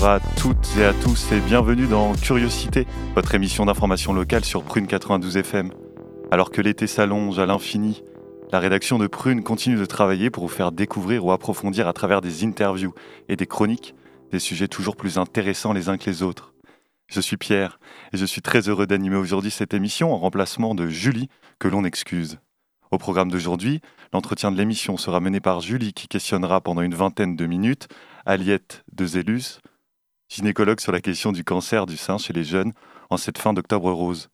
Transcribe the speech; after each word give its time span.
Bonjour 0.00 0.14
à 0.14 0.20
toutes 0.38 0.78
et 0.78 0.84
à 0.86 0.94
tous 0.94 1.30
et 1.30 1.40
bienvenue 1.40 1.86
dans 1.86 2.14
Curiosité, 2.14 2.86
votre 3.14 3.34
émission 3.34 3.66
d'information 3.66 4.14
locale 4.14 4.46
sur 4.46 4.64
Prune 4.64 4.86
92 4.86 5.36
FM. 5.36 5.72
Alors 6.30 6.50
que 6.50 6.62
l'été 6.62 6.86
s'allonge 6.86 7.38
à 7.38 7.44
l'infini, 7.44 8.02
la 8.50 8.60
rédaction 8.60 8.98
de 8.98 9.06
Prune 9.06 9.42
continue 9.42 9.76
de 9.76 9.84
travailler 9.84 10.30
pour 10.30 10.44
vous 10.44 10.48
faire 10.48 10.72
découvrir 10.72 11.26
ou 11.26 11.32
approfondir 11.32 11.86
à 11.86 11.92
travers 11.92 12.22
des 12.22 12.44
interviews 12.44 12.94
et 13.28 13.36
des 13.36 13.44
chroniques 13.44 13.94
des 14.30 14.38
sujets 14.38 14.68
toujours 14.68 14.96
plus 14.96 15.18
intéressants 15.18 15.74
les 15.74 15.90
uns 15.90 15.98
que 15.98 16.08
les 16.08 16.22
autres. 16.22 16.54
Je 17.06 17.20
suis 17.20 17.36
Pierre 17.36 17.78
et 18.14 18.16
je 18.16 18.24
suis 18.24 18.40
très 18.40 18.70
heureux 18.70 18.86
d'animer 18.86 19.16
aujourd'hui 19.16 19.50
cette 19.50 19.74
émission 19.74 20.14
en 20.14 20.16
remplacement 20.16 20.74
de 20.74 20.86
Julie, 20.86 21.28
que 21.58 21.68
l'on 21.68 21.84
excuse. 21.84 22.38
Au 22.90 22.96
programme 22.96 23.30
d'aujourd'hui, 23.30 23.82
l'entretien 24.14 24.50
de 24.50 24.56
l'émission 24.56 24.96
sera 24.96 25.20
mené 25.20 25.40
par 25.40 25.60
Julie 25.60 25.92
qui 25.92 26.08
questionnera 26.08 26.62
pendant 26.62 26.80
une 26.80 26.94
vingtaine 26.94 27.36
de 27.36 27.44
minutes 27.44 27.88
Aliette 28.24 28.82
de 28.94 29.04
Zélus, 29.04 29.60
gynécologue 30.30 30.80
sur 30.80 30.92
la 30.92 31.00
question 31.00 31.32
du 31.32 31.44
cancer 31.44 31.86
du 31.86 31.96
sein 31.96 32.16
chez 32.16 32.32
les 32.32 32.44
jeunes 32.44 32.72
en 33.10 33.16
cette 33.16 33.38
fin 33.38 33.52
d'octobre 33.52 33.90
rose. 33.90 34.30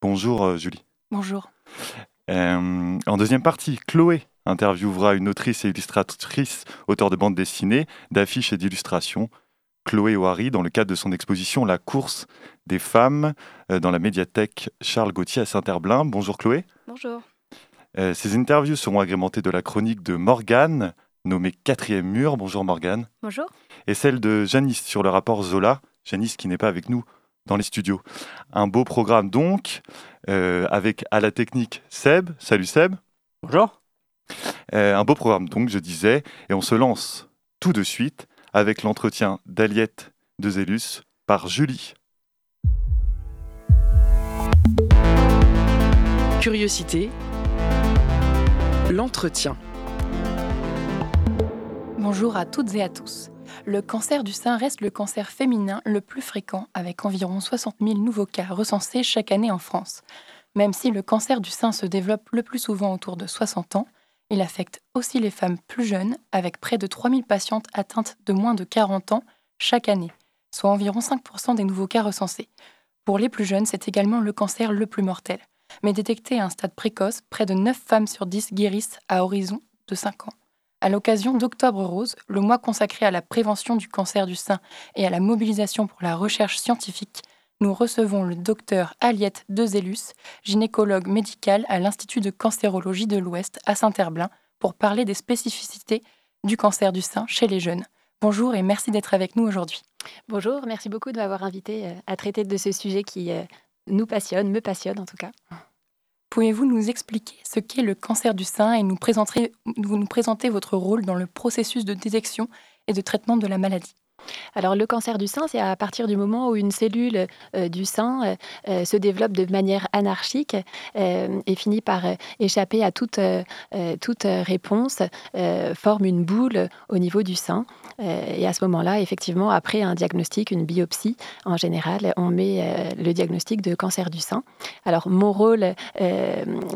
Bonjour 0.00 0.44
euh, 0.44 0.56
Julie. 0.56 0.84
Bonjour. 1.10 1.50
Euh, 2.30 2.98
en 3.06 3.16
deuxième 3.16 3.42
partie, 3.42 3.78
Chloé 3.86 4.22
interviewera 4.46 5.14
une 5.14 5.28
autrice 5.28 5.64
et 5.64 5.68
illustratrice, 5.68 6.64
auteur 6.88 7.10
de 7.10 7.16
bandes 7.16 7.34
dessinées, 7.34 7.86
d'affiches 8.10 8.52
et 8.52 8.56
d'illustrations. 8.56 9.28
Chloé 9.84 10.16
Ouari, 10.16 10.50
dans 10.50 10.62
le 10.62 10.70
cadre 10.70 10.88
de 10.88 10.94
son 10.94 11.12
exposition 11.12 11.66
La 11.66 11.76
course 11.76 12.26
des 12.66 12.78
femmes 12.78 13.34
euh, 13.70 13.80
dans 13.80 13.90
la 13.90 13.98
médiathèque 13.98 14.70
Charles 14.80 15.12
Gauthier 15.12 15.42
à 15.42 15.46
Saint-Herblain. 15.46 16.06
Bonjour 16.06 16.38
Chloé. 16.38 16.64
Bonjour. 16.88 17.20
Euh, 17.98 18.14
ces 18.14 18.34
interviews 18.34 18.76
seront 18.76 19.00
agrémentées 19.00 19.42
de 19.42 19.50
la 19.50 19.62
chronique 19.62 20.02
de 20.02 20.16
Morgane, 20.16 20.94
nommée 21.24 21.52
Quatrième 21.52 22.06
mur. 22.06 22.36
Bonjour 22.36 22.64
Morgane. 22.64 23.08
Bonjour. 23.22 23.46
Et 23.86 23.94
celle 23.94 24.20
de 24.20 24.44
Janice 24.44 24.82
sur 24.82 25.02
le 25.02 25.08
rapport 25.08 25.42
Zola. 25.42 25.80
Janice 26.04 26.36
qui 26.36 26.48
n'est 26.48 26.58
pas 26.58 26.68
avec 26.68 26.88
nous 26.88 27.04
dans 27.46 27.56
les 27.56 27.62
studios. 27.62 28.00
Un 28.52 28.66
beau 28.66 28.84
programme 28.84 29.30
donc, 29.30 29.82
euh, 30.28 30.66
avec 30.70 31.04
à 31.10 31.20
la 31.20 31.30
technique 31.30 31.82
Seb. 31.88 32.30
Salut 32.38 32.66
Seb. 32.66 32.94
Bonjour. 33.42 33.82
Euh, 34.74 34.96
un 34.96 35.04
beau 35.04 35.14
programme 35.14 35.48
donc, 35.48 35.68
je 35.68 35.78
disais. 35.78 36.22
Et 36.50 36.54
on 36.54 36.60
se 36.60 36.74
lance 36.74 37.28
tout 37.60 37.72
de 37.72 37.82
suite 37.82 38.26
avec 38.52 38.82
l'entretien 38.82 39.40
d'Aliette 39.46 40.12
de 40.38 40.50
Zélus 40.50 41.02
par 41.26 41.48
Julie. 41.48 41.94
Curiosité, 46.40 47.08
l'entretien. 48.90 49.56
Bonjour 52.04 52.36
à 52.36 52.44
toutes 52.44 52.74
et 52.74 52.82
à 52.82 52.90
tous. 52.90 53.30
Le 53.64 53.80
cancer 53.80 54.24
du 54.24 54.32
sein 54.34 54.58
reste 54.58 54.82
le 54.82 54.90
cancer 54.90 55.30
féminin 55.30 55.80
le 55.86 56.02
plus 56.02 56.20
fréquent, 56.20 56.66
avec 56.74 57.06
environ 57.06 57.40
60 57.40 57.76
000 57.80 57.94
nouveaux 57.94 58.26
cas 58.26 58.44
recensés 58.44 59.02
chaque 59.02 59.32
année 59.32 59.50
en 59.50 59.56
France. 59.58 60.02
Même 60.54 60.74
si 60.74 60.90
le 60.90 61.00
cancer 61.00 61.40
du 61.40 61.48
sein 61.48 61.72
se 61.72 61.86
développe 61.86 62.28
le 62.30 62.42
plus 62.42 62.58
souvent 62.58 62.92
autour 62.92 63.16
de 63.16 63.26
60 63.26 63.76
ans, 63.76 63.86
il 64.28 64.42
affecte 64.42 64.82
aussi 64.92 65.18
les 65.18 65.30
femmes 65.30 65.56
plus 65.66 65.86
jeunes, 65.86 66.18
avec 66.30 66.60
près 66.60 66.76
de 66.76 66.86
3 66.86 67.08
000 67.08 67.22
patientes 67.22 67.68
atteintes 67.72 68.18
de 68.26 68.34
moins 68.34 68.52
de 68.52 68.64
40 68.64 69.12
ans 69.12 69.22
chaque 69.58 69.88
année, 69.88 70.12
soit 70.54 70.68
environ 70.68 71.00
5% 71.00 71.54
des 71.54 71.64
nouveaux 71.64 71.88
cas 71.88 72.02
recensés. 72.02 72.50
Pour 73.06 73.18
les 73.18 73.30
plus 73.30 73.46
jeunes, 73.46 73.64
c'est 73.64 73.88
également 73.88 74.20
le 74.20 74.34
cancer 74.34 74.72
le 74.72 74.84
plus 74.84 75.02
mortel. 75.02 75.38
Mais 75.82 75.94
détecté 75.94 76.38
à 76.38 76.44
un 76.44 76.50
stade 76.50 76.74
précoce, 76.74 77.22
près 77.30 77.46
de 77.46 77.54
9 77.54 77.74
femmes 77.74 78.06
sur 78.06 78.26
10 78.26 78.52
guérissent 78.52 78.98
à 79.08 79.24
horizon 79.24 79.62
de 79.88 79.94
5 79.94 80.28
ans. 80.28 80.34
À 80.84 80.90
l'occasion 80.90 81.32
d'Octobre 81.32 81.82
Rose, 81.82 82.14
le 82.28 82.42
mois 82.42 82.58
consacré 82.58 83.06
à 83.06 83.10
la 83.10 83.22
prévention 83.22 83.74
du 83.74 83.88
cancer 83.88 84.26
du 84.26 84.34
sein 84.34 84.60
et 84.96 85.06
à 85.06 85.08
la 85.08 85.18
mobilisation 85.18 85.86
pour 85.86 85.96
la 86.02 86.14
recherche 86.14 86.58
scientifique, 86.58 87.22
nous 87.62 87.72
recevons 87.72 88.22
le 88.22 88.34
docteur 88.34 88.92
Aliette 89.00 89.46
Dezélus, 89.48 90.12
gynécologue 90.42 91.06
médical 91.06 91.64
à 91.70 91.78
l'Institut 91.78 92.20
de 92.20 92.28
cancérologie 92.28 93.06
de 93.06 93.16
l'Ouest 93.16 93.60
à 93.64 93.74
Saint-Herblain, 93.74 94.28
pour 94.58 94.74
parler 94.74 95.06
des 95.06 95.14
spécificités 95.14 96.02
du 96.44 96.58
cancer 96.58 96.92
du 96.92 97.00
sein 97.00 97.24
chez 97.28 97.46
les 97.46 97.60
jeunes. 97.60 97.86
Bonjour 98.20 98.54
et 98.54 98.60
merci 98.60 98.90
d'être 98.90 99.14
avec 99.14 99.36
nous 99.36 99.44
aujourd'hui. 99.44 99.80
Bonjour, 100.28 100.66
merci 100.66 100.90
beaucoup 100.90 101.12
de 101.12 101.16
m'avoir 101.16 101.44
invité 101.44 101.86
euh, 101.86 101.94
à 102.06 102.16
traiter 102.16 102.44
de 102.44 102.56
ce 102.58 102.72
sujet 102.72 103.04
qui 103.04 103.32
euh, 103.32 103.42
nous 103.86 104.04
passionne, 104.04 104.50
me 104.50 104.60
passionne 104.60 105.00
en 105.00 105.06
tout 105.06 105.16
cas. 105.16 105.30
Pouvez-vous 106.34 106.66
nous 106.66 106.90
expliquer 106.90 107.36
ce 107.44 107.60
qu'est 107.60 107.82
le 107.82 107.94
cancer 107.94 108.34
du 108.34 108.42
sein 108.42 108.72
et 108.72 108.82
nous 108.82 108.96
présenter, 108.96 109.52
nous 109.76 110.04
présenter 110.04 110.48
votre 110.48 110.76
rôle 110.76 111.04
dans 111.04 111.14
le 111.14 111.28
processus 111.28 111.84
de 111.84 111.94
détection 111.94 112.48
et 112.88 112.92
de 112.92 113.00
traitement 113.00 113.36
de 113.36 113.46
la 113.46 113.56
maladie? 113.56 113.94
Alors 114.54 114.74
le 114.74 114.86
cancer 114.86 115.18
du 115.18 115.26
sein, 115.26 115.46
c'est 115.48 115.60
à 115.60 115.76
partir 115.76 116.06
du 116.06 116.16
moment 116.16 116.48
où 116.48 116.56
une 116.56 116.70
cellule 116.70 117.26
euh, 117.56 117.68
du 117.68 117.84
sein 117.84 118.22
euh, 118.24 118.36
euh, 118.68 118.84
se 118.84 118.96
développe 118.96 119.32
de 119.32 119.50
manière 119.50 119.88
anarchique 119.92 120.56
et 120.94 121.54
finit 121.54 121.80
par 121.80 122.02
échapper 122.40 122.84
à 122.84 122.92
toute, 122.92 123.18
toute 124.00 124.22
réponse, 124.24 125.02
forme 125.74 126.04
une 126.04 126.24
boule 126.24 126.68
au 126.88 126.98
niveau 126.98 127.22
du 127.22 127.34
sein. 127.34 127.64
et 127.98 128.46
à 128.46 128.52
ce 128.52 128.64
moment-là, 128.64 129.00
effectivement, 129.00 129.50
après 129.50 129.82
un 129.82 129.94
diagnostic, 129.94 130.50
une 130.50 130.64
biopsie, 130.64 131.16
en 131.44 131.56
général, 131.56 132.12
on 132.16 132.30
met 132.30 132.94
le 132.96 133.12
diagnostic 133.12 133.62
de 133.62 133.74
cancer 133.74 134.10
du 134.10 134.18
sein. 134.18 134.42
Alors 134.84 135.08
mon 135.08 135.32
rôle 135.32 135.74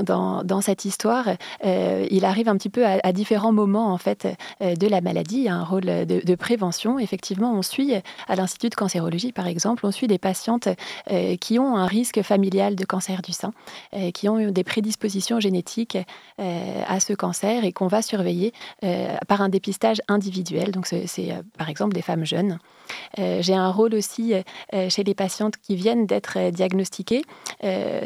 dans, 0.02 0.42
dans, 0.44 0.60
cette 0.60 0.84
histoire, 0.84 1.26
il 1.64 2.24
arrive 2.24 2.48
un 2.48 2.56
petit 2.56 2.70
peu 2.70 2.84
à, 2.86 3.12
différents 3.12 3.52
moments 3.52 3.92
en 3.92 3.98
fait 3.98 4.28
de 4.60 4.86
la 4.86 5.00
maladie. 5.00 5.48
un 5.48 5.64
rôle 5.64 5.84
de, 5.84 6.24
de 6.24 6.34
prévention, 6.34 6.98
effectivement 6.98 7.37
on 7.46 7.62
suit, 7.62 7.94
à 8.26 8.36
l'Institut 8.36 8.70
de 8.70 8.74
cancérologie 8.74 9.32
par 9.32 9.46
exemple, 9.46 9.86
on 9.86 9.90
suit 9.90 10.06
des 10.06 10.18
patientes 10.18 10.68
euh, 11.10 11.36
qui 11.36 11.58
ont 11.58 11.76
un 11.76 11.86
risque 11.86 12.22
familial 12.22 12.74
de 12.76 12.84
cancer 12.84 13.22
du 13.22 13.32
sein, 13.32 13.52
euh, 13.94 14.10
qui 14.10 14.28
ont 14.28 14.50
des 14.50 14.64
prédispositions 14.64 15.40
génétiques 15.40 15.98
euh, 16.40 16.82
à 16.86 17.00
ce 17.00 17.12
cancer 17.12 17.64
et 17.64 17.72
qu'on 17.72 17.86
va 17.86 18.02
surveiller 18.02 18.52
par 19.26 19.40
un 19.42 19.48
dépistage 19.48 20.00
individuel. 20.08 20.70
Donc 20.70 20.86
c'est 20.86 21.32
par 21.56 21.68
exemple 21.68 21.94
des 21.94 22.02
femmes 22.02 22.24
jeunes. 22.24 22.58
J'ai 23.16 23.54
un 23.54 23.70
rôle 23.70 23.94
aussi 23.94 24.34
chez 24.88 25.04
les 25.04 25.14
patientes 25.14 25.56
qui 25.56 25.76
viennent 25.76 26.06
d'être 26.06 26.50
diagnostiquées, 26.50 27.22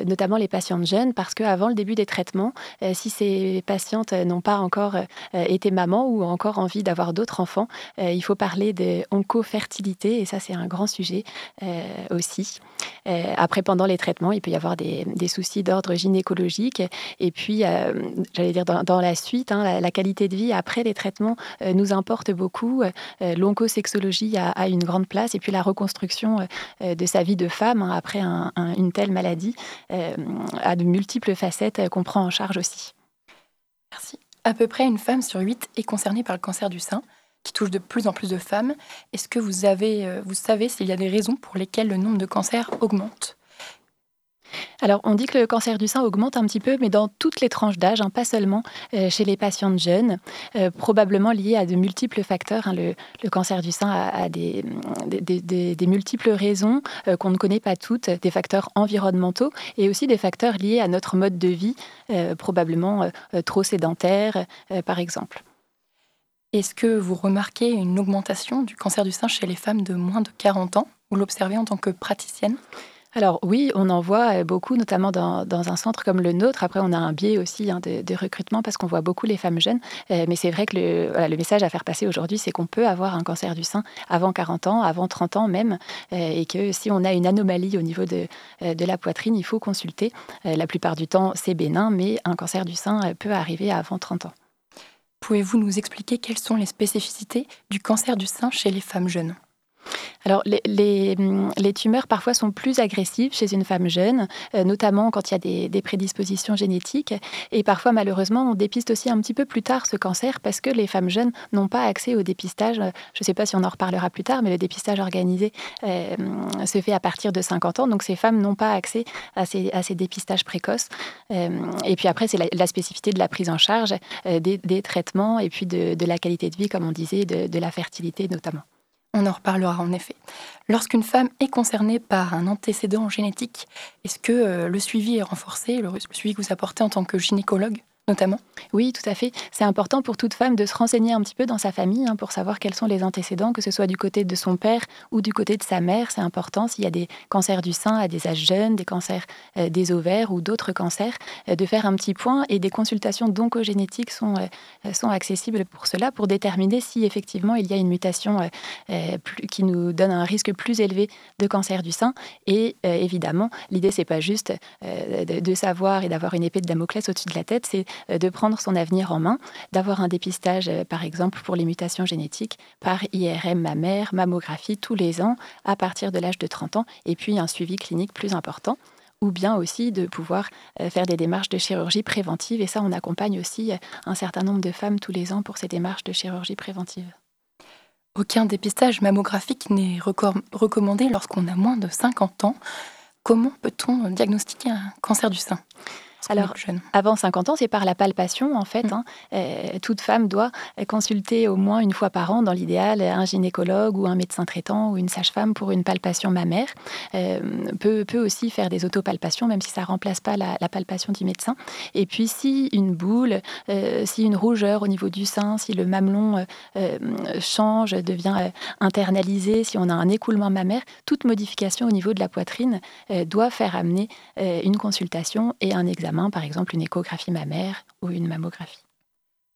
notamment 0.07 0.37
les 0.37 0.49
patientes 0.49 0.87
jeunes, 0.87 1.13
parce 1.15 1.35
qu'avant 1.35 1.69
le 1.69 1.75
début 1.75 1.95
des 1.95 2.07
traitements, 2.07 2.53
si 2.95 3.11
ces 3.11 3.63
patientes 3.67 4.13
n'ont 4.13 4.41
pas 4.41 4.59
encore 4.59 4.97
été 5.35 5.71
mamans 5.71 6.07
ou 6.07 6.23
encore 6.25 6.59
envie 6.59 6.83
d'avoir 6.83 7.13
d'autres 7.13 7.41
enfants, 7.41 7.69
il 7.99 8.23
faut 8.23 8.35
parler 8.35 8.73
de 8.73 9.05
fertilité 9.43 10.21
et 10.21 10.25
ça 10.25 10.41
c'est 10.41 10.55
un 10.55 10.67
grand 10.67 10.87
sujet 10.87 11.25
euh, 11.63 11.83
aussi. 12.11 12.59
Euh, 13.09 13.35
après, 13.37 13.63
pendant 13.63 13.87
les 13.87 13.99
traitements, 13.99 14.33
il 14.33 14.41
peut 14.41 14.51
y 14.51 14.57
avoir 14.57 14.77
des, 14.77 15.05
soucis 15.29 15.63
d'ordre 15.63 15.95
gynécologique. 15.95 16.83
Et 17.21 17.31
puis, 17.31 17.65
euh, 17.65 17.93
j'allais 18.35 18.53
dire, 18.53 18.65
dans, 18.65 19.01
la 19.01 19.15
suite, 19.15 19.53
hein, 19.53 19.81
la, 19.81 19.91
qualité 19.91 20.29
de 20.29 20.37
vie 20.37 20.53
après 20.53 20.83
les 20.83 20.95
traitements 20.95 21.37
nous 21.75 21.93
importe 21.93 22.31
beaucoup. 22.31 22.83
L'oncosexologie 23.21 24.37
a, 24.37 24.69
une 24.69 24.83
grande 24.85 25.07
place. 25.07 25.35
Et 25.35 25.39
puis, 25.39 25.53
la 25.53 25.63
reconstruction 25.63 26.47
de 26.81 27.07
sa 27.07 27.23
vie 27.23 27.37
de 27.37 27.49
femme 27.49 27.83
hein, 27.83 27.91
après 27.91 28.21
une 28.21 28.93
telle 28.93 29.13
maladie 29.13 29.55
a 29.91 30.77
de 30.77 30.85
multiples 30.85 31.35
facettes 31.35 31.89
qu'on 31.89 32.03
prend 32.03 32.25
en 32.25 32.31
charge 32.31 32.57
aussi. 32.57 32.95
Merci. 33.93 34.19
À 34.45 34.55
peu 34.55 34.67
près 34.67 34.85
une 34.85 34.99
femme 34.99 35.23
sur 35.23 35.41
huit 35.41 35.69
est 35.77 35.83
concernée 35.83 36.25
par 36.25 36.35
le 36.35 36.41
cancer 36.41 36.69
du 36.69 36.81
sein 36.81 37.03
qui 37.45 37.53
touche 37.53 37.71
de 37.71 37.79
plus 37.79 38.07
en 38.07 38.13
plus 38.13 38.31
de 38.31 38.39
femmes. 38.39 38.75
Est-ce 39.13 39.29
que 39.29 39.39
vous, 39.39 39.65
avez, 39.65 40.07
euh, 40.07 40.23
vous 40.25 40.35
savez 40.35 40.69
s'il 40.69 40.87
y 40.87 40.93
a 40.93 40.97
des 40.97 41.09
raisons 41.09 41.37
pour 41.37 41.57
lesquelles 41.57 41.89
le 41.89 41.97
nombre 41.97 42.19
de 42.19 42.27
cancers 42.27 42.71
augmente? 42.81 43.37
Alors, 44.83 45.01
on 45.05 45.15
dit 45.15 45.25
que 45.25 45.39
le 45.39 45.47
cancer 45.47 45.79
du 45.79 45.89
sein 45.89 46.03
augmente 46.03 46.37
un 46.37 46.45
petit 46.45 46.61
peu, 46.61 46.77
mais 46.79 46.91
dans 46.91 47.09
toutes 47.09 47.41
les 47.41 47.49
tranches 47.49 47.79
d'âge, 47.79 48.03
hein, 48.03 48.11
pas 48.11 48.27
seulement 48.27 48.63
euh, 48.93 49.09
chez 49.09 49.25
les 49.25 49.39
patientes 49.39 49.79
jeunes, 49.79 50.19
euh, 50.57 50.71
probablement 50.71 51.33
lié 51.33 51.57
à 51.57 51.65
de 51.65 51.75
multiples 51.75 52.23
facteurs. 52.23 52.69
Hein. 52.69 52.75
Le, 52.75 53.31
cancer 53.31 53.63
du 53.63 53.73
sein 53.73 53.91
a, 53.91 54.29
des, 54.29 54.63
des, 55.07 55.87
multiples 55.87 56.31
raisons 56.31 56.83
qu'on 57.19 57.31
ne 57.31 57.39
connaît 57.39 57.61
pas 57.61 57.77
toutes, 57.77 58.11
des 58.11 58.31
facteurs 58.31 58.69
environnementaux 58.75 59.51
et 59.79 59.89
aussi 59.89 60.07
des 60.07 60.19
facteurs 60.19 60.59
liés 60.59 60.81
à 60.81 60.89
notre 60.89 61.17
mode 61.17 61.39
de 61.39 61.49
vie, 61.49 61.75
probablement 62.37 63.11
trop 63.47 63.63
sédentaire, 63.63 64.45
par 64.85 64.99
exemple. 64.99 65.43
Est-ce 66.53 66.75
que 66.75 66.99
vous 66.99 67.15
remarquez 67.15 67.71
une 67.71 67.99
augmentation 67.99 68.63
du 68.63 68.77
cancer 68.77 69.05
du 69.05 69.11
sein 69.11 69.27
chez 69.27 69.47
les 69.47 69.57
femmes 69.57 69.81
de 69.81 69.95
moins 69.95 70.21
de 70.21 70.29
40 70.37 70.77
ans? 70.77 70.89
Vous 71.11 71.17
l'observez 71.17 71.57
en 71.57 71.65
tant 71.65 71.79
que 71.79 71.89
praticienne? 71.89 72.57
Alors 73.15 73.39
oui, 73.43 73.73
on 73.75 73.89
en 73.89 74.03
voit 74.03 74.35
euh, 74.41 74.45
beaucoup, 74.45 74.77
notamment 74.77 75.13
dans, 75.13 75.47
un 75.51 75.77
centre 75.77 76.05
comme 76.05 76.21
le 76.21 76.33
nôtre. 76.33 76.63
Après, 76.63 76.81
on 76.83 76.93
a 76.93 76.99
un 76.99 77.15
biais 77.15 77.39
aussi 77.39 77.71
hein, 77.71 77.81
de, 77.83 78.15
recrutement 78.15 78.63
parce 78.63 78.77
qu'on 78.77 78.87
voit 78.87 79.01
beaucoup 79.01 79.25
les 79.25 79.39
femmes 79.39 79.63
jeunes. 79.63 79.81
Euh, 80.11 80.27
mais 80.29 80.37
c'est 80.37 80.51
vrai 80.51 80.67
que 80.67 80.77
le, 80.77 81.37
message 81.39 81.63
à 81.63 81.71
faire 81.71 81.85
passer 81.85 82.07
aujourd'hui, 82.07 82.37
c'est 82.37 82.53
qu'on 82.53 82.67
peut 82.67 82.87
avoir 82.87 83.15
un 83.15 83.23
cancer 83.23 83.55
du 83.55 83.65
sein 83.65 83.83
avant 84.11 84.35
40 84.35 84.67
ans, 84.67 84.83
avant 84.83 85.09
30 85.09 85.37
ans 85.37 85.49
même, 85.49 85.79
euh, 86.13 86.17
et 86.17 86.45
que 86.45 86.71
si 86.73 86.91
on 86.91 87.03
a 87.03 87.15
une 87.15 87.27
anomalie 87.27 87.79
au 87.79 87.83
niveau 87.83 88.05
de, 88.05 88.27
de 88.61 88.85
la 88.85 88.99
poitrine, 88.99 89.37
il 89.37 89.43
faut 89.43 89.59
consulter. 89.59 90.13
la 90.45 90.67
plupart 90.67 90.97
du 90.97 91.09
temps, 91.09 91.33
c'est 91.35 91.55
bénin, 91.55 91.89
mais 91.91 92.19
un 92.27 92.37
cancer 92.37 92.67
du 92.67 92.75
sein 92.75 93.15
peut 93.19 93.33
arriver 93.33 93.73
avant 93.73 93.99
30 93.99 94.27
ans. 94.27 94.33
Pouvez-vous 95.23 95.57
nous 95.57 95.79
expliquer 95.79 96.19
quelles 96.19 96.37
sont 96.37 96.57
les 96.57 96.67
spécificités 96.67 97.47
du 97.71 97.79
cancer 97.79 98.17
du 98.17 98.27
sein 98.27 98.51
chez 98.51 98.73
les 98.73 98.81
femmes 98.81 99.09
jeunes? 99.09 99.37
Alors, 100.25 100.43
les, 100.45 101.73
tumeurs 101.75 102.07
parfois 102.07 102.35
sont 102.35 102.51
plus 102.51 102.79
agressives 102.79 103.35
chez 103.35 103.53
une 103.53 103.65
femme 103.65 103.89
jeune, 103.89 104.29
euh, 104.55 104.65
notamment 104.65 105.11
quand 105.11 105.31
il 105.31 105.35
y 105.35 105.67
a 105.67 105.69
des, 105.69 105.83
prédispositions 105.83 106.55
génétiques. 106.55 107.15
Et 107.51 107.63
parfois, 107.63 107.93
malheureusement, 107.93 108.51
on 108.51 108.55
dépiste 108.55 108.91
aussi 108.91 109.11
un 109.11 109.21
petit 109.21 109.35
peu 109.35 109.45
plus 109.45 109.63
tard 109.63 109.87
ce 109.87 109.97
cancer 109.97 110.41
parce 110.41 110.61
que 110.61 110.71
les 110.71 110.87
femmes 110.87 111.09
jeunes 111.09 111.33
n'ont 111.53 111.69
pas 111.69 111.85
accès 111.85 112.15
au 112.15 112.23
dépistage. 112.23 112.77
Je 112.77 112.83
ne 112.83 113.25
sais 113.25 113.35
pas 113.35 113.47
si 113.47 113.57
on 113.57 113.65
en 113.65 113.69
reparlera 113.69 114.11
plus 114.11 114.23
tard, 114.23 114.43
mais 114.43 114.51
le 114.51 114.59
dépistage 114.59 115.01
organisé 115.01 115.53
euh, 115.83 116.17
se 116.67 116.81
fait 116.81 116.93
à 116.93 117.01
partir 117.01 117.33
de 117.33 117.43
50 117.43 117.81
ans. 117.81 117.89
Donc, 117.89 118.03
ces 118.03 118.17
femmes 118.17 118.41
n'ont 118.41 118.55
pas 118.55 118.73
accès 118.75 119.05
à 119.35 119.45
ces, 119.45 119.95
dépistages 119.95 120.45
précoces. 120.45 120.89
Euh, 121.33 121.49
et 121.85 121.97
puis 121.97 122.07
après, 122.09 122.29
c'est 122.29 122.39
la, 122.39 122.67
spécificité 122.67 123.11
de 123.11 123.19
la 123.19 123.29
prise 123.29 123.51
en 123.51 123.59
charge 123.59 123.95
des, 124.25 124.83
traitements 124.83 125.39
et 125.39 125.51
puis 125.51 125.67
de, 125.67 126.07
la 126.07 126.19
qualité 126.19 126.49
de 126.49 126.57
vie, 126.57 126.69
comme 126.69 126.87
on 126.87 126.93
disait, 126.93 127.25
de 127.25 127.59
la 127.59 127.71
fertilité 127.71 128.29
notamment. 128.29 128.63
On 129.15 129.27
en 129.27 129.33
reparlera 129.33 129.83
en 129.83 129.93
effet. 129.93 130.17
Lorsqu'une 130.69 131.03
femme 131.03 131.29
est 131.39 131.49
concernée 131.49 131.99
par 131.99 132.33
un 132.33 132.47
antécédent 132.47 133.11
génétique, 133.11 133.69
est-ce 134.05 134.19
que 134.19 134.33
euh, 134.33 134.69
le 134.69 134.79
suivi 134.79 135.19
est 135.19 135.23
renforcé, 135.23 135.83
le 135.83 135.91
suivi 136.13 136.35
que 136.35 136.41
vous 136.41 136.53
apportez 136.53 136.83
en 136.83 136.89
tant 136.89 137.05
que 137.05 137.19
gynécologue? 137.19 137.83
Oui, 138.73 138.93
tout 138.93 139.09
à 139.09 139.15
fait. 139.15 139.33
C'est 139.51 139.65
important 139.65 140.03
pour 140.03 140.17
toute 140.17 140.35
femme 140.35 140.57
de 140.57 140.67
se 140.67 140.75
renseigner 140.75 141.13
un 141.13 141.21
petit 141.21 141.35
peu 141.35 141.47
dans 141.47 141.59
sa 141.59 141.73
famille 141.73 142.07
hein, 142.09 142.17
pour 142.17 142.33
savoir 142.33 142.59
quels 142.59 142.75
sont 142.75 142.87
les 142.87 143.03
antécédents, 143.03 143.53
que 143.53 143.61
ce 143.61 143.71
soit 143.71 143.87
du 143.87 143.97
côté 143.97 144.25
de 144.25 144.35
son 144.35 144.57
père 144.57 144.83
ou 145.11 145.21
du 145.21 145.33
côté 145.33 145.57
de 145.57 145.63
sa 145.63 145.81
mère. 145.81 146.11
C'est 146.11 146.21
important 146.21 146.69
s'il 146.69 146.85
y 146.85 146.87
a 146.87 146.91
des 146.91 147.09
cancers 147.29 147.63
du 147.63 147.73
sein 147.73 147.97
à 147.97 148.09
des 148.09 148.27
âges 148.27 148.47
jeunes, 148.47 148.77
des 148.77 148.85
cancers 148.85 149.27
euh, 149.59 149.69
des 149.69 149.93
ovaires 149.93 150.33
ou 150.33 150.41
d'autres 150.41 150.73
cancers, 150.73 151.15
euh, 151.49 151.57
de 151.57 151.67
faire 151.67 151.87
un 151.87 151.95
petit 151.97 152.15
point 152.15 152.45
et 152.49 152.59
des 152.59 152.71
consultations 152.71 153.29
d'oncogénétique 153.29 154.11
sont, 154.11 154.35
euh, 154.37 154.93
sont 154.93 155.09
accessibles 155.09 155.65
pour 155.65 155.87
cela, 155.87 156.13
pour 156.13 156.27
déterminer 156.27 156.81
si 156.81 157.05
effectivement 157.05 157.55
il 157.55 157.67
y 157.67 157.75
a 157.75 157.77
une 157.77 157.89
mutation 157.89 158.39
qui 159.51 159.65
nous 159.65 159.93
donne 159.93 160.11
un 160.11 160.25
risque 160.25 160.53
plus 160.55 160.81
élevé 160.81 161.09
de 161.39 161.47
cancer 161.47 161.83
du 161.83 161.93
sein. 161.93 162.15
Et 162.47 162.77
évidemment, 162.83 163.51
l'idée 163.71 163.91
c'est 163.91 164.05
pas 164.05 164.21
juste 164.21 164.53
de, 164.83 165.41
de 165.41 165.55
savoir 165.55 166.05
et 166.05 166.09
d'avoir 166.09 166.35
une 166.35 166.43
épée 166.43 166.61
de 166.61 166.67
Damoclès 166.67 167.09
au-dessus 167.09 167.29
de 167.29 167.35
la 167.35 167.45
tête, 167.45 167.67
c'est 167.67 167.85
de 168.09 168.29
prendre 168.29 168.59
son 168.59 168.77
avenir 168.77 169.13
en 169.13 169.21
main, 169.21 169.39
d'avoir 169.73 170.01
un 170.01 170.09
dépistage, 170.09 170.69
euh, 170.69 170.85
par 170.85 171.05
exemple, 171.05 171.41
pour 171.45 171.57
les 171.57 171.65
mutations 171.65 172.07
génétiques 172.07 172.59
par 172.81 173.01
IRM 173.13 173.61
mammaire, 173.61 174.11
mammographie 174.13 174.79
tous 174.79 174.95
les 174.95 175.21
ans 175.23 175.37
à 175.65 175.77
partir 175.77 176.13
de 176.13 176.19
l'âge 176.19 176.39
de 176.39 176.47
30 176.47 176.77
ans, 176.77 176.87
et 177.07 177.17
puis 177.17 177.39
un 177.39 177.47
suivi 177.47 177.77
clinique 177.77 178.13
plus 178.13 178.35
important 178.35 178.77
ou 179.21 179.31
bien 179.31 179.55
aussi 179.55 179.93
de 179.93 180.07
pouvoir 180.07 180.49
euh, 180.81 180.91
faire 180.91 181.07
des 181.07 181.17
démarches 181.17 181.49
de 181.49 181.57
chirurgie 181.57 182.03
préventive. 182.03 182.61
Et 182.61 182.67
ça, 182.67 182.83
on 182.83 182.91
accompagne 182.91 183.39
aussi 183.39 183.73
un 184.05 184.17
certain 184.17 184.43
nombre 184.43 184.61
de 184.61 184.73
femmes 184.73 184.99
tous 184.99 185.13
les 185.13 185.33
ans 185.33 185.43
pour 185.43 185.59
ces 185.59 185.69
démarches 185.69 186.03
de 186.03 186.13
chirurgie 186.13 186.57
préventive. 186.57 187.13
Aucun 188.15 188.45
dépistage 188.45 189.01
mammographique 189.01 189.71
n'est 189.71 189.99
recommandé 190.01 191.09
lorsqu'on 191.09 191.49
a 191.49 191.55
moins 191.55 191.79
de 191.79 191.89
50 191.89 192.45
ans. 192.45 192.57
Comment 193.23 193.53
peut-on 193.63 194.11
diagnostiquer 194.11 194.71
un 194.71 194.93
cancer 195.01 195.31
du 195.31 195.39
sein? 195.39 195.61
Alors, 196.29 196.55
avant 196.93 197.17
50 197.17 197.49
ans, 197.49 197.57
c'est 197.57 197.69
par 197.69 197.85
la 197.85 197.95
palpation, 197.95 198.57
en 198.57 198.65
fait. 198.65 198.85
Mm. 198.85 198.93
Hein. 198.93 199.05
Euh, 199.33 199.79
toute 199.81 200.01
femme 200.01 200.29
doit 200.29 200.51
consulter 200.87 201.49
au 201.49 201.57
moins 201.57 201.81
une 201.81 201.93
fois 201.93 202.11
par 202.11 202.31
an, 202.31 202.43
dans 202.43 202.53
l'idéal, 202.53 203.01
un 203.01 203.25
gynécologue 203.25 203.97
ou 203.97 204.07
un 204.07 204.15
médecin 204.15 204.45
traitant 204.45 204.91
ou 204.91 204.97
une 204.97 205.09
sage-femme 205.09 205.55
pour 205.55 205.71
une 205.71 205.85
palpation 205.85 206.31
mammaire. 206.31 206.69
Euh, 207.15 207.41
peut, 207.81 208.05
peut, 208.05 208.25
aussi 208.25 208.51
faire 208.51 208.69
des 208.69 208.85
autopalpations, 208.85 209.47
même 209.47 209.61
si 209.61 209.71
ça 209.71 209.83
ne 209.83 209.87
remplace 209.87 210.21
pas 210.21 210.37
la, 210.37 210.57
palpation 210.69 211.13
du 211.13 211.25
médecin. 211.25 211.55
Et 211.95 212.07
puis, 212.07 212.29
si 212.29 212.69
une 212.73 212.95
boule, 212.95 213.41
euh, 213.69 214.07
si 214.07 214.23
une 214.25 214.37
rougeur 214.37 214.83
au 214.83 214.89
niveau 214.89 215.11
du 215.11 215.27
sein, 215.27 215.59
si 215.59 215.73
le 215.73 215.85
mamelon 215.85 216.47
change, 217.41 217.93
devient 217.93 218.51
internalisé, 218.81 219.65
si 219.65 219.77
on 219.77 219.89
a 219.89 219.93
un 219.95 220.09
écoulement 220.09 220.51
mammaire, 220.51 220.83
toute 221.05 221.25
modification 221.25 221.89
au 221.89 221.91
niveau 221.91 222.15
de 222.15 222.21
la 222.21 222.29
poitrine 222.29 222.81
doit 223.27 223.51
faire 223.51 223.77
amener 223.77 224.09
une 224.39 224.77
consultation 224.77 225.55
et 225.61 225.75
un 225.75 225.87
examen 225.87 226.12
par 226.31 226.45
exemple 226.45 226.75
une 226.75 226.83
échographie 226.83 227.31
mammaire 227.31 227.85
ou 228.03 228.11
une 228.11 228.29
mammographie. 228.29 228.83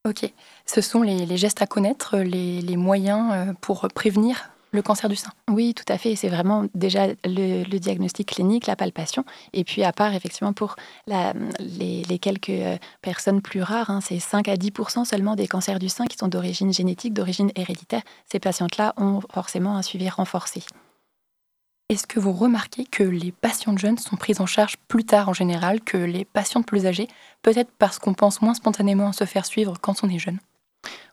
Ok, 0.07 0.33
ce 0.67 0.81
sont 0.81 1.03
les, 1.03 1.37
gestes 1.37 1.63
à 1.63 1.67
connaître, 1.67 2.19
les, 2.19 2.77
moyens 2.77 3.33
euh, 3.33 3.53
pour 3.61 3.89
prévenir 3.89 4.51
le 4.73 4.83
cancer 4.83 5.09
du 5.09 5.17
sein? 5.17 5.31
Oui, 5.51 5.75
tout 5.75 5.91
à 5.93 5.99
fait. 5.99 6.15
C'est 6.15 6.29
vraiment 6.29 6.67
déjà 6.75 7.09
le, 7.25 7.79
diagnostic 7.79 8.29
clinique, 8.29 8.67
la 8.67 8.77
palpation. 8.77 9.25
Et 9.53 9.65
puis, 9.65 9.83
à 9.83 9.93
part, 9.93 10.15
effectivement, 10.15 10.53
pour 10.53 10.77
les, 11.09 12.19
quelques 12.21 12.51
euh, 12.51 12.77
personnes 13.03 13.43
plus 13.43 13.63
rares, 13.63 13.91
hein, 13.91 14.01
c'est 14.01 14.21
5 14.21 14.49
à 14.49 14.55
10% 14.55 15.05
seulement 15.05 15.35
des 15.35 15.49
cancers 15.49 15.79
du 15.79 15.89
sein 15.89 16.05
qui 16.07 16.17
sont 16.17 16.29
d'origine 16.29 16.73
génétique, 16.73 17.15
d'origine 17.15 17.51
héréditaire. 17.57 18.03
Ces 18.31 18.39
patientes-là 18.39 18.95
ont 18.97 19.21
forcément 19.33 19.77
un 19.77 19.83
suivi 19.83 20.09
renforcé. 20.09 20.63
Est-ce 21.89 22.09
que 22.09 22.19
vous 22.19 22.33
remarquez 22.33 22.85
que 22.85 23.05
les 23.05 23.31
patientes 23.31 23.79
jeunes 23.79 23.99
sont 23.99 24.17
prises 24.17 24.41
en 24.41 24.47
charge 24.47 24.77
plus 24.89 25.05
tard 25.05 25.29
en 25.29 25.33
général 25.33 25.81
que 25.81 25.97
les 25.97 26.25
patientes 26.25 26.67
plus 26.67 26.85
âgées, 26.85 27.07
peut-être 27.43 27.71
parce 27.79 28.01
qu'on 28.01 28.13
pense 28.13 28.43
moins 28.43 28.55
spontanément 28.55 29.11
à 29.11 29.13
se 29.13 29.25
faire 29.25 29.47
suivre 29.47 29.75
quand 29.81 30.03
on 30.03 30.09
est 30.09 30.19
jeune 30.19 30.39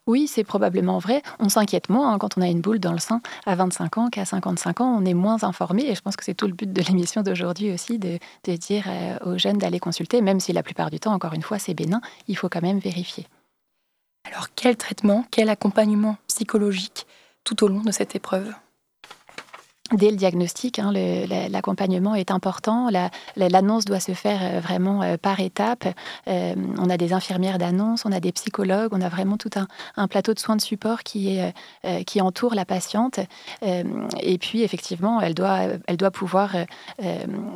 oui, 0.06 0.28
c'est 0.28 0.44
probablement 0.44 1.00
vrai. 1.00 1.22
On 1.40 1.48
s'inquiète 1.48 1.88
moins 1.88 2.12
hein, 2.12 2.18
quand 2.20 2.38
on 2.38 2.42
a 2.42 2.48
une 2.48 2.60
boule 2.60 2.80
dans 2.80 2.92
le 2.92 3.00
sein 3.00 3.22
à 3.46 3.56
25 3.56 3.98
ans 3.98 4.10
qu'à 4.10 4.26
55 4.26 4.82
ans. 4.82 4.98
On 5.00 5.06
est 5.06 5.14
moins 5.14 5.46
informé 5.46 5.86
et 5.86 5.96
je 5.96 6.02
pense 6.02 6.18
que 6.18 6.26
c'est 6.26 6.34
tout 6.34 6.46
le 6.46 6.54
but 6.54 6.72
de 6.72 6.82
l'émission 6.82 7.22
d'aujourd'hui 7.22 7.72
aussi 7.72 8.00
de, 8.00 8.20
dire 8.46 8.84
euh, 8.88 9.18
aux 9.26 9.38
jeunes 9.38 9.58
d'aller 9.58 9.80
consulter, 9.80 10.22
même 10.22 10.42
si 10.42 10.52
la 10.52 10.62
plupart 10.62 10.90
du 10.90 11.00
temps, 11.00 11.14
encore 11.14 11.34
une 11.34 11.42
fois, 11.42 11.58
c'est 11.58 11.74
bénin, 11.74 12.02
il 12.28 12.36
faut 12.36 12.50
quand 12.50 12.62
même 12.62 12.80
vérifier. 12.80 13.28
Alors 14.26 14.48
quel 14.54 14.76
traitement, 14.76 15.26
quel 15.32 15.48
accompagnement 15.48 16.18
psychologique 16.28 17.08
tout 17.46 17.64
au 17.64 17.70
long 17.70 17.82
de 17.82 17.92
cette 17.92 18.14
épreuve? 18.14 18.54
Dès 19.92 20.12
le 20.12 20.16
diagnostic, 20.16 20.80
hein, 20.80 20.94
l'accompagnement 20.94 22.16
est 22.16 22.32
important. 22.32 22.90
L'annonce 23.36 23.84
doit 23.84 24.00
se 24.00 24.14
faire 24.14 24.40
euh, 24.42 24.60
vraiment 24.62 25.04
euh, 25.04 25.18
par 25.18 25.42
étapes. 25.42 25.86
Euh, 26.28 26.56
on 26.78 26.90
a 26.90 26.96
des 26.96 27.12
infirmières 27.12 27.58
d'annonce, 27.58 28.06
on 28.06 28.14
a 28.14 28.22
des 28.22 28.32
psychologues, 28.32 28.92
on 28.94 29.02
a 29.02 29.10
vraiment 29.10 29.36
tout 29.36 29.50
un, 29.98 30.08
plateau 30.08 30.34
de 30.34 30.40
soins 30.40 30.56
de 30.56 30.62
support 30.62 31.04
qui, 31.04 31.40
entoure 32.22 32.56
la 32.56 32.64
patiente. 32.64 33.20
et 33.62 34.38
puis, 34.38 34.64
effectivement, 34.64 35.20
elle 35.20 35.34
doit, 35.34 36.12
pouvoir 36.12 36.56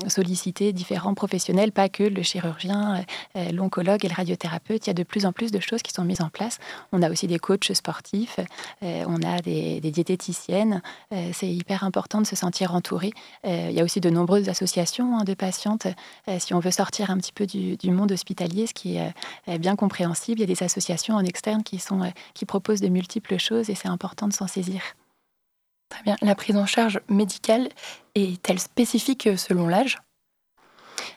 solliciter 0.07 0.73
différents 0.73 1.13
professionnels, 1.13 1.71
pas 1.71 1.87
que 1.87 2.03
le 2.03 2.23
chirurgien, 2.23 3.05
l'oncologue 3.53 4.03
et 4.03 4.09
le 4.09 4.13
radiothérapeute. 4.13 4.85
Il 4.85 4.89
y 4.89 4.91
a 4.91 4.93
de 4.93 5.03
plus 5.03 5.25
en 5.25 5.31
plus 5.31 5.51
de 5.51 5.59
choses 5.59 5.81
qui 5.81 5.93
sont 5.93 6.03
mises 6.03 6.21
en 6.21 6.29
place. 6.29 6.59
On 6.91 7.01
a 7.01 7.09
aussi 7.09 7.27
des 7.27 7.39
coachs 7.39 7.73
sportifs, 7.73 8.39
on 8.81 9.21
a 9.23 9.39
des 9.41 9.79
diététiciennes. 9.79 10.81
C'est 11.31 11.49
hyper 11.49 11.83
important 11.83 12.16
de 12.21 12.27
se 12.27 12.35
sentir 12.35 12.73
entouré. 12.73 13.11
Euh, 13.45 13.67
il 13.69 13.75
y 13.75 13.81
a 13.81 13.83
aussi 13.83 13.99
de 13.99 14.09
nombreuses 14.09 14.49
associations 14.49 15.17
hein, 15.17 15.23
de 15.23 15.33
patientes. 15.33 15.87
Euh, 16.27 16.37
si 16.39 16.53
on 16.53 16.59
veut 16.59 16.71
sortir 16.71 17.11
un 17.11 17.17
petit 17.17 17.33
peu 17.33 17.45
du, 17.45 17.91
monde 17.91 18.11
hospitalier, 18.11 18.67
ce 18.67 18.73
qui 18.73 18.97
est 18.97 19.13
euh, 19.47 19.57
bien 19.57 19.75
compréhensible, 19.75 20.39
il 20.39 20.41
y 20.41 20.51
a 20.51 20.53
des 20.53 20.63
associations 20.63 21.15
en 21.15 21.23
externe 21.23 21.63
qui, 21.63 21.79
sont, 21.79 22.11
qui 22.33 22.45
proposent 22.45 22.81
de 22.81 22.89
multiples 22.89 23.37
choses 23.37 23.69
et 23.69 23.75
c'est 23.75 23.87
important 23.87 24.27
de 24.27 24.33
s'en 24.33 24.47
saisir. 24.47 24.81
Très 25.89 26.03
bien. 26.03 26.17
La 26.21 26.35
prise 26.35 26.57
en 26.57 26.65
charge 26.65 26.99
médicale 27.07 27.69
est-elle 28.13 28.59
spécifique 28.59 29.29
selon 29.37 29.67
l'âge? 29.67 29.97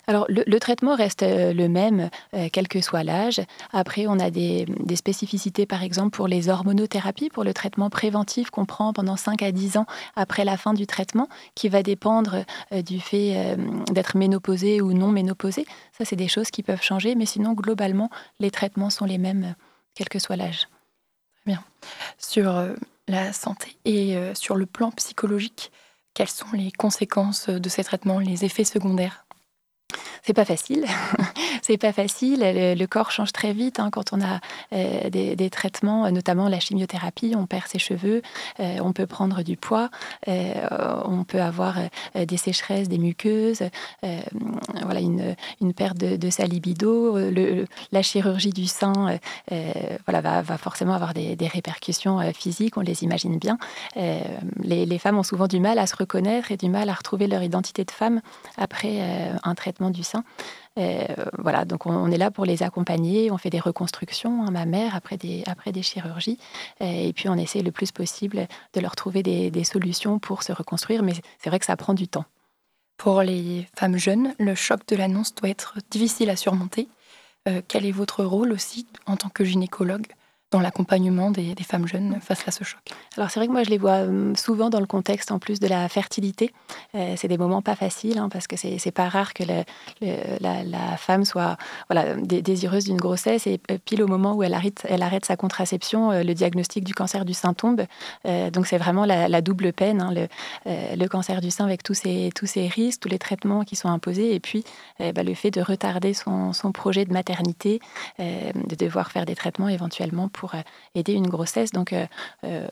Alors, 0.07 0.27
le, 0.29 0.59
traitement 0.59 0.97
reste 0.97 1.23
euh, 1.23 1.53
le 1.53 1.69
même, 1.69 2.11
euh, 2.35 2.49
quel 2.53 2.69
que 2.69 2.81
soit 2.81 3.05
l'âge. 3.05 3.41
Après, 3.73 4.07
on 4.09 4.19
a 4.19 4.31
des, 4.31 4.67
spécificités, 4.97 5.67
par 5.67 5.83
exemple, 5.83 6.11
pour 6.11 6.29
les 6.29 6.49
hormonothérapies, 6.49 7.31
pour 7.31 7.45
le 7.45 7.55
traitement 7.55 7.91
préventif 7.91 8.51
qu'on 8.51 8.67
prend 8.67 8.93
pendant 8.93 9.17
5 9.17 9.43
à 9.43 9.53
10 9.53 9.77
ans 9.77 9.87
après 10.17 10.45
la 10.45 10.57
fin 10.57 10.75
du 10.75 10.87
traitement, 10.87 11.29
qui 11.55 11.69
va 11.69 11.83
dépendre 11.83 12.45
euh, 12.73 12.83
du 12.83 13.01
fait 13.01 13.57
d'être 13.91 14.17
ménopausé 14.17 14.81
ou 14.81 14.93
non 14.93 15.09
ménopausé. 15.09 15.65
Ça, 15.97 16.05
c'est 16.05 16.17
des 16.17 16.29
choses 16.29 16.51
qui 16.51 16.63
peuvent 16.63 16.83
changer, 16.83 17.15
mais 17.15 17.27
sinon, 17.27 17.53
globalement, 17.53 18.11
les 18.41 18.51
traitements 18.51 18.91
sont 18.91 19.05
les 19.05 19.19
mêmes, 19.19 19.55
quel 19.95 20.09
que 20.09 20.19
soit 20.19 20.37
l'âge. 20.37 20.69
Très 21.43 21.53
bien. 21.53 21.65
Sur 22.19 22.63
la 23.09 23.33
santé 23.33 23.77
et 23.85 24.17
sur 24.35 24.57
le 24.57 24.67
plan 24.67 24.91
psychologique, 24.91 25.71
quelles 26.15 26.29
sont 26.29 26.53
les 26.53 26.73
conséquences 26.73 27.49
de 27.49 27.69
ces 27.69 27.85
traitements, 27.85 28.19
les 28.19 28.45
effets 28.45 28.65
secondaires? 28.65 29.25
C'est 30.23 30.35
pas 30.35 30.45
facile. 30.45 30.85
c'est 31.63 31.79
pas 31.79 31.93
facile. 31.93 32.41
Le, 32.43 32.87
corps 32.87 33.11
change 33.11 33.33
très 33.33 33.53
vite 33.53 33.79
hein, 33.79 33.91
quand 33.91 34.13
on 34.13 34.21
a 34.21 34.41
euh, 34.73 35.11
des, 35.11 35.51
traitements, 35.51 36.11
notamment 36.11 36.49
la 36.49 36.61
chimiothérapie. 36.61 37.35
On 37.37 37.47
perd 37.47 37.67
ses 37.67 37.79
cheveux, 37.79 38.23
euh, 38.59 38.79
on 38.81 38.93
peut 38.93 39.07
prendre 39.07 39.43
du 39.43 39.57
poids, 39.57 39.91
euh, 40.29 40.53
on 41.05 41.25
peut 41.25 41.41
avoir 41.41 41.77
des 42.15 42.37
sécheresses, 42.37 42.89
des 42.89 42.99
muqueuses, 42.99 43.63
voilà 44.03 45.01
une, 45.01 45.37
une, 45.61 45.73
perte 45.73 45.97
de, 45.97 46.31
sa 46.31 46.45
libido. 46.45 47.19
La 47.93 48.03
chirurgie 48.03 48.51
du 48.51 48.67
sein, 48.67 49.19
voilà 50.07 50.21
va, 50.21 50.59
forcément 50.59 50.95
avoir 50.95 51.15
des, 51.15 51.37
répercussions 51.53 52.21
physiques. 52.33 52.77
On 52.77 52.81
les 52.81 53.03
imagine 53.03 53.39
bien. 53.39 53.59
Les, 54.63 54.99
femmes 54.99 55.19
ont 55.19 55.23
souvent 55.23 55.47
du 55.47 55.61
mal 55.61 55.79
à 55.79 55.87
se 55.87 55.97
reconnaître 55.97 56.53
et 56.53 56.57
du 56.57 56.69
mal 56.69 56.89
à 56.89 56.95
retrouver 56.95 57.27
leur 57.27 57.43
identité 57.43 57.85
de 57.85 57.91
femme 57.91 58.21
après 58.59 59.01
un 59.43 59.55
traitement 59.55 59.80
du 59.89 60.03
sein. 60.03 60.23
Euh, 60.79 61.07
voilà, 61.39 61.65
donc 61.65 61.87
on, 61.87 62.11
est 62.11 62.19
là 62.19 62.31
pour 62.31 62.45
les 62.45 62.63
accompagner. 62.63 63.31
On 63.31 63.39
fait 63.39 63.49
des 63.49 63.59
reconstructions, 63.59 64.45
hein, 64.45 64.51
ma 64.51 64.67
mère, 64.67 64.95
après 64.95 65.17
des, 65.17 65.43
après 65.47 65.73
des 65.73 65.83
chirurgies. 65.83 66.37
Et 66.81 67.15
puis 67.15 67.31
on 67.31 67.37
essaie 67.37 67.63
le 67.63 67.73
plus 67.73 67.91
possible 67.91 68.47
de 68.75 68.81
leur 68.81 68.97
trouver 68.97 69.23
des, 69.23 69.65
solutions 69.65 70.19
pour 70.19 70.43
se 70.43 70.53
reconstruire. 70.53 71.03
Mais 71.03 71.15
c'est 71.39 71.49
vrai 71.49 71.59
que 71.59 71.67
ça 71.67 71.77
prend 71.77 71.95
du 71.95 72.07
temps. 72.07 72.27
Pour 72.99 73.23
les 73.23 73.67
femmes 73.79 73.97
jeunes, 73.97 74.35
le 74.39 74.55
choc 74.55 74.87
de 74.89 74.97
l'annonce 74.97 75.35
doit 75.35 75.49
être 75.49 75.79
difficile 75.91 76.29
à 76.29 76.37
surmonter. 76.37 76.89
Euh, 77.49 77.63
quel 77.67 77.87
est 77.87 77.93
votre 77.93 78.25
rôle 78.25 78.53
aussi 78.53 78.87
en 79.07 79.17
tant 79.17 79.31
que 79.31 79.45
gynécologue 79.45 80.07
dans 80.51 80.61
l'accompagnement 80.61 81.31
des, 81.31 81.55
femmes 81.63 81.87
jeunes 81.87 82.19
face 82.21 82.43
à 82.49 82.51
ce 82.51 82.65
choc 82.65 82.81
Alors 83.17 83.31
c'est 83.31 83.39
vrai 83.39 83.47
que 83.47 83.53
moi 83.53 83.63
je 83.63 83.71
les 83.71 83.79
vois 83.79 84.01
hum, 84.01 84.35
souvent 84.35 84.71
dans 84.71 84.81
le 84.81 84.87
contexte 84.87 85.31
en 85.31 85.39
plus 85.39 85.61
de 85.61 85.69
la 85.69 85.89
fertilité. 85.89 86.53
Euh, 86.95 87.15
c'est 87.17 87.29
des 87.29 87.39
moments 87.39 87.63
pas 87.63 87.77
faciles 87.77 88.19
hein, 88.19 88.29
parce 88.29 88.47
que 88.47 88.57
c'est 88.57 88.91
pas 88.91 89.09
rare 89.09 89.33
que 89.35 89.45
la, 89.45 90.97
femme 90.97 91.25
soit 91.25 91.57
voilà, 91.89 92.15
désireuse 92.17 92.85
d'une 92.85 92.97
grossesse 92.97 93.47
et 93.47 93.61
euh, 93.71 93.79
pile 93.85 94.03
au 94.03 94.09
moment 94.09 94.35
où 94.35 94.43
elle 94.43 94.55
arrête, 94.55 94.85
elle 94.89 95.03
arrête 95.03 95.25
sa 95.25 95.37
contraception, 95.37 96.11
euh, 96.11 96.23
le 96.25 96.35
diagnostic 96.35 96.83
du 96.83 96.95
cancer 96.95 97.25
du 97.25 97.35
sein 97.35 97.55
tombe. 97.55 97.83
donc 98.25 98.67
c'est 98.67 98.79
vraiment 98.79 99.05
la, 99.05 99.41
double 99.41 99.73
peine, 99.73 100.01
hein, 100.01 100.13
le, 100.67 101.07
cancer 101.09 101.41
du 101.41 101.51
sein 101.51 101.65
avec 101.65 101.83
tous 101.83 101.95
ces, 101.95 102.31
tous 102.35 102.47
ces 102.47 102.67
risques, 102.67 103.01
tous 103.01 103.09
les 103.09 103.19
traitements 103.19 103.65
qui 103.65 103.77
sont 103.77 103.89
imposés 103.89 104.35
et 104.35 104.41
puis 104.41 104.65
bah, 104.99 105.23
le 105.23 105.35
fait 105.35 105.51
de 105.51 105.61
retarder 105.61 106.15
son, 106.15 106.53
son 106.53 106.73
projet 106.73 107.05
de 107.05 107.13
maternité, 107.13 107.81
de 108.19 108.75
devoir 108.77 109.11
faire 109.11 109.27
des 109.27 109.35
traitements 109.35 109.69
éventuellement 109.69 110.29
pour 110.29 110.40
pour 110.41 110.55
euh, 110.55 110.63
aider 110.95 111.13
une 111.13 111.29
grossesse. 111.29 111.71
Donc 111.71 111.93
euh, 111.93 112.07
euh, 112.45 112.67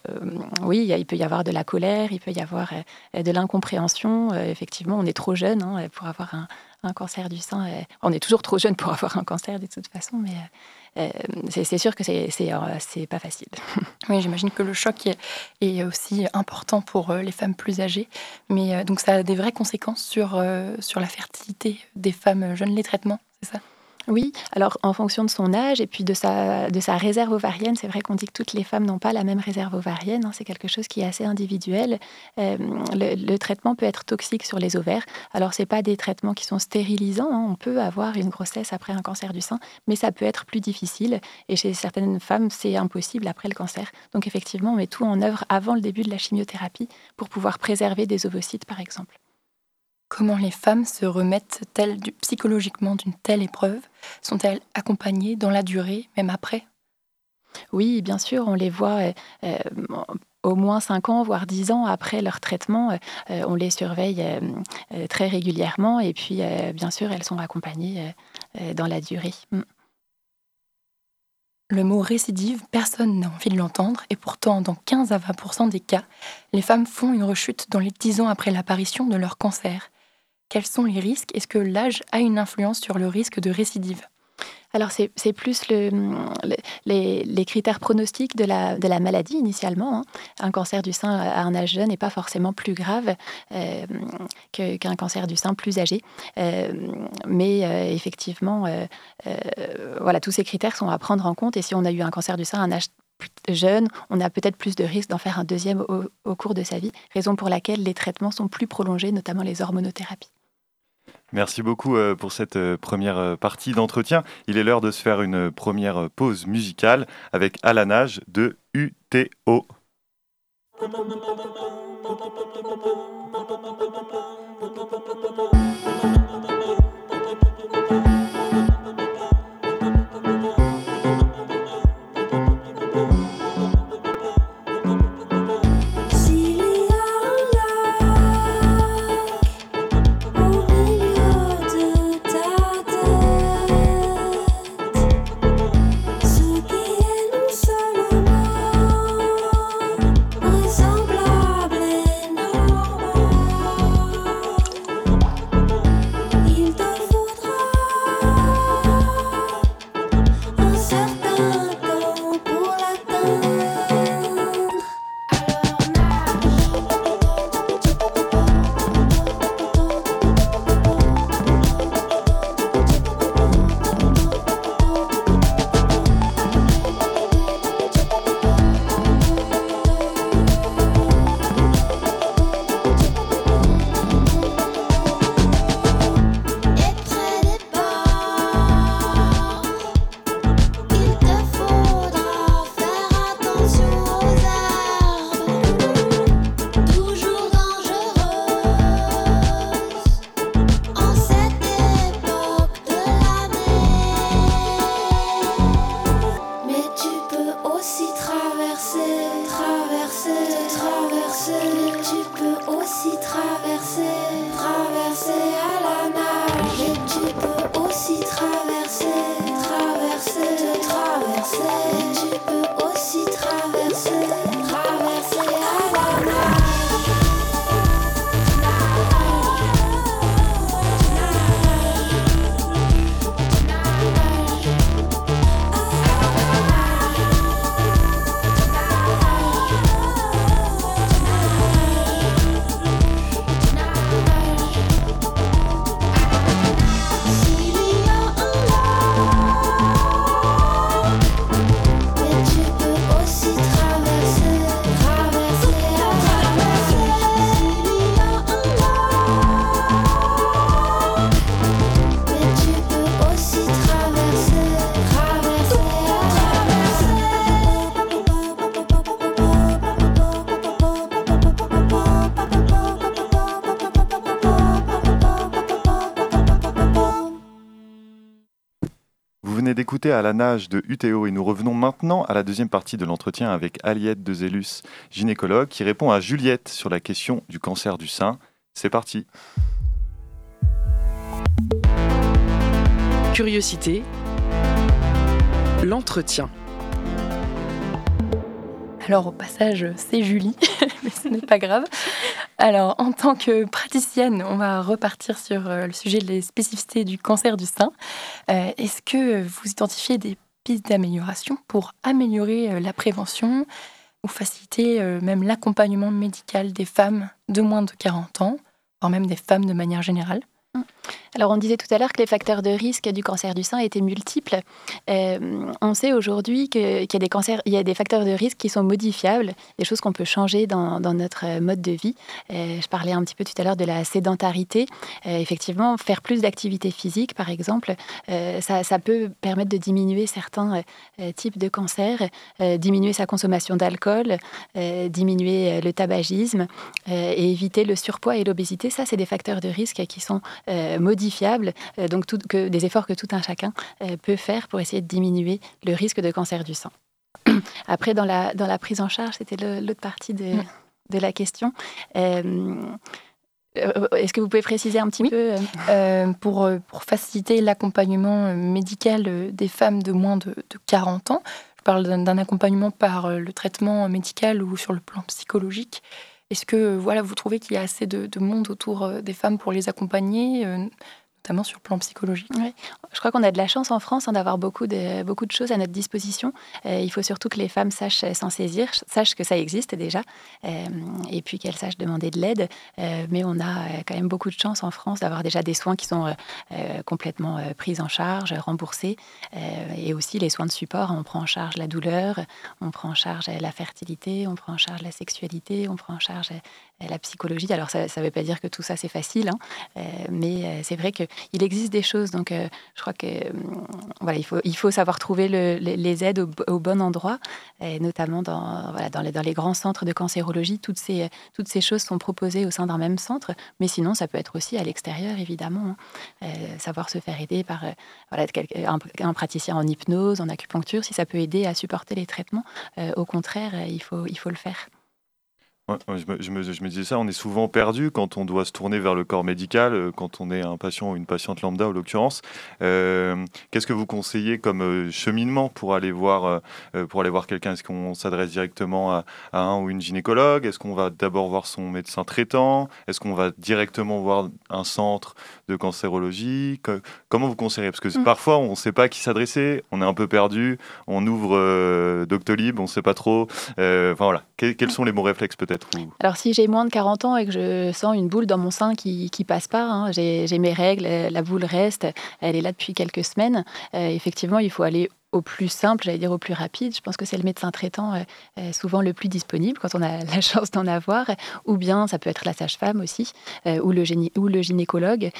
oui, 0.62 0.90
il 0.96 1.04
peut 1.04 1.16
y 1.16 1.22
avoir 1.22 1.44
de 1.44 1.50
la 1.50 1.64
colère, 1.64 2.10
il 2.12 2.20
peut 2.20 2.30
y 2.30 2.40
avoir 2.40 2.72
de 3.12 3.30
l'incompréhension. 3.30 4.32
effectivement, 4.32 4.98
on 4.98 5.04
est 5.04 5.12
trop 5.12 5.34
jeune 5.34 5.62
hein, 5.62 5.88
pour 5.92 6.06
avoir 6.06 6.34
un, 6.34 6.48
cancer 6.94 7.28
du 7.28 7.36
sein. 7.36 7.66
on 8.02 8.12
est 8.12 8.20
toujours 8.20 8.40
trop 8.40 8.56
jeune 8.56 8.74
pour 8.74 8.90
avoir 8.92 9.18
un 9.18 9.24
cancer 9.24 9.60
de 9.60 9.66
toute 9.66 9.88
façon, 9.88 10.16
mais 10.16 11.10
c'est 11.50 11.76
sûr 11.76 11.94
que 11.94 12.02
c'est 12.02 13.06
pas 13.10 13.18
facile. 13.18 13.48
Oui, 14.08 14.22
j'imagine 14.22 14.50
que 14.50 14.62
le 14.62 14.72
choc 14.72 15.06
est, 15.06 15.18
est, 15.60 15.84
aussi 15.84 16.26
important 16.32 16.80
pour 16.80 17.12
les 17.12 17.32
femmes 17.32 17.54
plus 17.54 17.80
âgées, 17.80 18.08
mais 18.48 18.84
donc 18.84 19.00
ça 19.00 19.16
a 19.16 19.22
des 19.22 19.34
vraies 19.34 19.52
conséquences 19.52 20.02
sur, 20.02 20.42
sur 20.78 21.00
la 21.00 21.06
fertilité 21.06 21.78
des 21.94 22.12
femmes 22.12 22.54
jeunes, 22.54 22.74
les 22.74 22.84
traitements, 22.84 23.20
c'est 23.42 23.52
ça? 23.52 23.60
Oui, 24.08 24.32
alors 24.52 24.78
en 24.82 24.94
fonction 24.94 25.22
de 25.22 25.30
son 25.30 25.52
âge 25.52 25.82
et 25.82 25.86
puis 25.86 26.02
de 26.02 26.14
sa, 26.14 26.70
de 26.70 26.80
sa 26.80 26.96
réserve 26.96 27.32
ovarienne, 27.32 27.76
c'est 27.76 27.88
vrai 27.88 28.00
qu'on 28.00 28.14
dit 28.14 28.24
que 28.24 28.32
toutes 28.32 28.54
les 28.54 28.64
femmes 28.64 28.86
n'ont 28.86 28.98
pas 28.98 29.12
la 29.12 29.22
même 29.22 29.38
réserve 29.38 29.74
ovarienne, 29.74 30.24
hein, 30.24 30.30
c'est 30.32 30.44
quelque 30.44 30.66
chose 30.66 30.88
qui 30.88 31.02
est 31.02 31.04
assez 31.04 31.26
individuel. 31.26 31.98
Euh, 32.38 32.56
le, 32.94 33.36
traitement 33.36 33.74
peut 33.74 33.86
être 33.86 34.04
toxique 34.04 34.44
sur 34.44 34.58
les 34.58 34.76
ovaires. 34.76 35.04
Alors 35.32 35.52
ce 35.54 35.62
pas 35.62 35.82
des 35.82 35.96
traitements 35.98 36.32
qui 36.32 36.46
sont 36.46 36.58
stérilisants, 36.58 37.30
hein. 37.30 37.46
on 37.50 37.54
peut 37.54 37.80
avoir 37.80 38.16
une 38.16 38.30
grossesse 38.30 38.72
après 38.72 38.94
un 38.94 39.02
cancer 39.02 39.34
du 39.34 39.42
sein, 39.42 39.60
mais 39.86 39.96
ça 39.96 40.10
peut 40.10 40.24
être 40.24 40.46
plus 40.46 40.60
difficile 40.60 41.20
et 41.48 41.56
chez 41.56 41.74
certaines 41.74 42.18
femmes 42.18 42.48
c'est 42.50 42.76
impossible 42.76 43.28
après 43.28 43.48
le 43.48 43.54
cancer. 43.54 43.92
Donc 44.14 44.26
effectivement 44.26 44.72
on 44.72 44.76
met 44.76 44.86
tout 44.86 45.04
en 45.04 45.20
œuvre 45.20 45.44
avant 45.50 45.74
le 45.74 45.82
début 45.82 46.02
de 46.02 46.10
la 46.10 46.18
chimiothérapie 46.18 46.88
pour 47.16 47.28
pouvoir 47.28 47.58
préserver 47.58 48.06
des 48.06 48.24
ovocytes 48.24 48.64
par 48.64 48.80
exemple. 48.80 49.18
Comment 50.08 50.36
les 50.36 50.50
femmes 50.50 50.84
se 50.84 51.04
remettent-elles 51.04 51.98
psychologiquement 52.22 52.96
d'une 52.96 53.14
telle 53.14 53.42
épreuve? 53.42 53.80
Sont-elles 54.22 54.60
accompagnées 54.74 55.36
dans 55.36 55.50
la 55.50 55.62
durée, 55.62 56.08
même 56.16 56.30
après? 56.30 56.66
Oui, 57.72 58.02
bien 58.02 58.18
sûr, 58.18 58.46
on 58.46 58.54
les 58.54 58.70
voit 58.70 59.00
euh, 59.00 59.12
euh, 59.44 59.58
au 60.42 60.54
moins 60.54 60.80
5 60.80 61.08
ans, 61.08 61.22
voire 61.22 61.46
10 61.46 61.70
ans 61.72 61.84
après 61.84 62.22
leur 62.22 62.40
traitement. 62.40 62.92
Euh, 63.30 63.44
on 63.46 63.54
les 63.54 63.70
surveille 63.70 64.24
très 65.10 65.28
régulièrement 65.28 66.00
et 66.00 66.14
puis, 66.14 66.40
bien 66.74 66.90
sûr, 66.90 67.12
elles 67.12 67.24
sont 67.24 67.38
accompagnées 67.38 68.14
dans 68.74 68.86
la 68.86 69.00
durée. 69.00 69.34
Mm. 69.50 69.62
Le 71.70 71.84
mot 71.84 72.00
récidive, 72.00 72.62
personne 72.70 73.20
n'a 73.20 73.28
envie 73.28 73.50
de 73.50 73.58
l'entendre, 73.58 74.02
et 74.08 74.16
pourtant, 74.16 74.62
dans 74.62 74.74
15 74.74 75.12
à 75.12 75.18
20% 75.18 75.68
des 75.68 75.80
cas, 75.80 76.02
les 76.54 76.62
femmes 76.62 76.86
font 76.86 77.12
une 77.12 77.22
rechute 77.22 77.66
dans 77.68 77.78
les 77.78 77.90
10 77.90 78.22
ans 78.22 78.28
après 78.28 78.50
l'apparition 78.50 79.06
de 79.06 79.16
leur 79.16 79.36
cancer. 79.36 79.90
Quels 80.48 80.66
sont 80.66 80.84
les 80.84 81.00
risques? 81.00 81.34
Est-ce 81.34 81.46
que 81.46 81.58
l'âge 81.58 82.02
a 82.10 82.20
une 82.20 82.38
influence 82.38 82.80
sur 82.80 82.98
le 82.98 83.06
risque 83.06 83.40
de 83.40 83.50
récidive? 83.50 84.02
Alors, 84.74 84.90
c'est 84.90 85.32
plus 85.32 85.68
les, 85.68 87.44
critères 87.46 87.80
pronostiques 87.80 88.36
de 88.36 88.44
la, 88.44 89.00
maladie 89.00 89.34
initialement. 89.34 89.98
Hein. 89.98 90.02
Un 90.40 90.50
cancer 90.50 90.82
du 90.82 90.92
sein 90.92 91.10
à 91.10 91.42
un 91.42 91.54
âge 91.54 91.72
jeune 91.72 91.88
n'est 91.88 91.96
pas 91.96 92.10
forcément 92.10 92.52
plus 92.52 92.74
grave 92.74 93.14
euh, 93.52 93.86
qu'un 94.52 94.96
cancer 94.96 95.26
du 95.26 95.36
sein 95.36 95.54
plus 95.54 95.78
âgé. 95.78 96.02
Euh, 96.36 96.72
mais 97.26 97.64
euh, 97.64 97.90
effectivement, 97.90 98.66
voilà, 100.00 100.20
tous 100.20 100.32
ces 100.32 100.44
critères 100.44 100.76
sont 100.76 100.88
à 100.88 100.98
prendre 100.98 101.24
en 101.26 101.34
compte. 101.34 101.56
Et 101.56 101.62
si 101.62 101.74
on 101.74 101.84
a 101.84 101.90
eu 101.90 102.02
un 102.02 102.10
cancer 102.10 102.36
du 102.36 102.44
sein 102.44 102.58
à 102.58 102.62
un 102.62 102.72
âge 102.72 102.88
jeune, 103.48 103.88
on 104.10 104.20
a 104.20 104.30
peut-être 104.30 104.56
plus 104.56 104.76
de 104.76 104.84
risques 104.84 105.10
d'en 105.10 105.18
faire 105.18 105.38
un 105.38 105.44
deuxième 105.44 105.84
au 106.24 106.36
cours 106.36 106.54
de 106.54 106.62
sa 106.62 106.78
vie, 106.78 106.92
raison 107.14 107.36
pour 107.36 107.48
laquelle 107.48 107.82
les 107.82 107.94
traitements 107.94 108.30
sont 108.30 108.48
plus 108.48 108.66
prolongés, 108.66 109.12
notamment 109.12 109.42
les 109.42 109.62
hormonothérapies. 109.62 110.30
Merci 111.32 111.62
beaucoup 111.62 111.96
euh, 111.96 112.14
pour 112.14 112.32
cette 112.32 112.56
euh, 112.56 112.78
première 112.78 113.18
euh, 113.18 113.36
partie 113.36 113.72
d'entretien. 113.72 114.24
Il 114.46 114.56
est 114.56 114.64
l'heure 114.64 114.80
de 114.80 114.90
se 114.90 115.02
faire 115.02 115.20
une 115.20 115.50
première 115.50 116.08
pause 116.10 116.46
musicale 116.46 117.06
avec 117.32 117.58
Alanage 117.62 118.20
de 118.28 118.56
UTO. 118.72 119.66
À 280.06 280.22
la 280.22 280.32
nage 280.32 280.68
de 280.68 280.82
UTO 280.88 281.26
et 281.26 281.30
nous 281.30 281.42
revenons 281.42 281.74
maintenant 281.74 282.22
à 282.24 282.34
la 282.34 282.42
deuxième 282.42 282.68
partie 282.68 282.96
de 282.96 283.04
l'entretien 283.04 283.50
avec 283.50 283.78
Aliette 283.82 284.22
Dezellus, 284.22 284.82
gynécologue, 285.10 285.68
qui 285.68 285.82
répond 285.82 286.10
à 286.10 286.20
Juliette 286.20 286.68
sur 286.68 286.88
la 286.88 287.00
question 287.00 287.42
du 287.48 287.58
cancer 287.58 287.98
du 287.98 288.06
sein. 288.06 288.38
C'est 288.74 288.90
parti. 288.90 289.26
Curiosité. 293.34 294.02
L'entretien. 295.82 296.48
Alors 299.08 299.28
au 299.28 299.32
passage, 299.32 299.86
c'est 299.96 300.22
Julie, 300.22 300.54
mais 301.02 301.08
ce 301.08 301.28
n'est 301.28 301.40
pas 301.40 301.58
grave. 301.58 301.84
Alors 302.58 302.94
en 302.98 303.12
tant 303.12 303.36
que 303.36 303.64
praticienne, 303.64 304.44
on 304.46 304.58
va 304.58 304.82
repartir 304.82 305.38
sur 305.38 305.66
euh, 305.66 305.86
le 305.86 305.94
sujet 305.94 306.18
des 306.18 306.42
spécificités 306.42 307.06
du 307.06 307.16
cancer 307.16 307.56
du 307.56 307.64
sein. 307.64 307.90
Euh, 308.50 308.70
est-ce 308.76 309.00
que 309.00 309.42
vous 309.42 309.70
identifiez 309.70 310.18
des 310.18 310.36
pistes 310.62 310.90
d'amélioration 310.90 311.56
pour 311.68 311.94
améliorer 312.02 312.70
euh, 312.70 312.80
la 312.80 312.92
prévention 312.92 313.64
ou 314.24 314.28
faciliter 314.28 315.00
même 315.22 315.42
l'accompagnement 315.42 316.10
médical 316.10 316.74
des 316.74 316.84
femmes 316.84 317.30
de 317.48 317.62
moins 317.62 317.82
de 317.82 317.92
40 317.92 318.42
ans, 318.42 318.56
voire 319.00 319.10
même 319.10 319.26
des 319.26 319.36
femmes 319.36 319.64
de 319.64 319.72
manière 319.72 320.02
générale? 320.02 320.40
Alors, 321.38 321.52
on 321.52 321.56
disait 321.56 321.76
tout 321.76 321.92
à 321.94 321.98
l'heure 321.98 322.12
que 322.12 322.20
les 322.20 322.26
facteurs 322.26 322.62
de 322.62 322.70
risque 322.70 323.08
du 323.10 323.22
cancer 323.22 323.54
du 323.54 323.62
sein 323.62 323.78
étaient 323.78 324.00
multiples. 324.00 324.60
Euh, 325.08 325.72
on 325.80 325.94
sait 325.94 326.12
aujourd'hui 326.12 326.68
qu'il 326.68 327.06
y 327.12 327.16
a 327.16 327.18
des 327.18 327.28
cancers, 327.28 327.62
il 327.64 327.72
y 327.72 327.76
a 327.76 327.84
des 327.84 327.94
facteurs 327.94 328.24
de 328.24 328.30
risque 328.30 328.56
qui 328.56 328.68
sont 328.68 328.82
modifiables, 328.82 329.52
des 329.78 329.84
choses 329.84 330.00
qu'on 330.00 330.12
peut 330.12 330.24
changer 330.24 330.66
dans, 330.66 330.98
notre 330.98 331.60
mode 331.60 331.80
de 331.80 331.92
vie. 331.92 332.16
Euh, 332.52 332.80
je 332.80 332.88
parlais 332.88 333.12
un 333.12 333.22
petit 333.22 333.34
peu 333.34 333.44
tout 333.44 333.52
à 333.58 333.62
l'heure 333.62 333.76
de 333.76 333.84
la 333.84 334.02
sédentarité. 334.04 334.86
Euh, 335.26 335.38
effectivement, 335.38 335.96
faire 335.96 336.22
plus 336.22 336.40
d'activité 336.40 336.90
physique, 336.90 337.34
par 337.34 337.50
exemple, 337.50 337.94
ça, 338.28 338.82
ça, 338.82 338.98
peut 338.98 339.30
permettre 339.40 339.70
de 339.70 339.76
diminuer 339.76 340.26
certains 340.26 340.82
types 341.36 341.56
de 341.56 341.68
cancers, 341.68 342.28
diminuer 342.78 343.12
sa 343.12 343.26
consommation 343.26 343.76
d'alcool, 343.76 344.38
diminuer 344.74 345.80
le 345.80 345.92
tabagisme 345.92 346.66
et 347.06 347.50
éviter 347.50 347.84
le 347.84 347.96
surpoids 347.96 348.36
et 348.36 348.44
l'obésité. 348.44 348.90
Ça, 348.90 349.06
c'est 349.06 349.16
des 349.16 349.26
facteurs 349.26 349.60
de 349.60 349.68
risque 349.68 350.04
qui 350.06 350.20
sont 350.20 350.40
modifiables 350.98 351.72
euh, 351.98 352.08
donc 352.08 352.26
que, 352.26 352.68
des 352.68 352.84
efforts 352.84 353.06
que 353.06 353.12
tout 353.12 353.28
un 353.32 353.42
chacun 353.42 353.72
euh, 354.02 354.16
peut 354.16 354.36
faire 354.36 354.68
pour 354.68 354.80
essayer 354.80 355.02
de 355.02 355.06
diminuer 355.06 355.60
le 355.84 355.94
risque 355.94 356.20
de 356.20 356.30
cancer 356.30 356.64
du 356.64 356.74
sein. 356.74 356.90
Après, 357.86 358.14
dans 358.14 358.24
la, 358.24 358.54
dans 358.54 358.66
la 358.66 358.78
prise 358.78 359.00
en 359.00 359.08
charge, 359.08 359.36
c'était 359.38 359.56
l'autre 359.80 360.00
partie 360.00 360.34
de, 360.34 360.54
mm. 360.54 360.64
de, 361.10 361.18
la 361.18 361.32
question. 361.32 361.72
Euh, 362.16 362.74
est-ce 363.74 364.32
que 364.32 364.40
vous 364.40 364.48
pouvez 364.48 364.62
préciser 364.62 364.98
un 364.98 365.08
petit 365.08 365.28
peu 365.28 365.54
pour, 366.40 366.68
pour, 366.88 367.04
faciliter 367.04 367.60
l'accompagnement 367.60 368.52
médical 368.54 369.54
des 369.54 369.68
femmes 369.68 370.02
de 370.02 370.10
moins 370.10 370.36
de, 370.36 370.52
40 370.86 371.30
ans, 371.30 371.42
je 371.76 371.82
parle 371.84 372.02
d'un 372.02 372.38
accompagnement 372.38 372.90
par 372.90 373.30
le 373.30 373.52
traitement 373.52 374.08
médical 374.08 374.64
ou 374.64 374.76
sur 374.76 374.92
le 374.92 374.98
plan 374.98 375.22
psychologique. 375.28 376.02
Est-ce 376.50 376.64
que 376.64 376.96
voilà, 376.96 377.22
vous 377.22 377.34
trouvez 377.34 377.58
qu'il 377.58 377.74
y 377.74 377.76
a 377.76 377.82
assez 377.82 378.06
de, 378.06 378.26
de 378.26 378.40
monde 378.40 378.70
autour 378.70 379.22
des 379.22 379.34
femmes 379.34 379.58
pour 379.58 379.72
les 379.72 379.88
accompagner 379.88 380.64
sur 381.62 381.78
le 381.78 381.82
plan 381.82 381.98
psychologique. 381.98 382.50
Je 383.12 383.18
crois 383.18 383.30
qu'on 383.30 383.42
a 383.42 383.50
de 383.50 383.58
la 383.58 383.66
chance 383.66 383.90
en 383.90 384.00
France 384.00 384.28
hein, 384.28 384.32
d'avoir 384.32 384.58
beaucoup 384.58 384.86
de, 384.86 385.22
beaucoup 385.22 385.46
de 385.46 385.52
choses 385.52 385.72
à 385.72 385.76
notre 385.76 385.92
disposition. 385.92 386.52
Euh, 386.86 387.00
il 387.00 387.10
faut 387.10 387.22
surtout 387.22 387.48
que 387.48 387.58
les 387.58 387.68
femmes 387.68 387.90
sachent 387.90 388.24
s'en 388.32 388.50
saisir, 388.50 388.88
sachent 389.06 389.34
que 389.34 389.44
ça 389.44 389.56
existe 389.56 389.94
déjà, 389.94 390.22
euh, 390.64 390.86
et 391.30 391.42
puis 391.42 391.58
qu'elles 391.58 391.76
sachent 391.76 391.98
demander 391.98 392.30
de 392.30 392.38
l'aide. 392.38 392.68
Euh, 392.98 393.26
mais 393.30 393.44
on 393.44 393.58
a 393.60 394.02
quand 394.06 394.14
même 394.14 394.28
beaucoup 394.28 394.50
de 394.50 394.58
chance 394.58 394.82
en 394.82 394.90
France 394.90 395.20
d'avoir 395.20 395.42
déjà 395.42 395.62
des 395.62 395.74
soins 395.74 395.96
qui 395.96 396.06
sont 396.06 396.34
complètement 397.04 397.58
pris 397.76 398.00
en 398.00 398.08
charge, 398.08 398.52
remboursés, 398.52 399.16
et 399.96 400.14
aussi 400.14 400.38
les 400.38 400.50
soins 400.50 400.66
de 400.66 400.70
support. 400.70 401.14
On 401.16 401.22
prend 401.22 401.40
en 401.40 401.46
charge 401.46 401.76
la 401.76 401.86
douleur, 401.86 402.40
on 402.80 402.90
prend 402.90 403.10
en 403.10 403.14
charge 403.14 403.46
la 403.48 403.72
fertilité, 403.72 404.46
on 404.46 404.54
prend 404.54 404.74
en 404.74 404.78
charge 404.78 405.02
la 405.02 405.10
sexualité, 405.10 405.88
on 405.88 405.96
prend 405.96 406.14
en 406.14 406.18
charge 406.18 406.50
la 407.00 407.18
psychologie. 407.18 407.72
Alors 407.72 407.90
ça 407.90 408.04
ne 408.04 408.22
veut 408.22 408.30
pas 408.30 408.42
dire 408.42 408.60
que 408.60 408.66
tout 408.66 408.82
ça 408.82 408.96
c'est 408.96 409.08
facile, 409.08 409.50
hein, 409.50 410.02
mais 410.30 410.82
c'est 410.82 410.96
vrai 410.96 411.12
que 411.12 411.24
il 411.52 411.62
existe 411.62 411.92
des 411.92 412.02
choses. 412.02 412.30
Donc, 412.30 412.52
euh, 412.52 412.68
je 412.94 413.00
crois 413.00 413.12
que 413.12 413.26
euh, 413.26 413.50
voilà, 414.20 414.38
il 414.64 414.76
faut, 414.76 414.90
savoir 414.90 415.18
trouver 415.18 415.48
les, 415.48 416.24
aides 416.24 416.46
au, 416.66 416.78
bon 416.78 417.00
endroit, 417.00 417.38
et 417.80 418.00
notamment 418.00 418.42
dans, 418.42 418.94
les, 419.44 419.54
grands 419.54 419.74
centres 419.74 420.04
de 420.04 420.12
cancérologie. 420.12 420.78
Toutes 420.78 420.98
ces, 420.98 421.30
choses 421.80 422.02
sont 422.02 422.18
proposées 422.18 422.66
au 422.66 422.70
sein 422.70 422.86
d'un 422.86 422.98
même 422.98 423.18
centre, 423.18 423.52
mais 423.80 423.88
sinon, 423.88 424.14
ça 424.14 424.28
peut 424.28 424.38
être 424.38 424.56
aussi 424.56 424.76
à 424.76 424.82
l'extérieur, 424.82 425.38
évidemment. 425.38 425.90
Hein. 425.90 425.96
Euh, 426.42 426.78
savoir 426.78 427.10
se 427.10 427.18
faire 427.18 427.40
aider 427.40 427.64
par 427.64 427.84
un, 428.32 429.32
praticien 429.34 429.76
en 429.76 429.86
hypnose, 429.86 430.40
en 430.40 430.48
acupuncture, 430.48 431.04
si 431.04 431.14
ça 431.14 431.26
peut 431.26 431.38
aider 431.38 431.66
à 431.66 431.74
supporter 431.74 432.14
les 432.14 432.26
traitements, 432.26 432.64
au 433.16 433.24
contraire, 433.24 433.86
il 433.86 434.02
faut 434.02 434.50
le 434.50 434.56
faire 434.56 434.88
je, 435.88 436.50
me, 436.50 436.88
disais 436.88 437.04
ça, 437.04 437.18
on 437.18 437.26
est 437.28 437.32
souvent 437.32 437.66
perdu 437.68 438.10
quand 438.10 438.36
on 438.36 438.44
doit 438.44 438.66
se 438.66 438.72
tourner 438.72 438.98
vers 438.98 439.14
le 439.14 439.24
corps 439.24 439.44
médical, 439.44 439.94
euh, 439.94 440.12
quand 440.14 440.40
on 440.40 440.50
est 440.50 440.60
un 440.60 440.76
patient 440.76 441.12
ou 441.12 441.16
une 441.16 441.24
patiente 441.24 441.62
lambda, 441.62 441.88
en 441.88 441.92
l'occurrence. 441.92 442.42
Euh, 442.82 443.46
qu'est-ce 443.70 443.86
que 443.86 443.94
vous 443.94 444.04
conseillez 444.04 444.58
comme 444.58 444.82
euh, 444.82 445.10
cheminement 445.10 445.70
pour 445.70 445.94
aller 445.94 446.12
voir, 446.12 446.60
pour 447.08 447.22
aller 447.22 447.30
voir 447.30 447.46
quelqu'un? 447.46 447.72
Est-ce 447.72 447.82
qu'on 447.82 448.14
s'adresse 448.14 448.50
directement 448.50 449.12
à, 449.12 449.24
un 449.52 449.80
ou 449.80 449.88
une 449.88 450.00
gynécologue? 450.00 450.66
Est-ce 450.66 450.78
qu'on 450.78 450.94
va 450.94 451.10
d'abord 451.10 451.48
voir 451.48 451.66
son 451.66 451.88
médecin 451.88 452.24
traitant? 452.24 452.88
Est-ce 453.06 453.20
qu'on 453.20 453.34
va 453.34 453.52
directement 453.56 454.20
voir 454.20 454.48
un 454.68 454.84
centre 454.84 455.34
de 455.68 455.76
cancérologie? 455.76 456.80
Comment 457.28 457.48
vous 457.48 457.56
conseillez? 457.56 457.90
Parce 457.90 458.00
que 458.00 458.18
mm. 458.18 458.24
parfois, 458.24 458.58
on 458.58 458.70
ne 458.70 458.74
sait 458.74 458.92
pas 458.92 459.08
qui 459.08 459.20
s'adresser, 459.20 459.84
on 459.90 460.02
est 460.02 460.06
un 460.06 460.14
peu 460.14 460.26
perdu, 460.26 460.78
on 461.06 461.26
ouvre 461.26 462.26
Doctolib, 462.26 462.78
on 462.78 462.82
ne 462.82 462.88
sait 462.88 463.02
pas 463.02 463.14
trop. 463.14 463.48
enfin 463.78 464.14
voilà, 464.18 464.42
quels 464.56 464.90
sont 464.90 465.04
les 465.04 465.12
bons 465.12 465.22
réflexes 465.22 465.56
peut-être? 465.56 465.77
Alors, 466.20 466.36
si 466.36 466.52
j'ai 466.52 466.66
moins 466.68 466.84
de 466.84 466.90
40 466.90 467.24
ans 467.24 467.36
et 467.36 467.46
que 467.46 467.52
je 467.52 467.92
sens 467.92 468.16
une 468.16 468.28
boule 468.28 468.46
dans 468.46 468.58
mon 468.58 468.70
sein 468.70 468.94
qui 468.94 469.30
ne 469.38 469.44
passe 469.44 469.68
pas, 469.68 469.84
hein, 469.84 470.12
j'ai 470.12 470.58
mes 470.58 470.72
règles, 470.72 471.06
la 471.30 471.42
boule 471.42 471.64
reste, 471.64 472.06
elle 472.40 472.56
est 472.56 472.60
là 472.60 472.72
depuis 472.72 472.94
quelques 472.94 473.24
semaines, 473.24 473.64
euh, 473.94 474.08
effectivement, 474.08 474.58
il 474.58 474.70
faut 474.70 474.82
aller 474.82 475.08
au 475.30 475.42
plus 475.42 475.68
simple, 475.68 476.04
j'allais 476.04 476.16
dire 476.16 476.32
au 476.32 476.38
plus 476.38 476.54
rapide. 476.54 476.96
Je 476.96 477.02
pense 477.02 477.18
que 477.18 477.26
c'est 477.26 477.36
le 477.36 477.42
médecin 477.42 477.70
traitant 477.70 478.14
euh, 478.14 478.20
euh, 478.58 478.72
souvent 478.72 479.02
le 479.02 479.12
plus 479.12 479.28
disponible 479.28 479.78
quand 479.78 479.94
on 479.94 480.00
a 480.00 480.24
la 480.34 480.40
chance 480.40 480.70
d'en 480.70 480.86
avoir, 480.86 481.26
ou 481.66 481.76
bien 481.76 482.06
ça 482.06 482.18
peut 482.18 482.30
être 482.30 482.46
la 482.46 482.54
sage-femme 482.54 483.00
aussi, 483.00 483.32
ou, 483.66 483.92
le 483.92 484.04
ou 484.38 484.48
le 484.48 484.62
gynécologue 484.62 485.30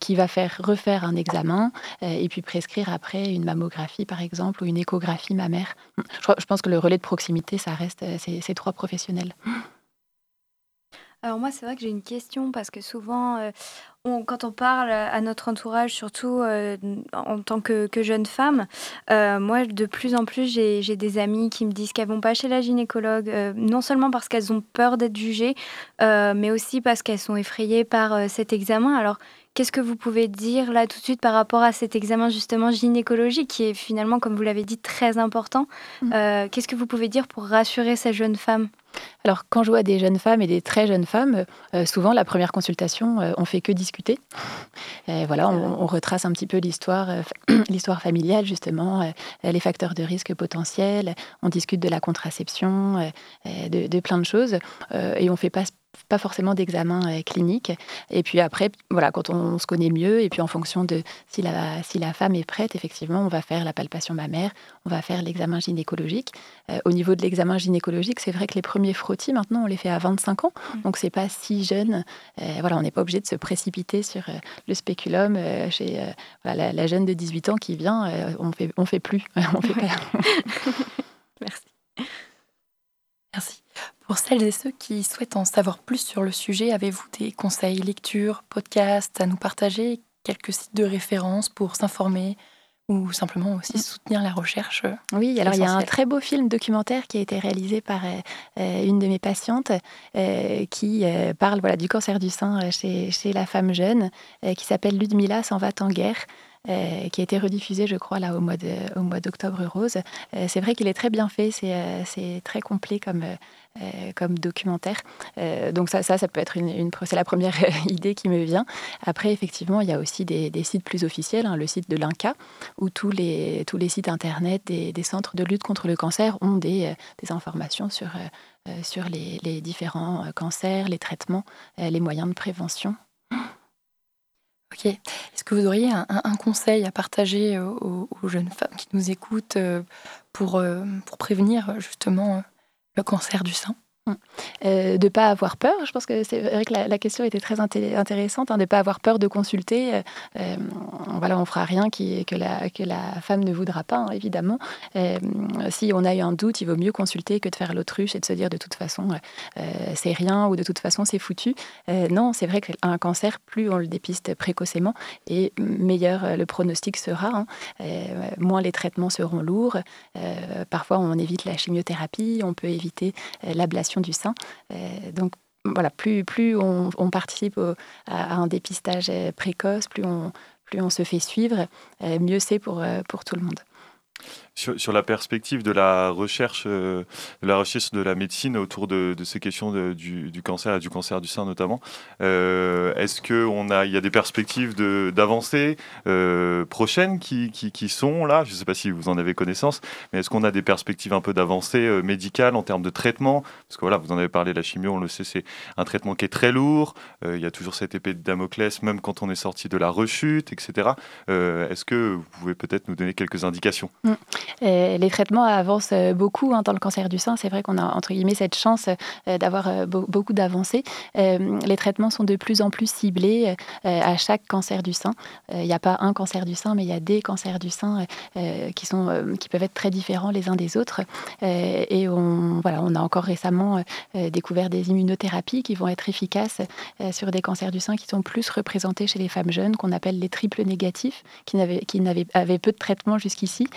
qui 0.00 0.14
va 0.14 0.28
faire 0.28 0.60
refaire 0.64 1.04
un 1.04 1.14
examen 1.14 1.72
et 2.00 2.28
puis 2.28 2.40
prescrire 2.40 2.90
après 2.90 3.32
une 3.32 3.44
mammographie 3.44 4.06
par 4.06 4.22
exemple 4.22 4.62
ou 4.62 4.66
une 4.66 4.78
échographie 4.78 5.34
mammaire. 5.34 5.76
Je, 5.98 6.46
pense 6.46 6.62
que 6.62 6.70
le 6.70 6.78
relais 6.78 6.96
de 6.96 7.02
proximité, 7.02 7.58
ça 7.58 7.74
reste 7.74 8.04
ces 8.18 8.54
trois 8.54 8.72
professionnels. 8.72 9.34
Alors 11.24 11.38
moi, 11.38 11.50
c'est 11.50 11.64
vrai 11.64 11.74
que 11.74 11.80
j'ai 11.80 11.88
une 11.88 12.02
question 12.02 12.52
parce 12.52 12.70
que 12.70 12.82
souvent, 12.82 13.38
euh, 13.38 13.50
quand 14.26 14.44
on 14.44 14.52
parle 14.52 14.90
à 14.90 15.18
notre 15.22 15.48
entourage, 15.48 15.94
surtout 15.94 16.42
euh, 16.42 16.76
en 17.14 17.40
tant 17.40 17.62
que, 17.62 17.88
jeune 18.02 18.26
femme, 18.26 18.66
euh, 19.10 19.40
moi, 19.40 19.64
de 19.64 19.86
plus 19.86 20.14
en 20.14 20.26
plus, 20.26 20.46
j'ai 20.46 20.96
des 20.96 21.16
amies 21.16 21.48
qui 21.48 21.64
me 21.64 21.72
disent 21.72 21.94
qu'elles 21.94 22.08
vont 22.08 22.20
pas 22.20 22.34
chez 22.34 22.48
la 22.48 22.60
gynécologue, 22.60 23.32
non 23.56 23.80
seulement 23.80 24.10
parce 24.10 24.28
qu'elles 24.28 24.52
ont 24.52 24.62
peur 24.74 24.98
d'être 24.98 25.16
jugées, 25.16 25.54
mais 25.98 26.50
aussi 26.50 26.82
parce 26.82 27.02
qu'elles 27.02 27.18
sont 27.18 27.36
effrayées 27.36 27.84
par 27.84 28.28
cet 28.28 28.52
examen. 28.52 28.94
Alors, 28.94 29.16
Qu'est-ce 29.54 29.70
que 29.70 29.80
vous 29.80 29.94
pouvez 29.94 30.26
dire 30.26 30.72
là 30.72 30.88
tout 30.88 30.98
de 30.98 31.04
suite 31.04 31.20
par 31.20 31.32
rapport 31.32 31.62
à 31.62 31.70
cet 31.70 31.94
examen 31.94 32.28
justement 32.28 32.72
gynécologique 32.72 33.48
qui 33.48 33.62
est 33.62 33.74
finalement, 33.74 34.18
comme 34.18 34.34
vous 34.34 34.42
l'avez 34.42 34.64
dit, 34.64 34.78
très 34.78 35.16
important 35.16 35.68
mmh. 36.02 36.10
Qu'est-ce 36.50 36.66
que 36.66 36.74
vous 36.74 36.88
pouvez 36.88 37.06
dire 37.06 37.28
pour 37.28 37.44
rassurer 37.44 37.94
ces 37.94 38.12
jeunes 38.12 38.34
femmes? 38.34 38.68
Alors, 39.24 39.44
quand 39.48 39.62
je 39.62 39.70
vois 39.70 39.82
des 39.82 39.98
jeunes 39.98 40.18
femmes 40.18 40.42
et 40.42 40.46
des 40.46 40.60
très 40.60 40.86
jeunes 40.86 41.06
femmes, 41.06 41.46
euh, 41.74 41.86
souvent 41.86 42.12
la 42.12 42.26
première 42.26 42.52
consultation, 42.52 43.20
euh, 43.20 43.32
on 43.38 43.46
fait 43.46 43.62
que 43.62 43.72
discuter. 43.72 44.18
voilà, 45.06 45.48
on, 45.48 45.86
retrace 45.86 46.24
un 46.24 46.32
petit 46.32 46.46
peu 46.46 46.58
l'histoire, 46.58 47.08
euh, 47.08 47.22
l'histoire 47.68 48.02
familiale 48.02 48.44
justement, 48.44 49.12
les 49.42 49.60
facteurs 49.60 49.94
de 49.94 50.02
risque 50.02 50.34
potentiels. 50.34 51.14
On 51.42 51.48
discute 51.48 51.80
de 51.80 51.88
la 51.88 52.00
contraception, 52.00 53.10
de, 53.44 53.86
de, 53.86 54.00
plein 54.00 54.18
de 54.18 54.24
choses, 54.24 54.58
et 54.92 55.30
on 55.30 55.36
fait 55.36 55.50
pas 55.50 55.64
pas 56.08 56.18
forcément 56.18 56.54
d'examen 56.54 57.00
euh, 57.08 57.22
clinique. 57.22 57.72
Et 58.10 58.22
puis 58.22 58.40
après, 58.40 58.70
voilà, 58.90 59.10
quand 59.10 59.30
on, 59.30 59.58
se 59.58 59.66
connaît 59.66 59.90
mieux, 59.90 60.22
et 60.22 60.28
puis 60.28 60.40
en 60.40 60.46
fonction 60.46 60.84
de 60.84 61.02
si 61.28 61.42
la, 61.42 61.82
si 61.82 61.98
la 61.98 62.12
femme 62.12 62.34
est 62.34 62.44
prête, 62.44 62.74
effectivement, 62.74 63.20
on 63.20 63.28
va 63.28 63.42
faire 63.42 63.64
la 63.64 63.72
palpation 63.72 64.14
mammaire, 64.14 64.50
on 64.84 64.90
va 64.90 65.02
faire 65.02 65.22
l'examen 65.22 65.60
gynécologique. 65.60 66.32
Euh, 66.70 66.78
au 66.84 66.90
niveau 66.90 67.14
de 67.14 67.22
l'examen 67.22 67.58
gynécologique, 67.58 68.20
c'est 68.20 68.32
vrai 68.32 68.46
que 68.46 68.54
les 68.54 68.62
premiers 68.62 68.94
frottis, 68.94 69.32
maintenant, 69.32 69.64
on 69.64 69.66
les 69.66 69.76
fait 69.76 69.90
à 69.90 69.98
25 69.98 70.44
ans, 70.44 70.52
mmh. 70.54 70.80
donc 70.82 70.96
c'est 70.96 71.10
pas 71.10 71.28
si 71.28 71.64
jeune. 71.64 72.04
Euh, 72.40 72.44
voilà, 72.60 72.76
on 72.76 72.82
n'est 72.82 72.90
pas 72.90 73.02
obligé 73.02 73.20
de 73.20 73.26
se 73.26 73.36
précipiter 73.36 74.02
sur 74.02 74.22
le 74.68 74.74
spéculum 74.74 75.38
chez 75.70 76.00
voilà, 76.44 76.72
la, 76.72 76.86
jeune 76.86 77.04
de 77.04 77.12
18 77.12 77.48
ans 77.48 77.56
qui 77.56 77.76
vient, 77.76 78.10
on 78.38 78.52
fait, 78.52 78.70
on 78.76 78.84
fait 78.84 79.00
plus. 79.00 79.24
on 79.36 79.60
fait 79.60 79.74
Merci. 81.40 81.62
Merci. 83.32 83.63
Pour 84.06 84.18
celles 84.18 84.42
et 84.42 84.50
ceux 84.50 84.70
qui 84.70 85.02
souhaitent 85.02 85.36
en 85.36 85.46
savoir 85.46 85.78
plus 85.78 85.98
sur 85.98 86.22
le 86.22 86.30
sujet, 86.30 86.72
avez-vous 86.72 87.04
des 87.18 87.32
conseils, 87.32 87.78
lectures, 87.78 88.42
podcasts 88.48 89.20
à 89.20 89.26
nous 89.26 89.36
partager 89.36 90.00
Quelques 90.24 90.52
sites 90.52 90.74
de 90.74 90.84
référence 90.84 91.48
pour 91.48 91.76
s'informer, 91.76 92.36
ou 92.88 93.12
simplement 93.12 93.54
aussi 93.54 93.76
mm. 93.76 93.80
soutenir 93.80 94.22
la 94.22 94.32
recherche. 94.32 94.82
Euh, 94.84 94.94
oui, 95.12 95.40
alors 95.40 95.54
il 95.54 95.60
y 95.60 95.64
a 95.64 95.72
un 95.72 95.82
très 95.82 96.06
beau 96.06 96.20
film 96.20 96.48
documentaire 96.48 97.06
qui 97.06 97.18
a 97.18 97.20
été 97.20 97.38
réalisé 97.38 97.80
par 97.80 98.02
une 98.56 98.98
de 98.98 99.06
mes 99.06 99.18
patientes 99.18 99.72
qui 100.70 101.04
parle 101.38 101.60
voilà, 101.60 101.76
du 101.76 101.88
cancer 101.88 102.18
du 102.18 102.30
sein 102.30 102.70
chez, 102.70 103.10
chez 103.10 103.32
la 103.32 103.46
femme 103.46 103.72
jeune, 103.72 104.10
qui 104.56 104.64
s'appelle 104.64 104.98
Ludmilla 104.98 105.42
s'en 105.42 105.56
va 105.56 105.70
en 105.80 105.88
guerre. 105.88 106.26
Euh, 106.70 107.10
qui 107.10 107.20
a 107.20 107.24
été 107.24 107.36
rediffusé, 107.38 107.86
je 107.86 107.96
crois, 107.96 108.18
là 108.18 108.34
au 108.34 108.40
mois, 108.40 108.56
de, 108.56 108.74
au 108.96 109.02
mois 109.02 109.20
d'octobre 109.20 109.66
rose. 109.66 109.98
Euh, 110.34 110.46
c'est 110.48 110.60
vrai 110.60 110.74
qu'il 110.74 110.88
est 110.88 110.94
très 110.94 111.10
bien 111.10 111.28
fait, 111.28 111.50
c'est, 111.50 111.74
euh, 111.74 112.02
c'est 112.06 112.40
très 112.42 112.62
complet 112.62 112.98
comme, 112.98 113.22
comme 114.14 114.38
documentaire. 114.38 115.00
donc 115.72 115.88
ça, 115.88 116.02
ça, 116.02 116.18
ça 116.18 116.28
peut 116.28 116.40
être 116.40 116.56
une, 116.56 116.90
c'est 117.04 117.16
la 117.16 117.24
première 117.24 117.56
idée 117.90 118.14
qui 118.14 118.28
me 118.28 118.42
vient. 118.44 118.66
Après, 119.02 119.32
effectivement, 119.32 119.80
il 119.80 119.88
y 119.88 119.92
a 119.92 119.98
aussi 119.98 120.24
des, 120.24 120.64
sites 120.64 120.84
plus 120.84 121.04
officiels, 121.04 121.46
hein, 121.46 121.56
le 121.56 121.66
site 121.66 121.90
de 121.90 121.96
l'INCA, 121.96 122.34
où 122.78 122.88
tous 122.90 123.10
les, 123.10 123.64
tous 123.66 123.76
les 123.76 123.88
sites 123.88 124.08
internet 124.08 124.62
des, 124.66 125.02
centres 125.02 125.36
de 125.36 125.44
lutte 125.44 125.62
contre 125.62 125.88
le 125.88 125.96
cancer 125.96 126.38
ont 126.40 126.56
des, 126.56 126.94
des 127.22 127.32
informations 127.32 127.90
sur, 127.90 128.10
sur 128.82 129.04
les, 129.08 129.60
différents 129.60 130.24
cancers, 130.34 130.88
les 130.88 130.98
traitements, 130.98 131.44
les 131.78 132.00
moyens 132.00 132.28
de 132.28 132.34
prévention. 132.34 132.94
Ok. 134.74 134.86
Est-ce 134.86 135.44
que 135.44 135.54
vous 135.54 135.66
auriez 135.66 135.90
un, 135.92 136.36
conseil 136.36 136.84
à 136.84 136.90
partager 136.90 137.58
aux, 137.60 138.08
jeunes 138.24 138.50
femmes 138.50 138.74
qui 138.76 138.88
nous 138.92 139.10
écoutent 139.10 139.56
euh, 139.56 139.82
pour, 140.32 140.56
euh, 140.56 140.84
pour 141.06 141.16
prévenir 141.16 141.78
justement 141.78 142.42
le 142.96 143.02
cancer 143.02 143.42
du 143.44 143.52
sein 143.52 143.76
euh, 144.64 144.98
de 144.98 145.06
ne 145.06 145.08
pas 145.08 145.30
avoir 145.30 145.56
peur. 145.56 145.74
Je 145.86 145.92
pense 145.92 146.04
que 146.04 146.24
c'est 146.24 146.40
vrai 146.40 146.64
que 146.66 146.74
la, 146.74 146.98
question 146.98 147.24
était 147.24 147.40
très 147.40 147.58
intéressante, 147.58 148.50
hein, 148.50 148.56
de 148.56 148.62
ne 148.62 148.66
pas 148.66 148.78
avoir 148.78 149.00
peur 149.00 149.18
de 149.18 149.26
consulter. 149.26 149.94
Euh, 149.94 150.02
euh, 150.38 150.56
voilà, 151.18 151.38
on 151.38 151.46
fera 151.46 151.64
rien 151.64 151.88
qui, 151.88 152.24
que, 152.26 152.34
la, 152.34 152.68
que 152.68 152.82
la 152.82 153.00
femme 153.22 153.42
ne 153.42 153.52
voudra 153.52 153.82
pas, 153.82 153.96
hein, 153.96 154.08
évidemment. 154.12 154.58
si 155.70 155.92
on 155.94 156.04
a 156.04 156.14
eu 156.14 156.20
un 156.20 156.32
doute, 156.32 156.60
il 156.60 156.66
vaut 156.66 156.76
mieux 156.76 156.92
consulter 156.92 157.40
que 157.40 157.48
de 157.48 157.56
faire 157.56 157.72
l'autruche 157.72 158.14
et 158.14 158.20
de 158.20 158.26
se 158.26 158.32
dire 158.34 158.50
de 158.50 158.56
toute 158.58 158.74
façon 158.74 159.08
c'est 159.94 160.12
rien 160.12 160.46
ou 160.46 160.56
de 160.56 160.62
toute 160.62 160.78
façon 160.78 161.04
c'est 161.04 161.18
foutu. 161.18 161.54
non, 162.10 162.32
c'est 162.32 162.46
vrai 162.46 162.60
qu'un 162.60 162.98
cancer, 162.98 163.40
plus 163.40 163.70
on 163.70 163.78
le 163.78 163.86
dépiste 163.86 164.34
précocement 164.34 164.94
et 165.26 165.52
meilleur 165.58 166.36
le 166.36 166.46
pronostic 166.46 166.96
sera. 166.96 167.46
Hein. 167.80 167.84
moins 168.38 168.60
les 168.60 168.72
traitements 168.72 169.10
seront 169.10 169.40
lourds. 169.40 169.78
parfois 170.70 170.98
on 170.98 171.18
évite 171.18 171.44
la 171.44 171.56
chimiothérapie, 171.56 172.40
on 172.44 172.54
peut 172.54 172.68
éviter 172.68 173.14
l'ablation 173.42 173.93
du 174.00 174.12
sein. 174.12 174.34
Euh, 174.72 175.12
donc 175.12 175.32
voilà, 175.64 175.88
plus, 175.88 176.24
plus 176.24 176.56
on, 176.56 176.90
participe 177.10 177.58
à, 178.06 178.34
un 178.34 178.46
dépistage 178.46 179.10
précoce, 179.34 179.88
plus 179.88 180.04
on, 180.04 180.30
plus 180.64 180.80
on 180.80 180.90
se 180.90 181.04
fait 181.04 181.18
suivre, 181.18 181.66
euh, 182.02 182.18
mieux 182.18 182.38
c'est 182.38 182.58
pour, 182.58 182.82
euh, 182.82 183.02
pour 183.08 183.24
tout 183.24 183.36
le 183.36 183.42
monde. 183.42 183.60
Sur, 184.56 184.92
la 184.92 185.02
perspective 185.02 185.64
de 185.64 185.72
la 185.72 186.10
recherche, 186.10 186.62
euh, 186.68 187.02
de 187.42 187.48
la 187.48 187.56
recherche 187.56 187.90
de 187.90 188.00
la 188.00 188.14
médecine 188.14 188.56
autour 188.56 188.86
de, 188.86 189.16
ces 189.24 189.40
questions 189.40 189.72
du, 189.72 190.42
cancer 190.44 190.76
et 190.76 190.78
du 190.78 190.88
cancer 190.88 191.20
du 191.20 191.26
sein 191.26 191.44
notamment, 191.44 191.80
euh, 192.22 192.94
est-ce 192.94 193.20
qu'il 193.20 193.72
a, 193.72 193.84
il 193.84 193.90
y 193.90 193.96
a 193.96 194.00
des 194.00 194.12
perspectives 194.12 194.76
d'avancées 195.12 195.76
euh, 196.06 196.64
prochaines 196.66 197.18
qui, 197.18 197.50
qui, 197.50 197.88
sont 197.88 198.26
là? 198.26 198.44
Je 198.44 198.52
ne 198.52 198.56
sais 198.56 198.64
pas 198.64 198.74
si 198.74 198.92
vous 198.92 199.08
en 199.08 199.18
avez 199.18 199.34
connaissance, 199.34 199.80
mais 200.12 200.20
est-ce 200.20 200.30
qu'on 200.30 200.44
a 200.44 200.52
des 200.52 200.62
perspectives 200.62 201.14
un 201.14 201.20
peu 201.20 201.34
d'avancées 201.34 202.00
médicales 202.04 202.54
en 202.54 202.62
termes 202.62 202.82
de 202.82 202.90
traitement? 202.90 203.42
Parce 203.68 203.76
que 203.76 203.80
voilà, 203.80 203.96
vous 203.96 204.12
en 204.12 204.18
avez 204.18 204.28
parlé, 204.28 204.54
la 204.54 204.62
chimio, 204.62 204.92
on 204.92 205.00
le 205.00 205.08
sait, 205.08 205.24
c'est 205.24 205.44
un 205.76 205.84
traitement 205.84 206.14
qui 206.14 206.26
est 206.26 206.32
très 206.32 206.52
lourd. 206.52 206.94
il 207.24 207.40
y 207.40 207.46
a 207.46 207.50
toujours 207.50 207.74
cette 207.74 207.96
épée 207.96 208.14
de 208.14 208.22
Damoclès, 208.22 208.82
même 208.82 209.00
quand 209.00 209.20
on 209.24 209.30
est 209.30 209.34
sorti 209.34 209.68
de 209.68 209.76
la 209.76 209.88
rechute, 209.88 210.52
etc. 210.52 210.90
est-ce 211.26 211.84
que 211.84 212.14
vous 212.14 212.24
pouvez 212.38 212.54
peut-être 212.54 212.86
nous 212.86 212.94
donner 212.94 213.14
quelques 213.14 213.42
indications? 213.42 213.90
Mmh 214.04 214.12
les 214.60 215.10
traitements 215.10 215.44
avancent 215.44 215.92
euh, 215.92 216.14
beaucoup 216.14 216.54
hein, 216.54 216.62
dans 216.62 216.72
le 216.72 216.78
cancer 216.78 217.08
du 217.08 217.18
sein. 217.18 217.36
C'est 217.36 217.48
vrai 217.48 217.62
qu'on 217.62 217.78
a 217.78 217.84
entre 217.84 218.12
guillemets 218.12 218.34
cette 218.34 218.54
chance 218.54 218.88
euh, 219.28 219.38
d'avoir 219.38 219.68
euh, 219.68 219.86
beaucoup 219.86 220.32
d'avancées. 220.32 220.84
les 221.14 221.76
traitements 221.76 222.10
sont 222.10 222.24
de 222.24 222.36
plus 222.36 222.60
en 222.60 222.70
plus 222.70 222.90
ciblés 222.90 223.56
à 223.84 224.16
chaque 224.16 224.46
cancer 224.46 224.82
du 224.82 224.92
sein. 224.92 225.12
Il 225.52 225.60
n'y 225.60 225.72
a 225.72 225.78
pas 225.78 225.98
un 226.00 226.12
cancer 226.12 226.44
du 226.44 226.54
sein, 226.54 226.74
mais 226.74 226.84
il 226.84 226.88
y 226.88 226.92
a 226.92 227.00
des 227.00 227.22
cancers 227.22 227.58
du 227.58 227.70
sein 227.70 228.06
qui, 228.74 228.86
sont, 228.86 229.36
qui 229.38 229.48
peuvent 229.48 229.62
être 229.62 229.74
très 229.74 229.90
différents 229.90 230.30
les 230.30 230.48
uns 230.48 230.56
des 230.56 230.76
autres. 230.76 231.02
et 231.42 232.08
on, 232.08 232.60
voilà, 232.62 232.80
on 232.82 232.94
a 232.94 233.00
encore 233.00 233.24
récemment 233.24 233.82
découvert 234.14 234.70
des 234.70 234.90
immunothérapies 234.90 235.62
qui 235.62 235.74
vont 235.74 235.88
être 235.88 236.08
efficaces 236.08 236.60
sur 237.12 237.30
des 237.30 237.42
cancers 237.42 237.70
du 237.70 237.80
sein 237.80 237.96
qui 237.96 238.06
sont 238.06 238.22
plus 238.22 238.48
représentés 238.50 239.06
chez 239.06 239.18
les 239.18 239.28
femmes 239.28 239.52
jeunes, 239.52 239.76
qu'on 239.76 239.92
appelle 239.92 240.18
les 240.18 240.28
triples 240.28 240.64
négatifs, 240.64 241.24
qui, 241.44 241.56
n'avaient, 241.56 241.80
qui 241.80 242.00
n'avaient, 242.00 242.26
avaient 242.34 242.58
peu 242.58 242.72
de 242.72 242.78
traitements 242.78 243.18
jusqu'ici. 243.18 243.68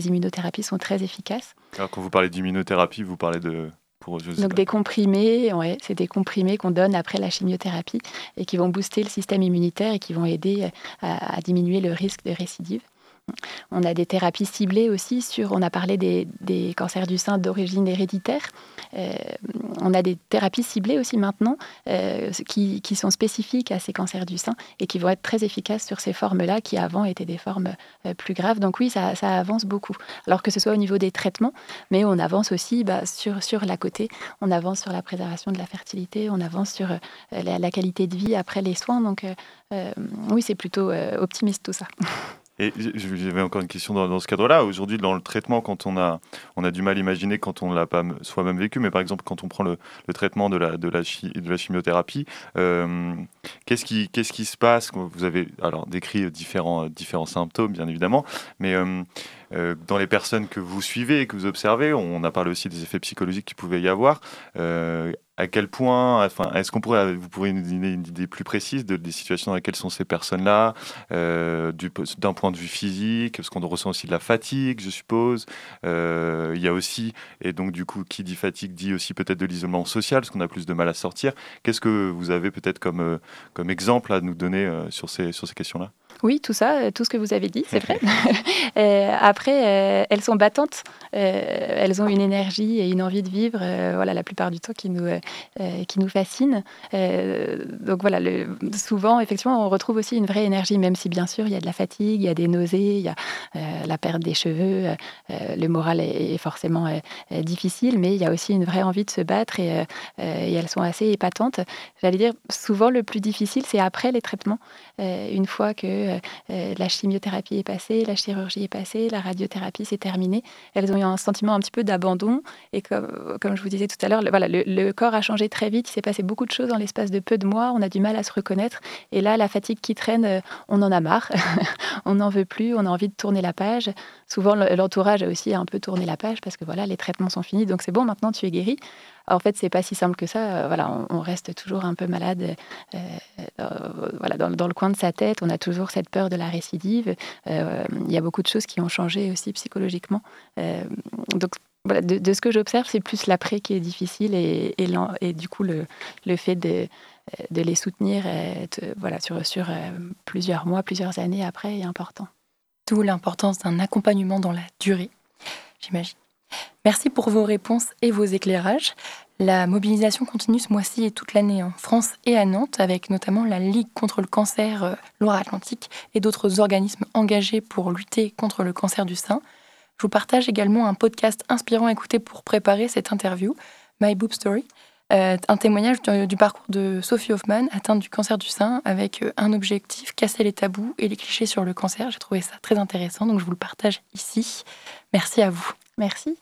Ces 0.00 0.08
immunothérapies 0.08 0.62
sont 0.62 0.78
très 0.78 1.02
efficaces. 1.02 1.54
Alors 1.76 1.90
quand 1.90 2.00
vous 2.00 2.10
parlez 2.10 2.28
d'immunothérapie, 2.28 3.02
vous 3.02 3.16
parlez 3.16 3.40
de... 3.40 3.70
Pour, 3.98 4.18
Donc 4.18 4.54
des 4.54 4.66
comprimés, 4.66 5.52
ouais, 5.52 5.78
c'est 5.82 5.94
des 5.94 6.06
comprimés 6.06 6.58
qu'on 6.58 6.70
donne 6.70 6.94
après 6.94 7.18
la 7.18 7.28
chimiothérapie 7.28 7.98
et 8.36 8.44
qui 8.44 8.56
vont 8.56 8.68
booster 8.68 9.02
le 9.02 9.08
système 9.08 9.42
immunitaire 9.42 9.94
et 9.94 9.98
qui 9.98 10.12
vont 10.12 10.24
aider 10.24 10.70
à 11.00 11.40
diminuer 11.40 11.80
le 11.80 11.92
risque 11.92 12.22
de 12.24 12.30
récidive. 12.30 12.82
On 13.72 13.82
a 13.82 13.94
des 13.94 14.06
thérapies 14.06 14.46
ciblées 14.46 14.88
aussi 14.88 15.20
sur, 15.20 15.52
on 15.52 15.60
a 15.60 15.70
parlé 15.70 15.96
des, 15.96 16.74
cancers 16.76 17.06
du 17.06 17.18
sein 17.18 17.38
d'origine 17.38 17.88
héréditaire. 17.88 18.42
Euh, 18.94 19.14
on 19.80 19.92
a 19.94 20.02
des 20.02 20.16
thérapies 20.16 20.62
ciblées 20.62 20.98
aussi 20.98 21.16
maintenant 21.16 21.56
euh, 21.88 22.30
qui, 22.48 22.80
sont 22.94 23.10
spécifiques 23.10 23.72
à 23.72 23.78
ces 23.78 23.92
cancers 23.92 24.24
du 24.24 24.38
sein 24.38 24.54
et 24.78 24.86
qui 24.86 24.98
vont 24.98 25.08
être 25.08 25.22
très 25.22 25.44
efficaces 25.44 25.84
sur 25.84 26.00
ces 26.00 26.12
formes-là 26.12 26.60
qui 26.60 26.78
avant 26.78 27.04
étaient 27.04 27.24
des 27.24 27.38
formes 27.38 27.74
euh, 28.06 28.14
plus 28.14 28.34
graves. 28.34 28.60
Donc 28.60 28.78
oui, 28.78 28.90
ça, 28.90 29.12
avance 29.22 29.64
beaucoup. 29.64 29.96
Alors 30.26 30.42
que 30.42 30.50
ce 30.50 30.60
soit 30.60 30.72
au 30.72 30.76
niveau 30.76 30.98
des 30.98 31.10
traitements, 31.10 31.52
mais 31.90 32.04
on 32.04 32.18
avance 32.18 32.52
aussi 32.52 32.84
bah, 32.84 33.04
sur, 33.06 33.42
sur 33.42 33.64
la 33.64 33.76
côté, 33.76 34.08
on 34.40 34.50
avance 34.50 34.80
sur 34.80 34.92
la 34.92 35.02
préservation 35.02 35.50
de 35.50 35.58
la 35.58 35.66
fertilité, 35.66 36.30
on 36.30 36.40
avance 36.40 36.70
sur 36.70 36.88
la, 37.32 37.58
la, 37.58 37.70
qualité 37.70 38.06
de 38.06 38.16
vie 38.16 38.36
après 38.36 38.62
les 38.62 38.74
soins. 38.74 39.00
Donc 39.00 39.26
oui, 40.30 40.42
c'est 40.42 40.54
plutôt 40.54 40.92
optimiste 40.92 41.64
tout 41.64 41.72
ça. 41.72 41.86
Et 42.58 42.72
j'avais 42.76 43.42
encore 43.42 43.60
une 43.60 43.68
question 43.68 43.92
dans, 43.92 44.18
ce 44.18 44.26
cadre-là. 44.26 44.64
Aujourd'hui, 44.64 44.96
dans 44.96 45.14
le 45.14 45.20
traitement, 45.20 45.60
quand 45.60 45.86
on 45.86 45.98
a, 45.98 46.20
on 46.56 46.64
a 46.64 46.70
du 46.70 46.80
mal 46.80 46.96
à 46.96 47.00
imaginer 47.00 47.38
quand 47.38 47.62
on 47.62 47.70
ne 47.70 47.74
l'a 47.74 47.86
pas 47.86 48.02
soi-même 48.22 48.58
vécu, 48.58 48.80
mais 48.80 48.90
par 48.90 49.02
exemple, 49.02 49.24
quand 49.26 49.44
on 49.44 49.48
prend 49.48 49.62
le, 49.62 49.78
traitement 50.14 50.48
de 50.48 50.56
la, 50.56 50.78
de 50.78 50.88
la, 50.88 51.02
chimiothérapie, 51.56 52.24
euh, 52.56 53.14
qu'est-ce 53.66 53.84
qui, 53.84 54.08
qu'est-ce 54.08 54.32
qui 54.32 54.46
se 54.46 54.56
passe? 54.56 54.90
Vous 54.94 55.24
avez 55.24 55.48
alors 55.62 55.86
décrit 55.86 56.30
différents, 56.30 56.86
différents 56.86 57.26
symptômes, 57.26 57.72
bien 57.72 57.88
évidemment, 57.88 58.24
mais 58.58 58.74
euh, 58.74 59.02
dans 59.50 59.98
les 59.98 60.06
personnes 60.06 60.48
que 60.48 60.60
vous 60.60 60.82
suivez 60.82 61.22
et 61.22 61.26
que 61.26 61.36
vous 61.36 61.46
observez, 61.46 61.92
on 61.92 62.24
a 62.24 62.30
parlé 62.30 62.50
aussi 62.50 62.68
des 62.68 62.82
effets 62.82 63.00
psychologiques 63.00 63.46
qui 63.46 63.54
pouvaient 63.54 63.80
y 63.80 63.88
avoir 63.88 64.20
à 65.36 65.46
quel 65.48 65.68
point, 65.68 66.28
est-ce 66.54 66.72
qu'on 66.72 66.80
pourrait, 66.80 67.14
vous 67.14 67.28
pourriez 67.28 67.52
nous 67.52 67.62
donner 67.62 67.92
une 67.92 68.06
idée 68.06 68.26
plus 68.26 68.44
précise 68.44 68.86
de, 68.86 68.96
des 68.96 69.12
situations 69.12 69.50
dans 69.50 69.56
lesquelles 69.56 69.76
sont 69.76 69.90
ces 69.90 70.04
personnes-là, 70.04 70.74
euh, 71.12 71.72
d'un 72.18 72.32
point 72.32 72.50
de 72.50 72.56
vue 72.56 72.68
physique, 72.68 73.36
parce 73.36 73.50
qu'on 73.50 73.60
ressent 73.66 73.90
aussi 73.90 74.06
de 74.06 74.12
la 74.12 74.18
fatigue, 74.18 74.80
je 74.80 74.90
suppose. 74.90 75.44
Euh, 75.84 76.54
il 76.56 76.62
y 76.62 76.68
a 76.68 76.72
aussi, 76.72 77.12
et 77.42 77.52
donc 77.52 77.72
du 77.72 77.84
coup, 77.84 78.04
qui 78.04 78.24
dit 78.24 78.34
fatigue 78.34 78.72
dit 78.72 78.94
aussi 78.94 79.12
peut-être 79.12 79.38
de 79.38 79.46
l'isolement 79.46 79.84
social, 79.84 80.20
parce 80.20 80.30
qu'on 80.30 80.40
a 80.40 80.48
plus 80.48 80.64
de 80.64 80.72
mal 80.72 80.88
à 80.88 80.94
sortir. 80.94 81.32
Qu'est-ce 81.62 81.82
que 81.82 82.08
vous 82.10 82.30
avez 82.30 82.50
peut-être 82.50 82.78
comme, 82.78 83.00
euh, 83.00 83.68
exemple 83.68 84.12
à 84.14 84.20
nous 84.22 84.34
donner 84.34 84.70
sur 84.90 85.10
ces 85.10 85.32
questions-là? 85.54 85.92
Oui, 86.22 86.40
tout 86.40 86.52
ça, 86.52 86.78
euh, 86.78 86.90
tout 86.90 87.04
ce 87.04 87.10
que 87.10 87.16
vous 87.16 87.32
avez 87.34 87.48
dit, 87.48 87.64
c'est 87.68 87.80
vrai. 87.80 87.98
Euh, 88.76 89.16
après, 89.18 89.66
euh, 89.66 90.04
elles 90.10 90.20
sont 90.20 90.36
battantes. 90.36 90.82
elles 91.12 92.02
ont 92.02 92.08
une 92.08 92.20
énergie 92.20 92.78
et 92.78 92.90
une 92.90 93.00
envie 93.00 93.22
de 93.22 93.28
vivre, 93.30 93.58
voilà, 93.58 94.12
la 94.12 94.22
plupart 94.22 94.50
du 94.50 94.60
temps, 94.60 94.74
qui 94.76 94.90
nous, 94.90 95.08
qui 95.88 95.98
nous 95.98 96.08
fascine. 96.08 96.62
donc 96.92 98.02
voilà, 98.02 98.20
le, 98.20 98.58
souvent, 98.74 99.18
effectivement, 99.20 99.64
on 99.64 99.70
retrouve 99.70 99.96
aussi 99.96 100.16
une 100.16 100.26
vraie 100.26 100.44
énergie, 100.44 100.76
même 100.76 100.94
si 100.94 101.08
bien 101.08 101.26
sûr, 101.26 101.46
il 101.46 101.52
y 101.52 101.56
a 101.56 101.60
de 101.60 101.64
la 101.64 101.72
fatigue, 101.72 102.20
il 102.20 102.24
y 102.24 102.28
a 102.28 102.34
des 102.34 102.48
nausées, 102.48 102.98
il 102.98 103.00
y 103.00 103.08
a 103.08 103.14
la 103.86 103.96
perte 103.96 104.20
des 104.20 104.34
cheveux, 104.34 104.94
le 105.30 105.66
moral 105.68 106.00
est, 106.00 106.36
forcément 106.36 106.86
difficile, 107.30 107.98
mais 107.98 108.14
il 108.14 108.20
y 108.20 108.26
a 108.26 108.30
aussi 108.30 108.52
une 108.52 108.64
vraie 108.64 108.82
envie 108.82 109.06
de 109.06 109.10
se 109.10 109.22
battre 109.22 109.58
et, 109.58 109.86
et 110.18 110.52
elles 110.52 110.68
sont 110.68 110.82
assez 110.82 111.06
épatantes. 111.06 111.60
J'allais 112.02 112.18
dire, 112.18 112.34
souvent, 112.50 112.90
le 112.90 113.02
plus 113.02 113.20
difficile, 113.20 113.64
c'est 113.64 113.80
après 113.80 114.12
les 114.12 114.20
traitements. 114.20 114.58
une 114.98 115.46
fois 115.46 115.72
que 115.72 116.05
euh, 116.06 116.18
euh, 116.50 116.74
la 116.78 116.88
chimiothérapie 116.88 117.58
est 117.58 117.62
passée, 117.62 118.04
la 118.04 118.16
chirurgie 118.16 118.64
est 118.64 118.68
passée, 118.68 119.08
la 119.08 119.20
radiothérapie 119.20 119.84
c'est 119.84 119.98
terminé. 119.98 120.42
Elles 120.74 120.92
ont 120.92 120.96
eu 120.96 121.02
un 121.02 121.16
sentiment 121.16 121.54
un 121.54 121.60
petit 121.60 121.70
peu 121.70 121.84
d'abandon. 121.84 122.42
Et 122.72 122.82
comme, 122.82 123.56
je 123.56 123.62
vous 123.62 123.68
disais 123.68 123.86
tout 123.86 123.96
à 124.02 124.08
l'heure, 124.08 124.22
le, 124.22 124.30
voilà, 124.30 124.48
le, 124.48 124.92
corps 124.92 125.14
a 125.14 125.20
changé 125.20 125.48
très 125.48 125.70
vite. 125.70 125.88
Il 125.90 125.92
s'est 125.92 126.02
passé 126.02 126.22
beaucoup 126.22 126.46
de 126.46 126.52
choses 126.52 126.68
dans 126.68 126.76
l'espace 126.76 127.10
de 127.10 127.18
peu 127.20 127.38
de 127.38 127.46
mois. 127.46 127.72
On 127.74 127.82
a 127.82 127.88
du 127.88 128.00
mal 128.00 128.16
à 128.16 128.22
se 128.22 128.32
reconnaître. 128.32 128.80
Et 129.12 129.20
là, 129.20 129.36
la 129.36 129.48
fatigue 129.48 129.80
qui 129.80 129.94
traîne, 129.94 130.24
euh, 130.24 130.40
on 130.68 130.82
en 130.82 130.92
a 130.92 131.00
marre. 131.00 131.30
on 132.04 132.16
n'en 132.16 132.28
veut 132.28 132.44
plus. 132.44 132.74
On 132.74 132.80
a 132.80 132.88
envie 132.88 133.08
de 133.08 133.14
tourner 133.14 133.42
la 133.42 133.52
page. 133.52 133.90
Souvent, 134.28 134.54
l'entourage 134.54 135.22
a 135.22 135.28
aussi 135.28 135.54
un 135.54 135.64
peu 135.64 135.80
tourné 135.80 136.06
la 136.06 136.16
page 136.16 136.40
parce 136.40 136.56
que 136.56 136.64
voilà, 136.64 136.86
les 136.86 136.96
traitements 136.96 137.30
sont 137.30 137.42
finis. 137.42 137.66
Donc 137.66 137.82
c'est 137.82 137.92
bon, 137.92 138.04
maintenant 138.04 138.32
tu 138.32 138.46
es 138.46 138.50
guéri. 138.50 138.76
En 139.28 139.38
fait, 139.38 139.56
c'est 139.56 139.70
pas 139.70 139.82
si 139.82 139.94
simple 139.94 140.16
que 140.16 140.26
ça. 140.26 140.66
voilà, 140.68 141.06
on, 141.10 141.20
reste 141.20 141.54
toujours 141.54 141.84
un 141.84 141.94
peu 141.94 142.06
malade 142.06 142.56
voilà, 143.58 144.36
dans, 144.36 144.68
le 144.68 144.74
coin 144.74 144.90
de 144.90 144.96
sa 144.96 145.12
tête. 145.12 145.38
On 145.42 145.50
a 145.50 145.58
toujours 145.58 145.90
cette 145.90 146.08
peur 146.08 146.30
de 146.30 146.36
la 146.36 146.48
récidive. 146.48 147.14
Il 147.46 148.10
y 148.10 148.16
a 148.16 148.20
beaucoup 148.20 148.42
de 148.42 148.46
choses 148.46 148.66
qui 148.66 148.80
ont 148.80 148.88
changé 148.88 149.30
aussi 149.30 149.52
psychologiquement. 149.52 150.22
donc, 150.56 151.52
voilà, 151.84 152.00
de, 152.02 152.32
ce 152.32 152.40
que 152.40 152.50
j'observe, 152.50 152.86
c'est 152.88 153.00
plus 153.00 153.26
l'après 153.26 153.60
qui 153.60 153.74
est 153.74 153.80
difficile 153.80 154.34
et, 154.34 155.32
du 155.32 155.48
coup, 155.48 155.64
le, 155.64 155.86
fait 156.36 156.56
de, 156.56 156.88
de, 157.50 157.62
les 157.62 157.74
soutenir 157.74 158.24
voilà, 158.96 159.20
sur, 159.20 159.44
sur 159.44 159.68
plusieurs 160.24 160.66
mois, 160.66 160.82
plusieurs 160.82 161.18
années 161.18 161.44
après 161.44 161.78
est 161.78 161.84
important. 161.84 162.28
D'où 162.88 163.02
l'importance 163.02 163.58
d'un 163.58 163.80
accompagnement 163.80 164.38
dans 164.38 164.52
la 164.52 164.62
durée, 164.78 165.10
j'imagine. 165.80 166.16
Merci 166.84 167.10
pour 167.10 167.30
vos 167.30 167.44
réponses 167.44 167.88
et 168.02 168.10
vos 168.10 168.24
éclairages. 168.24 168.94
La 169.38 169.66
mobilisation 169.66 170.24
continue 170.24 170.58
ce 170.58 170.72
mois-ci 170.72 171.04
et 171.04 171.10
toute 171.10 171.34
l'année 171.34 171.62
en 171.62 171.70
France 171.70 172.12
et 172.24 172.38
à 172.38 172.46
Nantes, 172.46 172.80
avec 172.80 173.10
notamment 173.10 173.44
la 173.44 173.58
Ligue 173.58 173.92
contre 173.92 174.22
le 174.22 174.26
cancer 174.26 174.82
euh, 174.82 174.94
Loire-Atlantique 175.20 175.90
et 176.14 176.20
d'autres 176.20 176.60
organismes 176.60 177.04
engagés 177.12 177.60
pour 177.60 177.90
lutter 177.90 178.30
contre 178.30 178.62
le 178.62 178.72
cancer 178.72 179.04
du 179.04 179.14
sein. 179.14 179.42
Je 179.98 180.02
vous 180.02 180.08
partage 180.08 180.48
également 180.48 180.86
un 180.86 180.94
podcast 180.94 181.44
inspirant 181.48 181.86
à 181.86 181.92
écouter 181.92 182.18
pour 182.18 182.42
préparer 182.42 182.88
cette 182.88 183.12
interview, 183.12 183.54
My 184.00 184.14
Boob 184.14 184.32
Story, 184.32 184.64
euh, 185.12 185.36
un 185.48 185.56
témoignage 185.56 186.02
du, 186.02 186.36
parcours 186.36 186.64
de 186.68 187.00
Sophie 187.00 187.32
Hoffman, 187.32 187.66
atteinte 187.70 188.00
du 188.00 188.08
cancer 188.08 188.38
du 188.38 188.48
sein, 188.48 188.82
avec 188.84 189.22
euh, 189.22 189.32
un 189.36 189.52
objectif, 189.52 190.14
casser 190.14 190.42
les 190.42 190.52
tabous 190.52 190.94
et 190.98 191.08
les 191.08 191.16
clichés 191.16 191.46
sur 191.46 191.64
le 191.64 191.74
cancer. 191.74 192.10
J'ai 192.10 192.18
trouvé 192.18 192.40
ça 192.40 192.54
très 192.60 192.76
intéressant, 192.76 193.26
donc 193.26 193.38
je 193.38 193.44
vous 193.44 193.52
le 193.52 193.56
partage 193.56 194.02
ici. 194.14 194.64
Merci 195.12 195.42
à 195.42 195.50
vous. 195.50 195.72
Merci. 195.96 196.36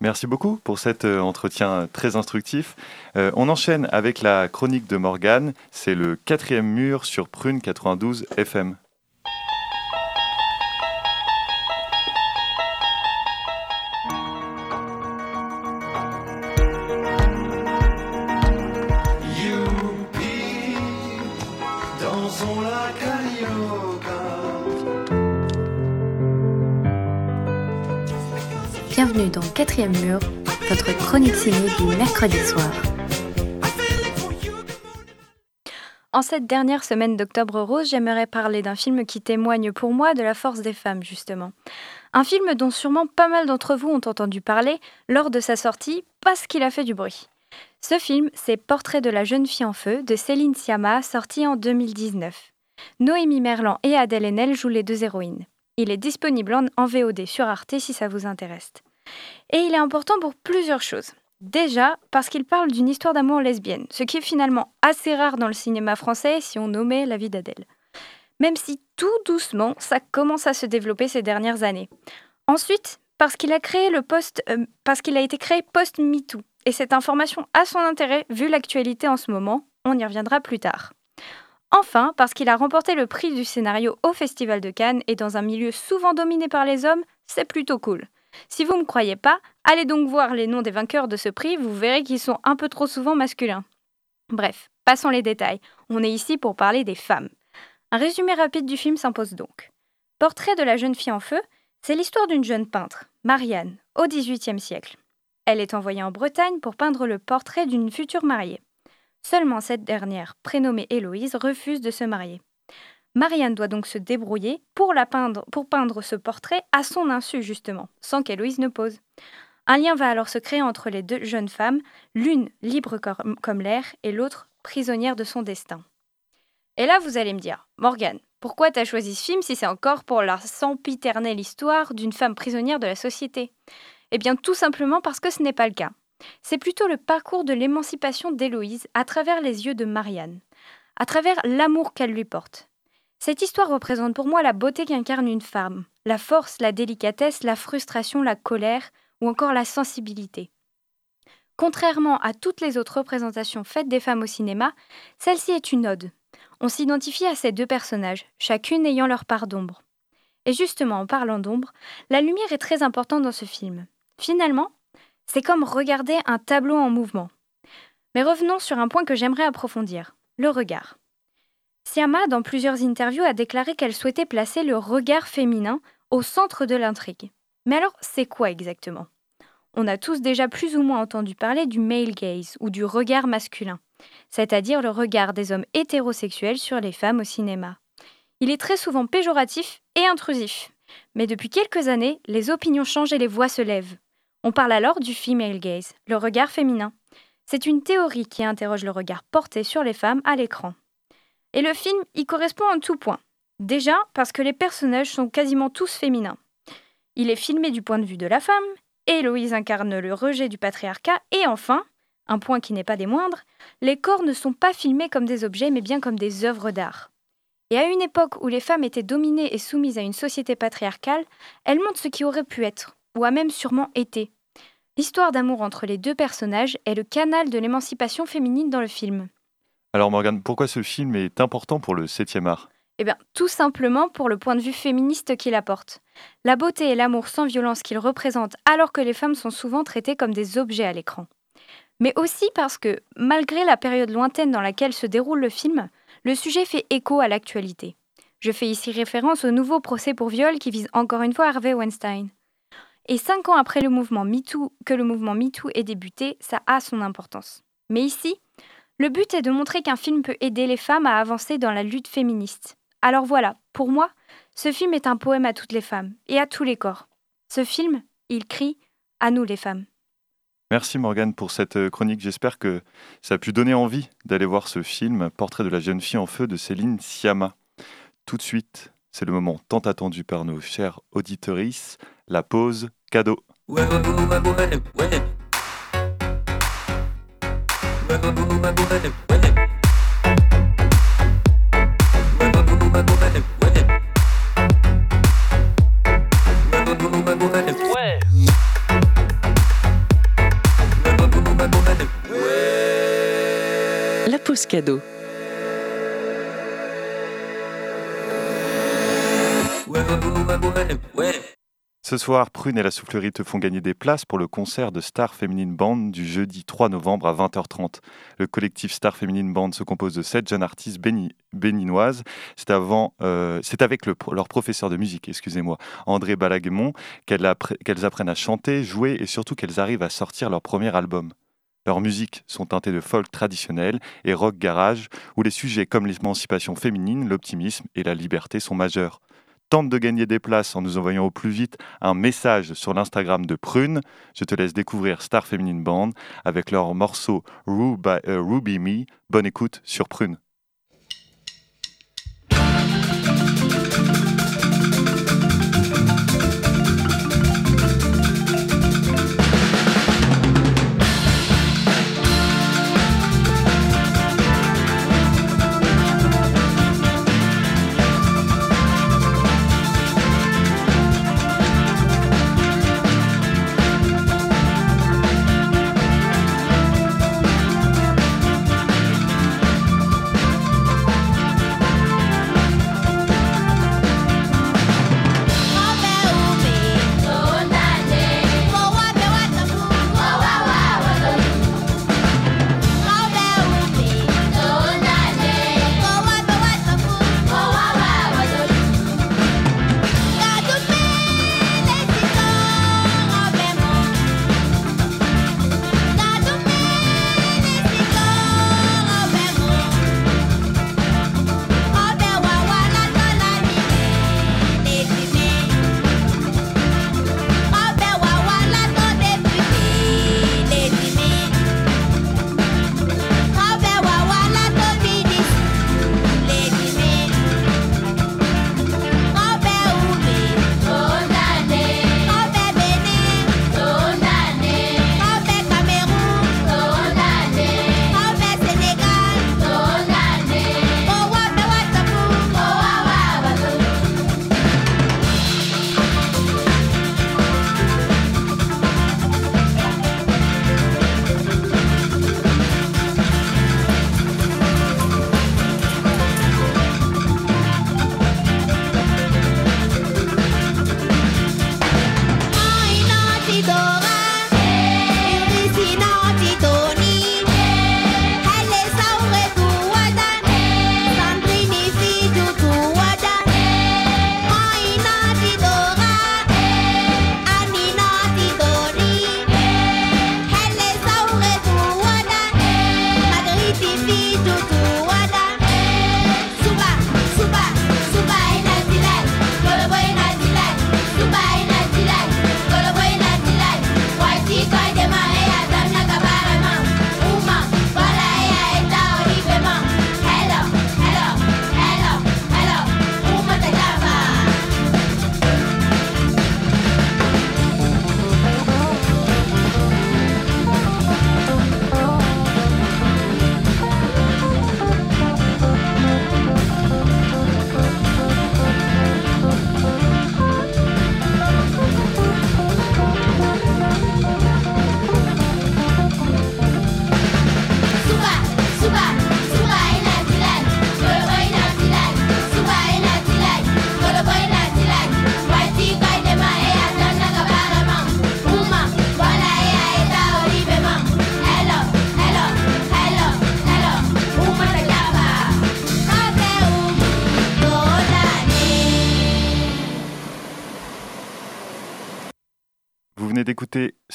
Merci 0.00 0.26
beaucoup 0.26 0.58
pour 0.64 0.78
cet 0.78 1.04
euh, 1.04 1.20
entretien 1.20 1.88
très 1.92 2.16
instructif. 2.16 2.74
on 3.14 3.48
enchaîne 3.48 3.88
avec 3.92 4.22
la 4.22 4.48
chronique 4.48 4.86
de 4.86 4.96
Morgane. 4.96 5.52
C'est 5.70 5.94
le 5.94 6.16
quatrième 6.16 6.66
mur 6.66 7.04
sur 7.04 7.28
Prune 7.28 7.60
92 7.60 8.26
FM. 8.36 8.76
Mercredi 31.48 32.36
soir. 32.36 32.70
En 36.12 36.20
cette 36.20 36.46
dernière 36.46 36.84
semaine 36.84 37.16
d'Octobre 37.16 37.62
Rose, 37.62 37.88
j'aimerais 37.88 38.26
parler 38.26 38.60
d'un 38.60 38.74
film 38.74 39.06
qui 39.06 39.22
témoigne 39.22 39.72
pour 39.72 39.94
moi 39.94 40.12
de 40.12 40.22
la 40.22 40.34
force 40.34 40.60
des 40.60 40.74
femmes, 40.74 41.02
justement. 41.02 41.52
Un 42.12 42.24
film 42.24 42.54
dont 42.54 42.70
sûrement 42.70 43.06
pas 43.06 43.28
mal 43.28 43.46
d'entre 43.46 43.74
vous 43.74 43.88
ont 43.88 44.02
entendu 44.04 44.42
parler 44.42 44.80
lors 45.08 45.30
de 45.30 45.40
sa 45.40 45.56
sortie 45.56 46.04
parce 46.20 46.46
qu'il 46.46 46.62
a 46.62 46.70
fait 46.70 46.84
du 46.84 46.94
bruit. 46.94 47.28
Ce 47.80 47.98
film, 47.98 48.28
c'est 48.34 48.58
Portrait 48.58 49.00
de 49.00 49.08
la 49.10 49.24
jeune 49.24 49.46
fille 49.46 49.64
en 49.64 49.72
feu 49.72 50.02
de 50.02 50.16
Céline 50.16 50.54
Sciamma, 50.54 51.00
sorti 51.00 51.46
en 51.46 51.56
2019. 51.56 52.52
Noémie 52.98 53.40
Merlan 53.40 53.78
et 53.82 53.96
Adèle 53.96 54.26
Haenel 54.26 54.54
jouent 54.54 54.68
les 54.68 54.82
deux 54.82 55.04
héroïnes. 55.04 55.46
Il 55.78 55.90
est 55.90 55.96
disponible 55.96 56.58
en 56.76 56.84
VOD 56.84 57.24
sur 57.24 57.46
Arte 57.46 57.78
si 57.78 57.94
ça 57.94 58.08
vous 58.08 58.26
intéresse. 58.26 58.72
Et 59.52 59.58
il 59.58 59.72
est 59.72 59.78
important 59.78 60.14
pour 60.20 60.34
plusieurs 60.34 60.82
choses. 60.82 61.12
Déjà, 61.40 61.96
parce 62.10 62.28
qu'il 62.28 62.44
parle 62.44 62.70
d'une 62.70 62.88
histoire 62.88 63.14
d'amour 63.14 63.40
lesbienne, 63.40 63.86
ce 63.90 64.02
qui 64.02 64.18
est 64.18 64.22
finalement 64.22 64.74
assez 64.82 65.14
rare 65.16 65.38
dans 65.38 65.46
le 65.46 65.54
cinéma 65.54 65.96
français 65.96 66.40
si 66.40 66.58
on 66.58 66.68
nommait 66.68 67.06
la 67.06 67.16
vie 67.16 67.30
d'Adèle. 67.30 67.64
Même 68.40 68.56
si 68.56 68.80
tout 68.96 69.06
doucement, 69.24 69.74
ça 69.78 70.00
commence 70.00 70.46
à 70.46 70.52
se 70.52 70.66
développer 70.66 71.08
ces 71.08 71.22
dernières 71.22 71.62
années. 71.62 71.88
Ensuite, 72.46 73.00
parce 73.16 73.36
qu'il 73.36 73.52
a 73.52 73.60
créé 73.60 73.90
le 73.90 74.02
post, 74.02 74.42
euh, 74.50 74.66
parce 74.84 75.00
qu'il 75.00 75.16
a 75.16 75.20
été 75.20 75.38
créé 75.38 75.62
post-MeToo. 75.62 76.40
Et 76.66 76.72
cette 76.72 76.92
information 76.92 77.46
a 77.54 77.64
son 77.64 77.78
intérêt 77.78 78.26
vu 78.28 78.48
l'actualité 78.48 79.08
en 79.08 79.16
ce 79.16 79.30
moment, 79.30 79.66
on 79.86 79.98
y 79.98 80.04
reviendra 80.04 80.40
plus 80.40 80.58
tard. 80.58 80.92
Enfin, 81.70 82.12
parce 82.16 82.34
qu'il 82.34 82.48
a 82.48 82.56
remporté 82.56 82.94
le 82.94 83.06
prix 83.06 83.34
du 83.34 83.44
scénario 83.44 83.96
au 84.02 84.12
Festival 84.12 84.60
de 84.60 84.70
Cannes 84.70 85.02
et 85.06 85.14
dans 85.14 85.36
un 85.36 85.42
milieu 85.42 85.70
souvent 85.70 86.12
dominé 86.12 86.48
par 86.48 86.64
les 86.64 86.84
hommes, 86.84 87.04
c'est 87.26 87.44
plutôt 87.44 87.78
cool. 87.78 88.08
Si 88.48 88.64
vous 88.64 88.74
ne 88.74 88.80
me 88.80 88.86
croyez 88.86 89.16
pas, 89.16 89.40
allez 89.64 89.84
donc 89.84 90.08
voir 90.08 90.34
les 90.34 90.46
noms 90.46 90.62
des 90.62 90.70
vainqueurs 90.70 91.08
de 91.08 91.16
ce 91.16 91.28
prix, 91.28 91.56
vous 91.56 91.74
verrez 91.74 92.02
qu'ils 92.02 92.20
sont 92.20 92.38
un 92.44 92.56
peu 92.56 92.68
trop 92.68 92.86
souvent 92.86 93.14
masculins. 93.14 93.64
Bref, 94.28 94.70
passons 94.84 95.10
les 95.10 95.22
détails. 95.22 95.60
On 95.88 96.02
est 96.02 96.10
ici 96.10 96.36
pour 96.36 96.56
parler 96.56 96.84
des 96.84 96.94
femmes. 96.94 97.28
Un 97.90 97.98
résumé 97.98 98.34
rapide 98.34 98.66
du 98.66 98.76
film 98.76 98.96
s'impose 98.96 99.34
donc. 99.34 99.70
Portrait 100.18 100.54
de 100.54 100.62
la 100.62 100.76
jeune 100.76 100.94
fille 100.94 101.12
en 101.12 101.20
feu, 101.20 101.40
c'est 101.82 101.96
l'histoire 101.96 102.26
d'une 102.26 102.44
jeune 102.44 102.68
peintre, 102.68 103.06
Marianne, 103.24 103.76
au 103.98 104.06
XVIIIe 104.06 104.60
siècle. 104.60 104.96
Elle 105.46 105.60
est 105.60 105.74
envoyée 105.74 106.02
en 106.02 106.12
Bretagne 106.12 106.60
pour 106.60 106.76
peindre 106.76 107.06
le 107.06 107.18
portrait 107.18 107.66
d'une 107.66 107.90
future 107.90 108.24
mariée. 108.24 108.60
Seulement 109.22 109.60
cette 109.60 109.84
dernière, 109.84 110.36
prénommée 110.42 110.86
Héloïse, 110.90 111.34
refuse 111.34 111.80
de 111.80 111.90
se 111.90 112.04
marier. 112.04 112.40
Marianne 113.14 113.54
doit 113.54 113.68
donc 113.68 113.86
se 113.86 113.98
débrouiller 113.98 114.62
pour, 114.74 114.94
peindre 115.10 116.02
ce 116.02 116.16
portrait 116.16 116.62
à 116.72 116.82
son 116.82 117.10
insu, 117.10 117.42
justement, 117.42 117.88
sans 118.00 118.22
qu'Héloïse 118.22 118.58
ne 118.58 118.68
pose. 118.68 119.00
Un 119.66 119.78
lien 119.78 119.94
va 119.94 120.08
alors 120.08 120.28
se 120.28 120.38
créer 120.38 120.62
entre 120.62 120.90
les 120.90 121.02
deux 121.02 121.24
jeunes 121.24 121.48
femmes, 121.48 121.80
l'une 122.14 122.50
libre 122.62 122.98
comme 123.42 123.60
l'air 123.60 123.84
et 124.02 124.12
l'autre 124.12 124.48
prisonnière 124.62 125.16
de 125.16 125.24
son 125.24 125.42
destin. 125.42 125.84
Et 126.76 126.86
là, 126.86 126.98
vous 127.00 127.18
allez 127.18 127.34
me 127.34 127.40
dire, 127.40 127.68
Morgane, 127.76 128.20
pourquoi 128.40 128.70
t'as 128.70 128.84
choisi 128.84 129.14
ce 129.14 129.24
film 129.24 129.42
si 129.42 129.54
c'est 129.54 129.66
encore 129.66 130.04
pour 130.04 130.22
la 130.22 130.38
sempiternelle 130.38 131.38
histoire 131.38 131.94
d'une 131.94 132.12
femme 132.12 132.34
prisonnière 132.34 132.78
de 132.78 132.86
la 132.86 132.96
société? 132.96 133.52
Eh 134.12 134.18
bien, 134.18 134.34
tout 134.34 134.54
simplement 134.54 135.00
parce 135.00 135.20
que 135.20 135.30
ce 135.30 135.42
n'est 135.42 135.52
pas 135.52 135.68
le 135.68 135.74
cas. 135.74 135.90
C'est 136.42 136.58
plutôt 136.58 136.86
le 136.88 136.96
parcours 136.96 137.44
de 137.44 137.52
l'émancipation 137.52 138.30
d'Héloïse 138.30 138.86
à 138.94 139.04
travers 139.04 139.40
les 139.40 139.66
yeux 139.66 139.74
de 139.74 139.84
Marianne, 139.84 140.40
à 140.96 141.06
travers 141.06 141.36
l'amour 141.44 141.92
qu'elle 141.92 142.12
lui 142.12 142.24
porte. 142.24 142.69
Cette 143.22 143.42
histoire 143.42 143.68
représente 143.68 144.14
pour 144.14 144.26
moi 144.26 144.42
la 144.42 144.54
beauté 144.54 144.86
qu'incarne 144.86 145.28
une 145.28 145.42
femme, 145.42 145.84
la 146.06 146.16
force, 146.16 146.56
la 146.58 146.72
délicatesse, 146.72 147.42
la 147.42 147.54
frustration, 147.54 148.22
la 148.22 148.34
colère 148.34 148.90
ou 149.20 149.28
encore 149.28 149.52
la 149.52 149.66
sensibilité. 149.66 150.50
Contrairement 151.58 152.16
à 152.20 152.32
toutes 152.32 152.62
les 152.62 152.78
autres 152.78 152.96
représentations 152.96 153.62
faites 153.62 153.88
des 153.88 154.00
femmes 154.00 154.22
au 154.22 154.26
cinéma, 154.26 154.72
celle-ci 155.18 155.50
est 155.50 155.70
une 155.70 155.86
ode. 155.86 156.10
On 156.62 156.70
s'identifie 156.70 157.26
à 157.26 157.34
ces 157.34 157.52
deux 157.52 157.66
personnages, 157.66 158.24
chacune 158.38 158.86
ayant 158.86 159.06
leur 159.06 159.26
part 159.26 159.46
d'ombre. 159.46 159.82
Et 160.46 160.54
justement, 160.54 161.00
en 161.00 161.06
parlant 161.06 161.38
d'ombre, 161.38 161.74
la 162.08 162.22
lumière 162.22 162.50
est 162.52 162.58
très 162.58 162.82
importante 162.82 163.22
dans 163.22 163.32
ce 163.32 163.44
film. 163.44 163.86
Finalement, 164.18 164.72
c'est 165.26 165.42
comme 165.42 165.64
regarder 165.64 166.18
un 166.24 166.38
tableau 166.38 166.76
en 166.76 166.88
mouvement. 166.88 167.28
Mais 168.14 168.22
revenons 168.22 168.58
sur 168.58 168.78
un 168.78 168.88
point 168.88 169.04
que 169.04 169.14
j'aimerais 169.14 169.44
approfondir, 169.44 170.16
le 170.38 170.48
regard. 170.48 170.96
Siama, 171.92 172.28
dans 172.28 172.42
plusieurs 172.42 172.84
interviews, 172.84 173.24
a 173.24 173.32
déclaré 173.32 173.74
qu'elle 173.74 173.92
souhaitait 173.92 174.24
placer 174.24 174.62
le 174.62 174.76
regard 174.76 175.26
féminin 175.26 175.80
au 176.12 176.22
centre 176.22 176.64
de 176.64 176.76
l'intrigue. 176.76 177.32
Mais 177.66 177.78
alors, 177.78 177.96
c'est 178.00 178.26
quoi 178.26 178.48
exactement? 178.48 179.08
On 179.74 179.88
a 179.88 179.98
tous 179.98 180.20
déjà 180.20 180.46
plus 180.46 180.76
ou 180.76 180.84
moins 180.84 181.00
entendu 181.00 181.34
parler 181.34 181.66
du 181.66 181.80
male 181.80 182.12
gaze 182.12 182.56
ou 182.60 182.70
du 182.70 182.84
regard 182.84 183.26
masculin, 183.26 183.80
c'est-à-dire 184.28 184.82
le 184.82 184.90
regard 184.90 185.32
des 185.32 185.50
hommes 185.50 185.64
hétérosexuels 185.74 186.58
sur 186.58 186.80
les 186.80 186.92
femmes 186.92 187.18
au 187.18 187.24
cinéma. 187.24 187.80
Il 188.38 188.52
est 188.52 188.60
très 188.60 188.76
souvent 188.76 189.06
péjoratif 189.06 189.82
et 189.96 190.06
intrusif. 190.06 190.70
Mais 191.16 191.26
depuis 191.26 191.50
quelques 191.50 191.88
années, 191.88 192.20
les 192.28 192.50
opinions 192.50 192.84
changent 192.84 193.12
et 193.12 193.18
les 193.18 193.26
voix 193.26 193.48
se 193.48 193.62
lèvent. 193.62 193.96
On 194.44 194.52
parle 194.52 194.70
alors 194.70 195.00
du 195.00 195.12
female 195.12 195.58
gaze, 195.58 195.92
le 196.06 196.16
regard 196.16 196.52
féminin. 196.52 196.92
C'est 197.46 197.66
une 197.66 197.82
théorie 197.82 198.26
qui 198.26 198.44
interroge 198.44 198.84
le 198.84 198.92
regard 198.92 199.24
porté 199.24 199.64
sur 199.64 199.82
les 199.82 199.92
femmes 199.92 200.22
à 200.24 200.36
l'écran. 200.36 200.74
Et 201.52 201.62
le 201.62 201.74
film 201.74 201.98
y 202.14 202.26
correspond 202.26 202.64
en 202.72 202.78
tout 202.78 202.96
point. 202.96 203.18
Déjà 203.58 203.96
parce 204.14 204.32
que 204.32 204.42
les 204.42 204.52
personnages 204.52 205.10
sont 205.10 205.28
quasiment 205.28 205.70
tous 205.70 205.92
féminins. 205.92 206.38
Il 207.16 207.28
est 207.30 207.36
filmé 207.36 207.70
du 207.70 207.82
point 207.82 207.98
de 207.98 208.06
vue 208.06 208.16
de 208.16 208.26
la 208.26 208.40
femme, 208.40 208.64
Héloïse 209.06 209.52
incarne 209.52 209.98
le 209.98 210.14
rejet 210.14 210.48
du 210.48 210.56
patriarcat, 210.56 211.20
et 211.32 211.46
enfin, 211.46 211.84
un 212.28 212.38
point 212.38 212.60
qui 212.60 212.72
n'est 212.72 212.84
pas 212.84 212.96
des 212.96 213.06
moindres, 213.06 213.40
les 213.82 213.96
corps 213.96 214.22
ne 214.22 214.32
sont 214.32 214.52
pas 214.52 214.72
filmés 214.72 215.08
comme 215.08 215.26
des 215.26 215.44
objets 215.44 215.70
mais 215.70 215.80
bien 215.80 216.00
comme 216.00 216.18
des 216.18 216.44
œuvres 216.44 216.70
d'art. 216.70 217.10
Et 217.70 217.78
à 217.78 217.86
une 217.86 218.02
époque 218.02 218.42
où 218.42 218.48
les 218.48 218.60
femmes 218.60 218.84
étaient 218.84 219.02
dominées 219.02 219.52
et 219.54 219.58
soumises 219.58 219.98
à 219.98 220.02
une 220.02 220.12
société 220.12 220.56
patriarcale, 220.56 221.24
elles 221.64 221.78
montrent 221.78 221.98
ce 221.98 222.08
qui 222.08 222.24
aurait 222.24 222.44
pu 222.44 222.64
être, 222.64 222.96
ou 223.18 223.24
a 223.24 223.30
même 223.30 223.50
sûrement 223.50 223.90
été. 223.94 224.30
L'histoire 224.96 225.32
d'amour 225.32 225.62
entre 225.62 225.86
les 225.86 225.98
deux 225.98 226.14
personnages 226.14 226.78
est 226.84 226.94
le 226.94 227.04
canal 227.04 227.50
de 227.50 227.58
l'émancipation 227.58 228.26
féminine 228.26 228.70
dans 228.70 228.80
le 228.80 228.86
film. 228.86 229.28
Alors 229.92 230.12
Morgane, 230.12 230.40
pourquoi 230.42 230.68
ce 230.68 230.82
film 230.84 231.16
est 231.16 231.40
important 231.40 231.80
pour 231.80 231.96
le 231.96 232.06
7e 232.06 232.46
art? 232.46 232.68
Eh 232.98 233.04
bien, 233.04 233.16
tout 233.34 233.48
simplement 233.48 234.08
pour 234.08 234.28
le 234.28 234.38
point 234.38 234.54
de 234.54 234.60
vue 234.60 234.72
féministe 234.72 235.36
qu'il 235.36 235.54
apporte. 235.54 236.00
La 236.44 236.54
beauté 236.54 236.90
et 236.90 236.94
l'amour 236.94 237.26
sans 237.26 237.46
violence 237.46 237.82
qu'il 237.82 237.98
représente 237.98 238.54
alors 238.70 238.92
que 238.92 239.00
les 239.00 239.14
femmes 239.14 239.34
sont 239.34 239.50
souvent 239.50 239.82
traitées 239.82 240.14
comme 240.14 240.32
des 240.34 240.58
objets 240.58 240.84
à 240.84 240.92
l'écran. 240.92 241.26
mais 241.98 242.12
aussi 242.16 242.48
parce 242.54 242.78
que, 242.78 243.00
malgré 243.16 243.64
la 243.64 243.76
période 243.76 244.10
lointaine 244.10 244.50
dans 244.50 244.60
laquelle 244.62 244.92
se 244.92 245.06
déroule 245.06 245.40
le 245.40 245.50
film, 245.50 245.90
le 246.24 246.34
sujet 246.34 246.64
fait 246.64 246.86
écho 246.88 247.20
à 247.20 247.28
l'actualité. 247.28 247.96
Je 248.38 248.52
fais 248.52 248.68
ici 248.68 248.90
référence 248.90 249.44
au 249.44 249.50
nouveau 249.50 249.80
procès 249.80 250.14
pour 250.14 250.28
viol 250.30 250.58
qui 250.58 250.70
vise 250.70 250.88
encore 250.92 251.22
une 251.22 251.34
fois 251.34 251.48
Harvey 251.48 251.74
Weinstein. 251.74 252.28
Et 253.08 253.18
cinq 253.18 253.48
ans 253.48 253.56
après 253.56 253.80
le 253.80 253.90
mouvement 253.90 254.24
MeToo, 254.24 254.72
que 254.86 254.94
le 254.94 255.04
mouvement 255.04 255.34
MeToo 255.34 255.68
ait 255.74 255.82
débuté, 255.82 256.38
ça 256.40 256.62
a 256.66 256.80
son 256.80 257.02
importance. 257.02 257.64
Mais 257.90 258.02
ici, 258.02 258.36
le 259.00 259.08
but 259.08 259.32
est 259.32 259.40
de 259.40 259.50
montrer 259.50 259.80
qu'un 259.80 259.96
film 259.96 260.20
peut 260.20 260.36
aider 260.42 260.66
les 260.66 260.76
femmes 260.76 261.06
à 261.06 261.16
avancer 261.16 261.56
dans 261.56 261.72
la 261.72 261.82
lutte 261.82 262.06
féministe. 262.06 262.76
Alors 263.00 263.24
voilà, 263.24 263.56
pour 263.72 263.90
moi, 263.90 264.10
ce 264.54 264.72
film 264.72 264.92
est 264.92 265.06
un 265.06 265.16
poème 265.16 265.46
à 265.46 265.54
toutes 265.54 265.72
les 265.72 265.80
femmes 265.80 266.12
et 266.28 266.38
à 266.38 266.46
tous 266.46 266.64
les 266.64 266.76
corps. 266.76 267.08
Ce 267.48 267.64
film, 267.64 268.02
il 268.28 268.44
crie 268.44 268.76
à 269.18 269.30
nous 269.30 269.44
les 269.44 269.56
femmes. 269.56 269.86
Merci 270.70 270.98
Morgane 270.98 271.34
pour 271.34 271.50
cette 271.50 271.76
euh, 271.76 271.88
chronique. 271.88 272.20
J'espère 272.20 272.58
que 272.58 272.82
ça 273.22 273.36
a 273.36 273.38
pu 273.38 273.54
donner 273.54 273.72
envie 273.72 274.10
d'aller 274.26 274.44
voir 274.44 274.68
ce 274.68 274.82
film, 274.82 275.30
Portrait 275.30 275.64
de 275.64 275.70
la 275.70 275.80
jeune 275.80 276.02
fille 276.02 276.18
en 276.18 276.26
feu 276.26 276.46
de 276.46 276.56
Céline 276.56 277.00
Sciamma. 277.00 277.56
Tout 278.26 278.36
de 278.36 278.42
suite, 278.42 278.92
c'est 279.12 279.24
le 279.24 279.32
moment 279.32 279.58
tant 279.68 279.78
attendu 279.78 280.24
par 280.24 280.44
nos 280.44 280.60
chers 280.60 281.00
auditorices, 281.12 281.96
la 282.28 282.42
pause 282.42 282.90
cadeau. 283.10 283.38
La 283.66 283.86
pause 283.86 285.30
cadeau. 304.70 305.02
Ce 312.10 312.16
soir, 312.16 312.50
Prune 312.50 312.76
et 312.76 312.82
la 312.82 312.90
soufflerie 312.90 313.30
te 313.30 313.44
font 313.44 313.58
gagner 313.58 313.80
des 313.80 313.94
places 313.94 314.24
pour 314.24 314.36
le 314.36 314.48
concert 314.48 314.90
de 314.90 315.00
Star 315.00 315.32
Feminine 315.32 315.76
Band 315.76 316.08
du 316.08 316.26
jeudi 316.26 316.64
3 316.64 316.88
novembre 316.88 317.28
à 317.28 317.32
20h30. 317.32 318.00
Le 318.38 318.48
collectif 318.48 318.90
Star 318.90 319.16
Feminine 319.16 319.52
Band 319.52 319.70
se 319.70 319.84
compose 319.84 320.14
de 320.14 320.22
sept 320.22 320.48
jeunes 320.48 320.64
artistes 320.64 320.98
béni- 320.98 321.30
béninoises. 321.52 322.24
C'est 322.56 322.72
euh, 322.72 323.60
avec 323.78 324.06
leur 324.06 324.48
professeur 324.48 324.90
de 324.90 324.96
musique, 324.96 325.28
excusez-moi, 325.28 325.78
André 326.04 326.34
Balaguemont, 326.34 326.94
qu'elles 327.26 327.46
apprennent 327.46 328.28
à 328.28 328.34
chanter, 328.34 328.82
jouer 328.82 329.16
et 329.20 329.26
surtout 329.26 329.54
qu'elles 329.54 329.78
arrivent 329.78 330.02
à 330.02 330.10
sortir 330.10 330.50
leur 330.50 330.62
premier 330.62 330.92
album. 330.92 331.32
Leurs 331.86 332.00
musiques 332.00 332.42
sont 332.48 332.66
teintées 332.66 332.90
de 332.90 333.00
folk 333.00 333.30
traditionnel 333.30 334.00
et 334.24 334.34
rock 334.34 334.58
garage, 334.58 335.10
où 335.36 335.44
les 335.44 335.50
sujets 335.50 335.86
comme 335.86 336.08
l'émancipation 336.08 336.74
féminine, 336.74 337.28
l'optimisme 337.28 337.86
et 337.94 338.02
la 338.02 338.16
liberté 338.16 338.58
sont 338.58 338.74
majeurs. 338.74 339.20
Tente 339.70 339.88
de 339.88 339.98
gagner 339.98 340.26
des 340.26 340.40
places 340.40 340.74
en 340.74 340.82
nous 340.82 340.98
envoyant 340.98 341.24
au 341.24 341.30
plus 341.30 341.50
vite 341.50 341.78
un 342.00 342.12
message 342.12 342.72
sur 342.72 342.92
l'Instagram 342.92 343.46
de 343.46 343.54
Prune. 343.54 344.00
Je 344.34 344.44
te 344.44 344.56
laisse 344.56 344.72
découvrir 344.72 345.22
Star 345.22 345.46
Feminine 345.46 345.84
Band 345.84 346.10
avec 346.44 346.72
leur 346.72 346.92
morceau 346.92 347.44
Ruby, 347.68 348.18
euh, 348.26 348.80
Me. 348.80 349.04
Bonne 349.30 349.46
écoute 349.46 349.80
sur 349.84 350.08
Prune. 350.08 350.38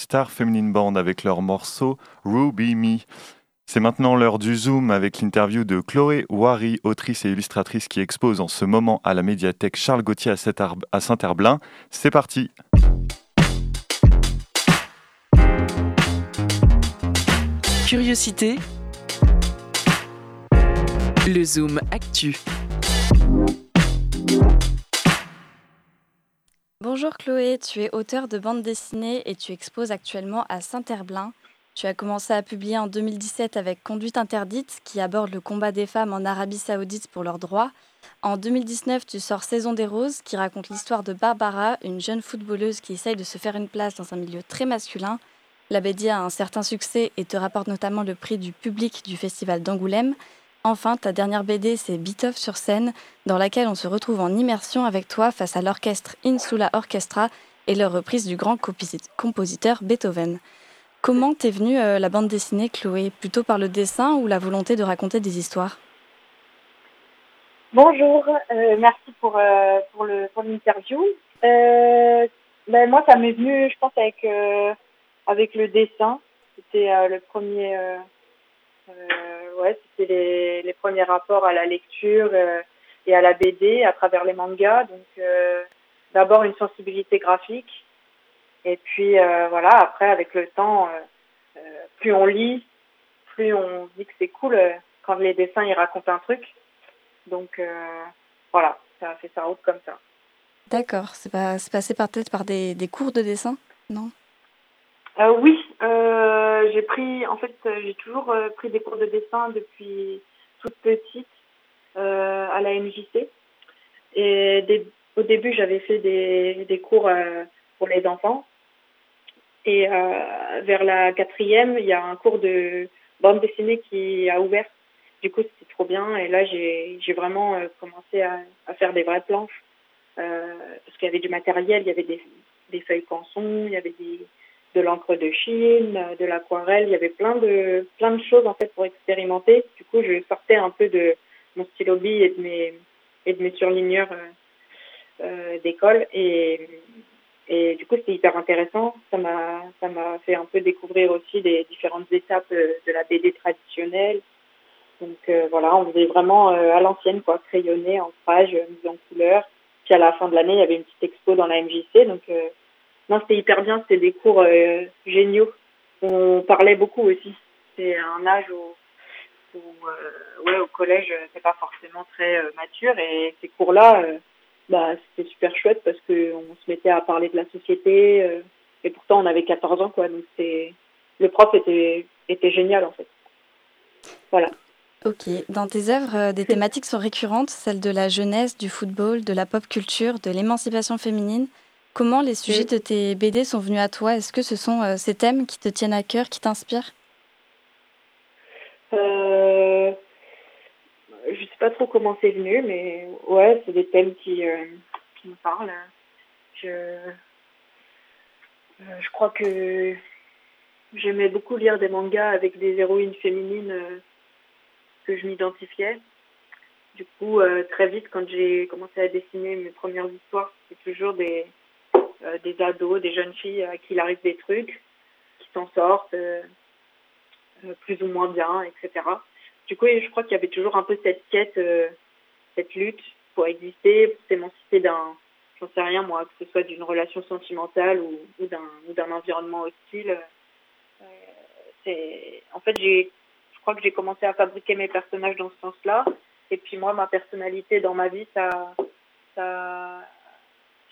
Star 0.06 0.30
Feminine 0.30 0.72
Band 0.72 0.94
avec 0.94 1.24
leur 1.24 1.42
morceau 1.42 1.98
Ruby 2.26 2.76
Me. 2.76 2.98
C'est 3.66 3.80
maintenant 3.80 4.16
l'heure 4.16 4.38
du 4.38 4.56
Zoom 4.56 4.92
avec 4.92 5.20
l'interview 5.20 5.64
de 5.64 5.82
Chloé 5.82 6.28
Wary, 6.30 6.80
autrice 6.84 7.26
et 7.26 7.32
illustratrice 7.32 7.88
qui 7.88 8.02
expose 8.02 8.40
en 8.40 8.48
ce 8.48 8.66
moment 8.66 9.02
à 9.04 9.16
la 9.16 9.24
médiathèque 9.24 9.78
Charles 9.78 10.04
Gauthier 10.04 10.32
à 10.92 11.00
Saint-Herblain. 11.00 11.60
C'est 11.90 12.12
parti 12.12 12.52
Curiosité. 17.88 18.58
Le 21.26 21.44
Zoom 21.44 21.80
Actu. 21.90 22.38
Bonjour 26.88 27.18
Chloé, 27.18 27.58
tu 27.58 27.82
es 27.82 27.90
auteur 27.96 28.28
de 28.28 28.38
bande 28.38 28.62
dessinée 28.62 29.24
et 29.28 29.36
tu 29.36 29.52
exposes 29.52 29.90
actuellement 29.92 30.46
à 30.50 30.62
Saint-Herblain. 30.62 31.34
Tu 31.74 31.88
as 31.88 31.96
commencé 31.96 32.32
à 32.32 32.44
publier 32.44 32.78
en 32.78 32.86
2017 32.86 33.58
avec 33.58 33.82
Conduite 33.82 34.18
interdite, 34.18 34.82
qui 34.84 35.02
aborde 35.02 35.34
le 35.34 35.42
combat 35.42 35.72
des 35.72 35.88
femmes 35.88 36.14
en 36.14 36.24
Arabie 36.26 36.60
saoudite 36.60 37.08
pour 37.08 37.24
leurs 37.24 37.40
droits. 37.40 37.72
En 38.22 38.38
2019, 38.38 39.04
tu 39.04 39.20
sors 39.20 39.42
Saison 39.42 39.74
des 39.74 39.88
roses, 39.88 40.22
qui 40.22 40.38
raconte 40.38 40.70
l'histoire 40.70 41.02
de 41.02 41.14
Barbara, 41.14 41.80
une 41.84 42.00
jeune 42.00 42.22
footballeuse 42.22 42.82
qui 42.82 42.94
essaye 42.94 43.16
de 43.16 43.24
se 43.24 43.40
faire 43.40 43.56
une 43.56 43.68
place 43.68 43.96
dans 43.96 44.14
un 44.14 44.18
milieu 44.18 44.44
très 44.44 44.68
masculin. 44.68 45.18
La 45.72 45.82
BD 45.82 46.10
a 46.10 46.22
un 46.22 46.30
certain 46.30 46.62
succès 46.62 47.12
et 47.18 47.26
te 47.26 47.36
rapporte 47.36 47.66
notamment 47.66 48.04
le 48.04 48.14
prix 48.14 48.38
du 48.38 48.52
public 48.52 49.02
du 49.04 49.18
festival 49.18 49.64
d'Angoulême. 49.64 50.14
Enfin, 50.68 50.98
ta 50.98 51.12
dernière 51.12 51.44
BD, 51.44 51.78
c'est 51.78 52.00
Bitoff 52.00 52.38
sur 52.38 52.58
scène, 52.58 52.92
dans 53.28 53.38
laquelle 53.38 53.68
on 53.68 53.76
se 53.76 53.88
retrouve 53.88 54.20
en 54.20 54.30
immersion 54.30 54.84
avec 54.84 55.08
toi 55.08 55.30
face 55.30 55.56
à 55.56 55.62
l'orchestre 55.62 56.16
Insula 56.26 56.72
Orchestra 56.74 57.28
et 57.68 57.76
leur 57.76 57.92
reprise 57.92 58.26
du 58.26 58.36
grand 58.36 58.58
compositeur 58.58 59.78
Beethoven. 59.84 60.40
Comment 61.04 61.36
t'es 61.36 61.52
venue 61.52 61.78
euh, 61.78 62.00
la 62.00 62.10
bande 62.10 62.28
dessinée, 62.28 62.70
Chloé? 62.70 63.12
Plutôt 63.12 63.44
par 63.44 63.60
le 63.60 63.70
dessin 63.70 64.16
ou 64.16 64.26
la 64.26 64.40
volonté 64.40 64.76
de 64.76 64.82
raconter 64.82 65.20
des 65.20 65.38
histoires? 65.38 65.78
Bonjour, 67.72 68.26
euh, 68.28 68.76
merci 68.80 69.14
pour, 69.22 69.38
euh, 69.38 69.78
pour 69.94 70.08
l'interview. 70.08 71.00
Ben, 71.44 72.90
moi, 72.90 73.04
ça 73.08 73.18
m'est 73.18 73.34
venu, 73.34 73.70
je 73.70 73.78
pense, 73.80 73.92
avec, 73.96 74.26
avec 75.28 75.54
le 75.54 75.68
dessin. 75.68 76.20
C'était 76.56 77.08
le 77.08 77.20
premier, 77.20 77.78
ouais, 79.60 79.80
c'était 79.98 80.14
les, 80.14 80.62
les, 80.62 80.74
premiers 80.74 81.04
rapports 81.04 81.46
à 81.46 81.54
la 81.54 81.66
lecture 81.66 82.32
et 83.06 83.16
à 83.16 83.22
la 83.22 83.34
BD 83.34 83.84
à 83.84 83.94
travers 83.94 84.24
les 84.24 84.34
mangas. 84.34 84.84
Donc, 84.86 85.26
d'abord 86.14 86.44
une 86.44 86.56
sensibilité 86.56 87.20
graphique 87.20 87.86
et 88.66 88.78
puis 88.78 89.18
euh, 89.18 89.48
voilà, 89.50 89.70
après 89.70 90.10
avec 90.10 90.34
le 90.34 90.48
temps, 90.48 90.88
euh, 90.88 91.00
euh, 91.58 91.86
plus 92.00 92.12
on 92.12 92.26
lit, 92.26 92.66
plus 93.36 93.54
on 93.54 93.88
dit 93.96 94.06
que 94.06 94.12
c'est 94.18 94.28
cool 94.28 94.60
quand 95.04 95.16
les 95.16 95.36
dessins 95.36 95.64
ils 95.64 95.74
racontent 95.74 96.12
un 96.12 96.20
truc. 96.20 96.44
Donc 97.28 97.62
voilà, 98.52 98.78
ça 99.00 99.12
a 99.12 99.16
fait 99.16 99.32
sa 99.34 99.44
route 99.44 99.60
comme 99.64 99.80
ça. 99.86 99.98
D'accord, 100.68 101.10
c'est 101.14 101.32
pas 101.32 101.58
passé 101.72 101.94
par 101.94 102.10
peut-être 102.10 102.32
par 102.32 102.44
des, 102.44 102.74
des, 102.74 102.88
cours 102.88 103.12
de 103.12 103.22
dessin, 103.22 103.56
non? 103.90 104.10
Euh, 105.20 105.34
Oui, 105.40 105.60
euh, 105.82 106.70
j'ai 106.74 106.82
pris, 106.82 107.26
en 107.28 107.38
fait, 107.38 107.56
j'ai 107.84 107.94
toujours 107.96 108.34
pris 108.58 108.70
des 108.70 108.80
cours 108.80 108.98
de 108.98 109.06
dessin 109.06 109.50
depuis 109.50 110.22
toute 110.62 110.76
petite 110.76 111.28
euh, 111.98 112.48
à 112.52 112.62
la 112.62 112.74
MJC. 112.74 113.28
Et 114.16 114.86
au 115.16 115.24
début, 115.24 115.54
j'avais 115.54 115.80
fait 115.80 116.00
des, 116.00 116.66
des 116.68 116.80
cours 116.80 117.10
pour 117.78 117.88
les 117.88 118.06
enfants. 118.08 118.46
Et 119.66 119.88
euh, 119.90 120.62
vers 120.64 120.84
la 120.84 121.12
quatrième, 121.12 121.78
il 121.80 121.86
y 121.86 121.94
a 121.94 122.04
un 122.04 122.16
cours 122.16 122.40
de 122.40 122.88
bande 123.20 123.42
dessinée 123.42 123.82
qui 123.90 124.30
a 124.30 124.40
ouvert. 124.40 124.66
Du 125.24 125.32
coup, 125.32 125.42
c'était 125.42 125.72
trop 125.74 125.86
bien. 125.86 126.16
Et 126.18 126.28
là, 126.28 126.46
j'ai 126.46 127.14
vraiment 127.16 127.56
euh, 127.56 127.68
commencé 127.80 128.22
à, 128.22 128.42
faire 128.78 128.94
des 128.94 129.04
vraies 129.04 129.24
planches. 129.26 129.64
Euh, 130.18 130.54
parce 130.86 130.98
qu'il 130.98 131.08
y 131.08 131.10
avait 131.10 131.20
du 131.20 131.30
matériel, 131.30 131.82
il 131.82 131.88
y 131.88 131.92
avait 131.92 132.04
des, 132.04 132.22
des 132.70 132.80
feuilles 132.82 133.04
canson, 133.04 133.66
il 133.66 133.72
y 133.72 133.76
avait 133.76 133.96
des, 134.00 134.20
de 134.76 134.82
l'encre 134.82 135.16
de 135.16 135.32
Chine, 135.32 135.98
de 136.20 136.26
l'aquarelle, 136.26 136.84
il 136.88 136.92
y 136.92 136.96
avait 136.96 137.10
plein 137.10 137.36
de, 137.36 137.88
plein 137.98 138.12
de 138.12 138.22
choses 138.24 138.46
en 138.46 138.54
fait 138.54 138.72
pour 138.76 138.86
expérimenter. 138.86 139.64
Du 139.78 139.86
coup, 139.86 140.02
je 140.04 140.22
sortais 140.28 140.56
un 140.56 140.70
peu 140.70 140.90
de 140.90 141.16
mon 141.56 141.66
stylo 141.74 141.96
bille 141.96 142.24
et 142.24 142.30
de 142.30 142.42
mes, 142.42 142.74
et 143.26 143.34
de 143.34 143.42
mes 143.42 143.52
surligneurs 143.52 144.12
euh, 144.12 145.24
euh 145.24 145.58
d'école 145.64 146.06
et, 146.14 146.68
et 147.48 147.76
du 147.76 147.86
coup, 147.86 147.96
c'était 147.96 148.16
hyper 148.16 148.36
intéressant. 148.36 148.96
Ça 149.12 149.18
m'a, 149.18 149.64
ça 149.80 149.88
m'a 149.88 150.20
fait 150.26 150.36
un 150.36 150.46
peu 150.46 150.60
découvrir 150.60 151.12
aussi 151.12 151.42
les 151.42 151.66
différentes 151.70 152.12
étapes 152.12 152.52
euh, 152.52 152.74
de 152.86 152.92
la 152.92 153.04
BD 153.06 153.32
traditionnelle. 153.32 154.20
Donc 155.02 155.18
voilà, 155.52 155.76
on 155.76 155.92
faisait 155.92 156.06
vraiment 156.06 156.48
à 156.48 156.80
l'ancienne, 156.80 157.22
quoi, 157.22 157.42
crayonné, 157.50 158.00
en 158.00 158.14
page, 158.26 158.54
mise 158.54 158.88
en 158.88 158.96
couleur. 159.10 159.44
Puis 159.84 159.94
à 159.94 159.98
la 159.98 160.14
fin 160.14 160.30
de 160.30 160.36
l'année, 160.36 160.54
il 160.54 160.60
y 160.60 160.64
avait 160.64 160.78
une 160.78 160.86
petite 160.86 161.04
expo 161.04 161.36
dans 161.36 161.48
la 161.48 161.62
MJC. 161.62 162.08
Donc 162.08 162.22
non, 163.10 163.20
c'était 163.22 163.38
hyper 163.38 163.62
bien. 163.64 163.80
C'était 163.82 164.02
des 164.02 164.14
cours 164.14 164.46
géniaux. 165.06 165.52
On 166.02 166.42
parlait 166.42 166.76
beaucoup 166.76 167.04
aussi. 167.04 167.34
C'est 167.76 167.98
un 167.98 168.26
âge 168.26 168.46
où, 168.52 169.58
où 169.58 170.46
ouais, 170.46 170.58
au 170.58 170.68
collège, 170.68 171.14
c'est 171.34 171.44
pas 171.44 171.56
forcément 171.60 172.06
très 172.14 172.42
mature. 172.56 172.98
Et 172.98 173.36
ces 173.42 173.50
cours-là 173.50 174.04
bah, 174.70 174.96
c'était 175.16 175.30
super 175.30 175.56
chouette 175.56 175.82
parce 175.84 175.98
qu'on 176.08 176.56
se 176.56 176.70
mettait 176.70 176.90
à 176.90 177.02
parler 177.02 177.30
de 177.30 177.38
la 177.38 177.46
société. 177.52 178.24
Euh, 178.24 178.42
et 178.84 178.90
pourtant, 178.90 179.22
on 179.22 179.26
avait 179.26 179.44
14 179.44 179.82
ans, 179.82 179.90
quoi. 179.90 180.08
Donc, 180.08 180.24
c'est 180.38 180.74
le 181.20 181.30
prof 181.30 181.54
était, 181.54 182.06
était 182.30 182.52
génial, 182.52 182.84
en 182.84 182.92
fait. 182.92 183.08
Voilà. 184.32 184.50
Ok. 185.06 185.28
Dans 185.50 185.68
tes 185.68 185.90
œuvres, 185.90 186.16
euh, 186.16 186.34
des 186.34 186.46
thématiques 186.54 186.86
sont 186.86 186.98
récurrentes, 186.98 187.50
celles 187.50 187.80
de 187.80 187.90
la 187.90 188.10
jeunesse, 188.10 188.58
du 188.58 188.70
football, 188.70 189.24
de 189.24 189.34
la 189.34 189.46
pop 189.46 189.68
culture, 189.68 190.20
de 190.20 190.32
l'émancipation 190.32 190.98
féminine. 190.98 191.48
Comment 191.96 192.22
les 192.22 192.36
sujets 192.36 192.66
de 192.66 192.78
tes 192.78 193.16
BD 193.16 193.46
sont 193.46 193.60
venus 193.60 193.80
à 193.80 193.88
toi? 193.88 194.16
Est-ce 194.18 194.34
que 194.34 194.42
ce 194.42 194.58
sont 194.58 194.82
euh, 194.82 194.98
ces 194.98 195.16
thèmes 195.16 195.48
qui 195.48 195.58
te 195.58 195.70
tiennent 195.70 195.94
à 195.94 196.04
cœur, 196.04 196.26
qui 196.28 196.42
t'inspirent? 196.42 196.92
Euh, 198.92 199.94
je 201.32 201.40
sais 201.40 201.58
pas 201.58 201.70
trop 201.70 201.88
comment 201.88 202.18
c'est 202.20 202.32
venu, 202.32 202.62
mais 202.64 203.08
ouais, 203.30 203.64
c'est 203.66 203.72
des 203.72 203.88
thèmes 203.88 204.14
qui, 204.16 204.46
euh, 204.46 204.66
qui 205.22 205.30
me 205.30 205.36
parlent. 205.36 205.72
Je, 206.62 206.68
euh, 206.68 207.12
je 209.00 209.10
crois 209.12 209.30
que 209.30 209.96
j'aimais 210.96 211.30
beaucoup 211.30 211.56
lire 211.56 211.80
des 211.80 211.88
mangas 211.88 212.32
avec 212.32 212.60
des 212.60 212.78
héroïnes 212.78 213.16
féminines 213.22 213.74
que 215.08 215.16
je 215.16 215.26
m'identifiais. 215.26 216.02
Du 216.96 217.06
coup, 217.20 217.40
très 217.72 217.88
vite, 217.88 218.08
quand 218.12 218.28
j'ai 218.28 218.68
commencé 218.68 219.00
à 219.00 219.08
dessiner 219.08 219.56
mes 219.56 219.70
premières 219.70 220.10
histoires, 220.10 220.52
c'était 220.68 220.92
toujours 220.92 221.14
des, 221.14 221.46
des 222.44 222.62
ados, 222.62 223.02
des 223.02 223.14
jeunes 223.14 223.34
filles 223.34 223.64
à 223.64 223.78
qui 223.78 223.94
il 223.94 224.00
arrive 224.00 224.22
des 224.24 224.36
trucs, 224.38 224.82
qui 225.40 225.48
s'en 225.54 225.70
sortent 225.74 226.16
plus 227.82 228.02
ou 228.02 228.08
moins 228.08 228.28
bien, 228.30 228.64
etc. 228.64 229.02
Du 229.68 229.76
coup, 229.76 229.88
je 229.88 230.10
crois 230.10 230.24
qu'il 230.24 230.34
y 230.34 230.36
avait 230.36 230.48
toujours 230.48 230.76
un 230.76 230.84
peu 230.84 230.98
cette 231.04 231.24
quête, 231.32 231.58
euh, 231.58 231.90
cette 232.56 232.74
lutte 232.76 233.02
pour 233.34 233.48
exister, 233.48 234.10
pour 234.10 234.26
s'émanciper 234.28 234.80
d'un, 234.80 235.16
j'en 235.60 235.70
sais 235.74 235.82
rien 235.82 236.04
moi, 236.04 236.26
que 236.26 236.46
ce 236.46 236.52
soit 236.52 236.64
d'une 236.64 236.84
relation 236.84 237.24
sentimentale 237.24 238.00
ou, 238.00 238.46
d'un, 238.46 238.62
ou 238.88 238.94
d'un 238.94 239.12
environnement 239.12 239.64
hostile. 239.64 240.20
Euh, 241.02 241.06
c'est, 241.84 242.44
en 242.54 242.60
fait, 242.60 242.76
j'ai, 242.80 243.12
je 243.54 243.60
crois 243.62 243.76
que 243.76 243.82
j'ai 243.82 243.92
commencé 243.92 244.26
à 244.26 244.34
fabriquer 244.34 244.76
mes 244.76 244.88
personnages 244.88 245.36
dans 245.38 245.50
ce 245.50 245.60
sens-là. 245.62 246.06
Et 246.52 246.58
puis 246.58 246.78
moi, 246.78 246.94
ma 246.94 247.08
personnalité 247.08 247.80
dans 247.80 247.96
ma 247.96 248.08
vie, 248.08 248.28
ça, 248.36 248.76
ça, 249.34 250.08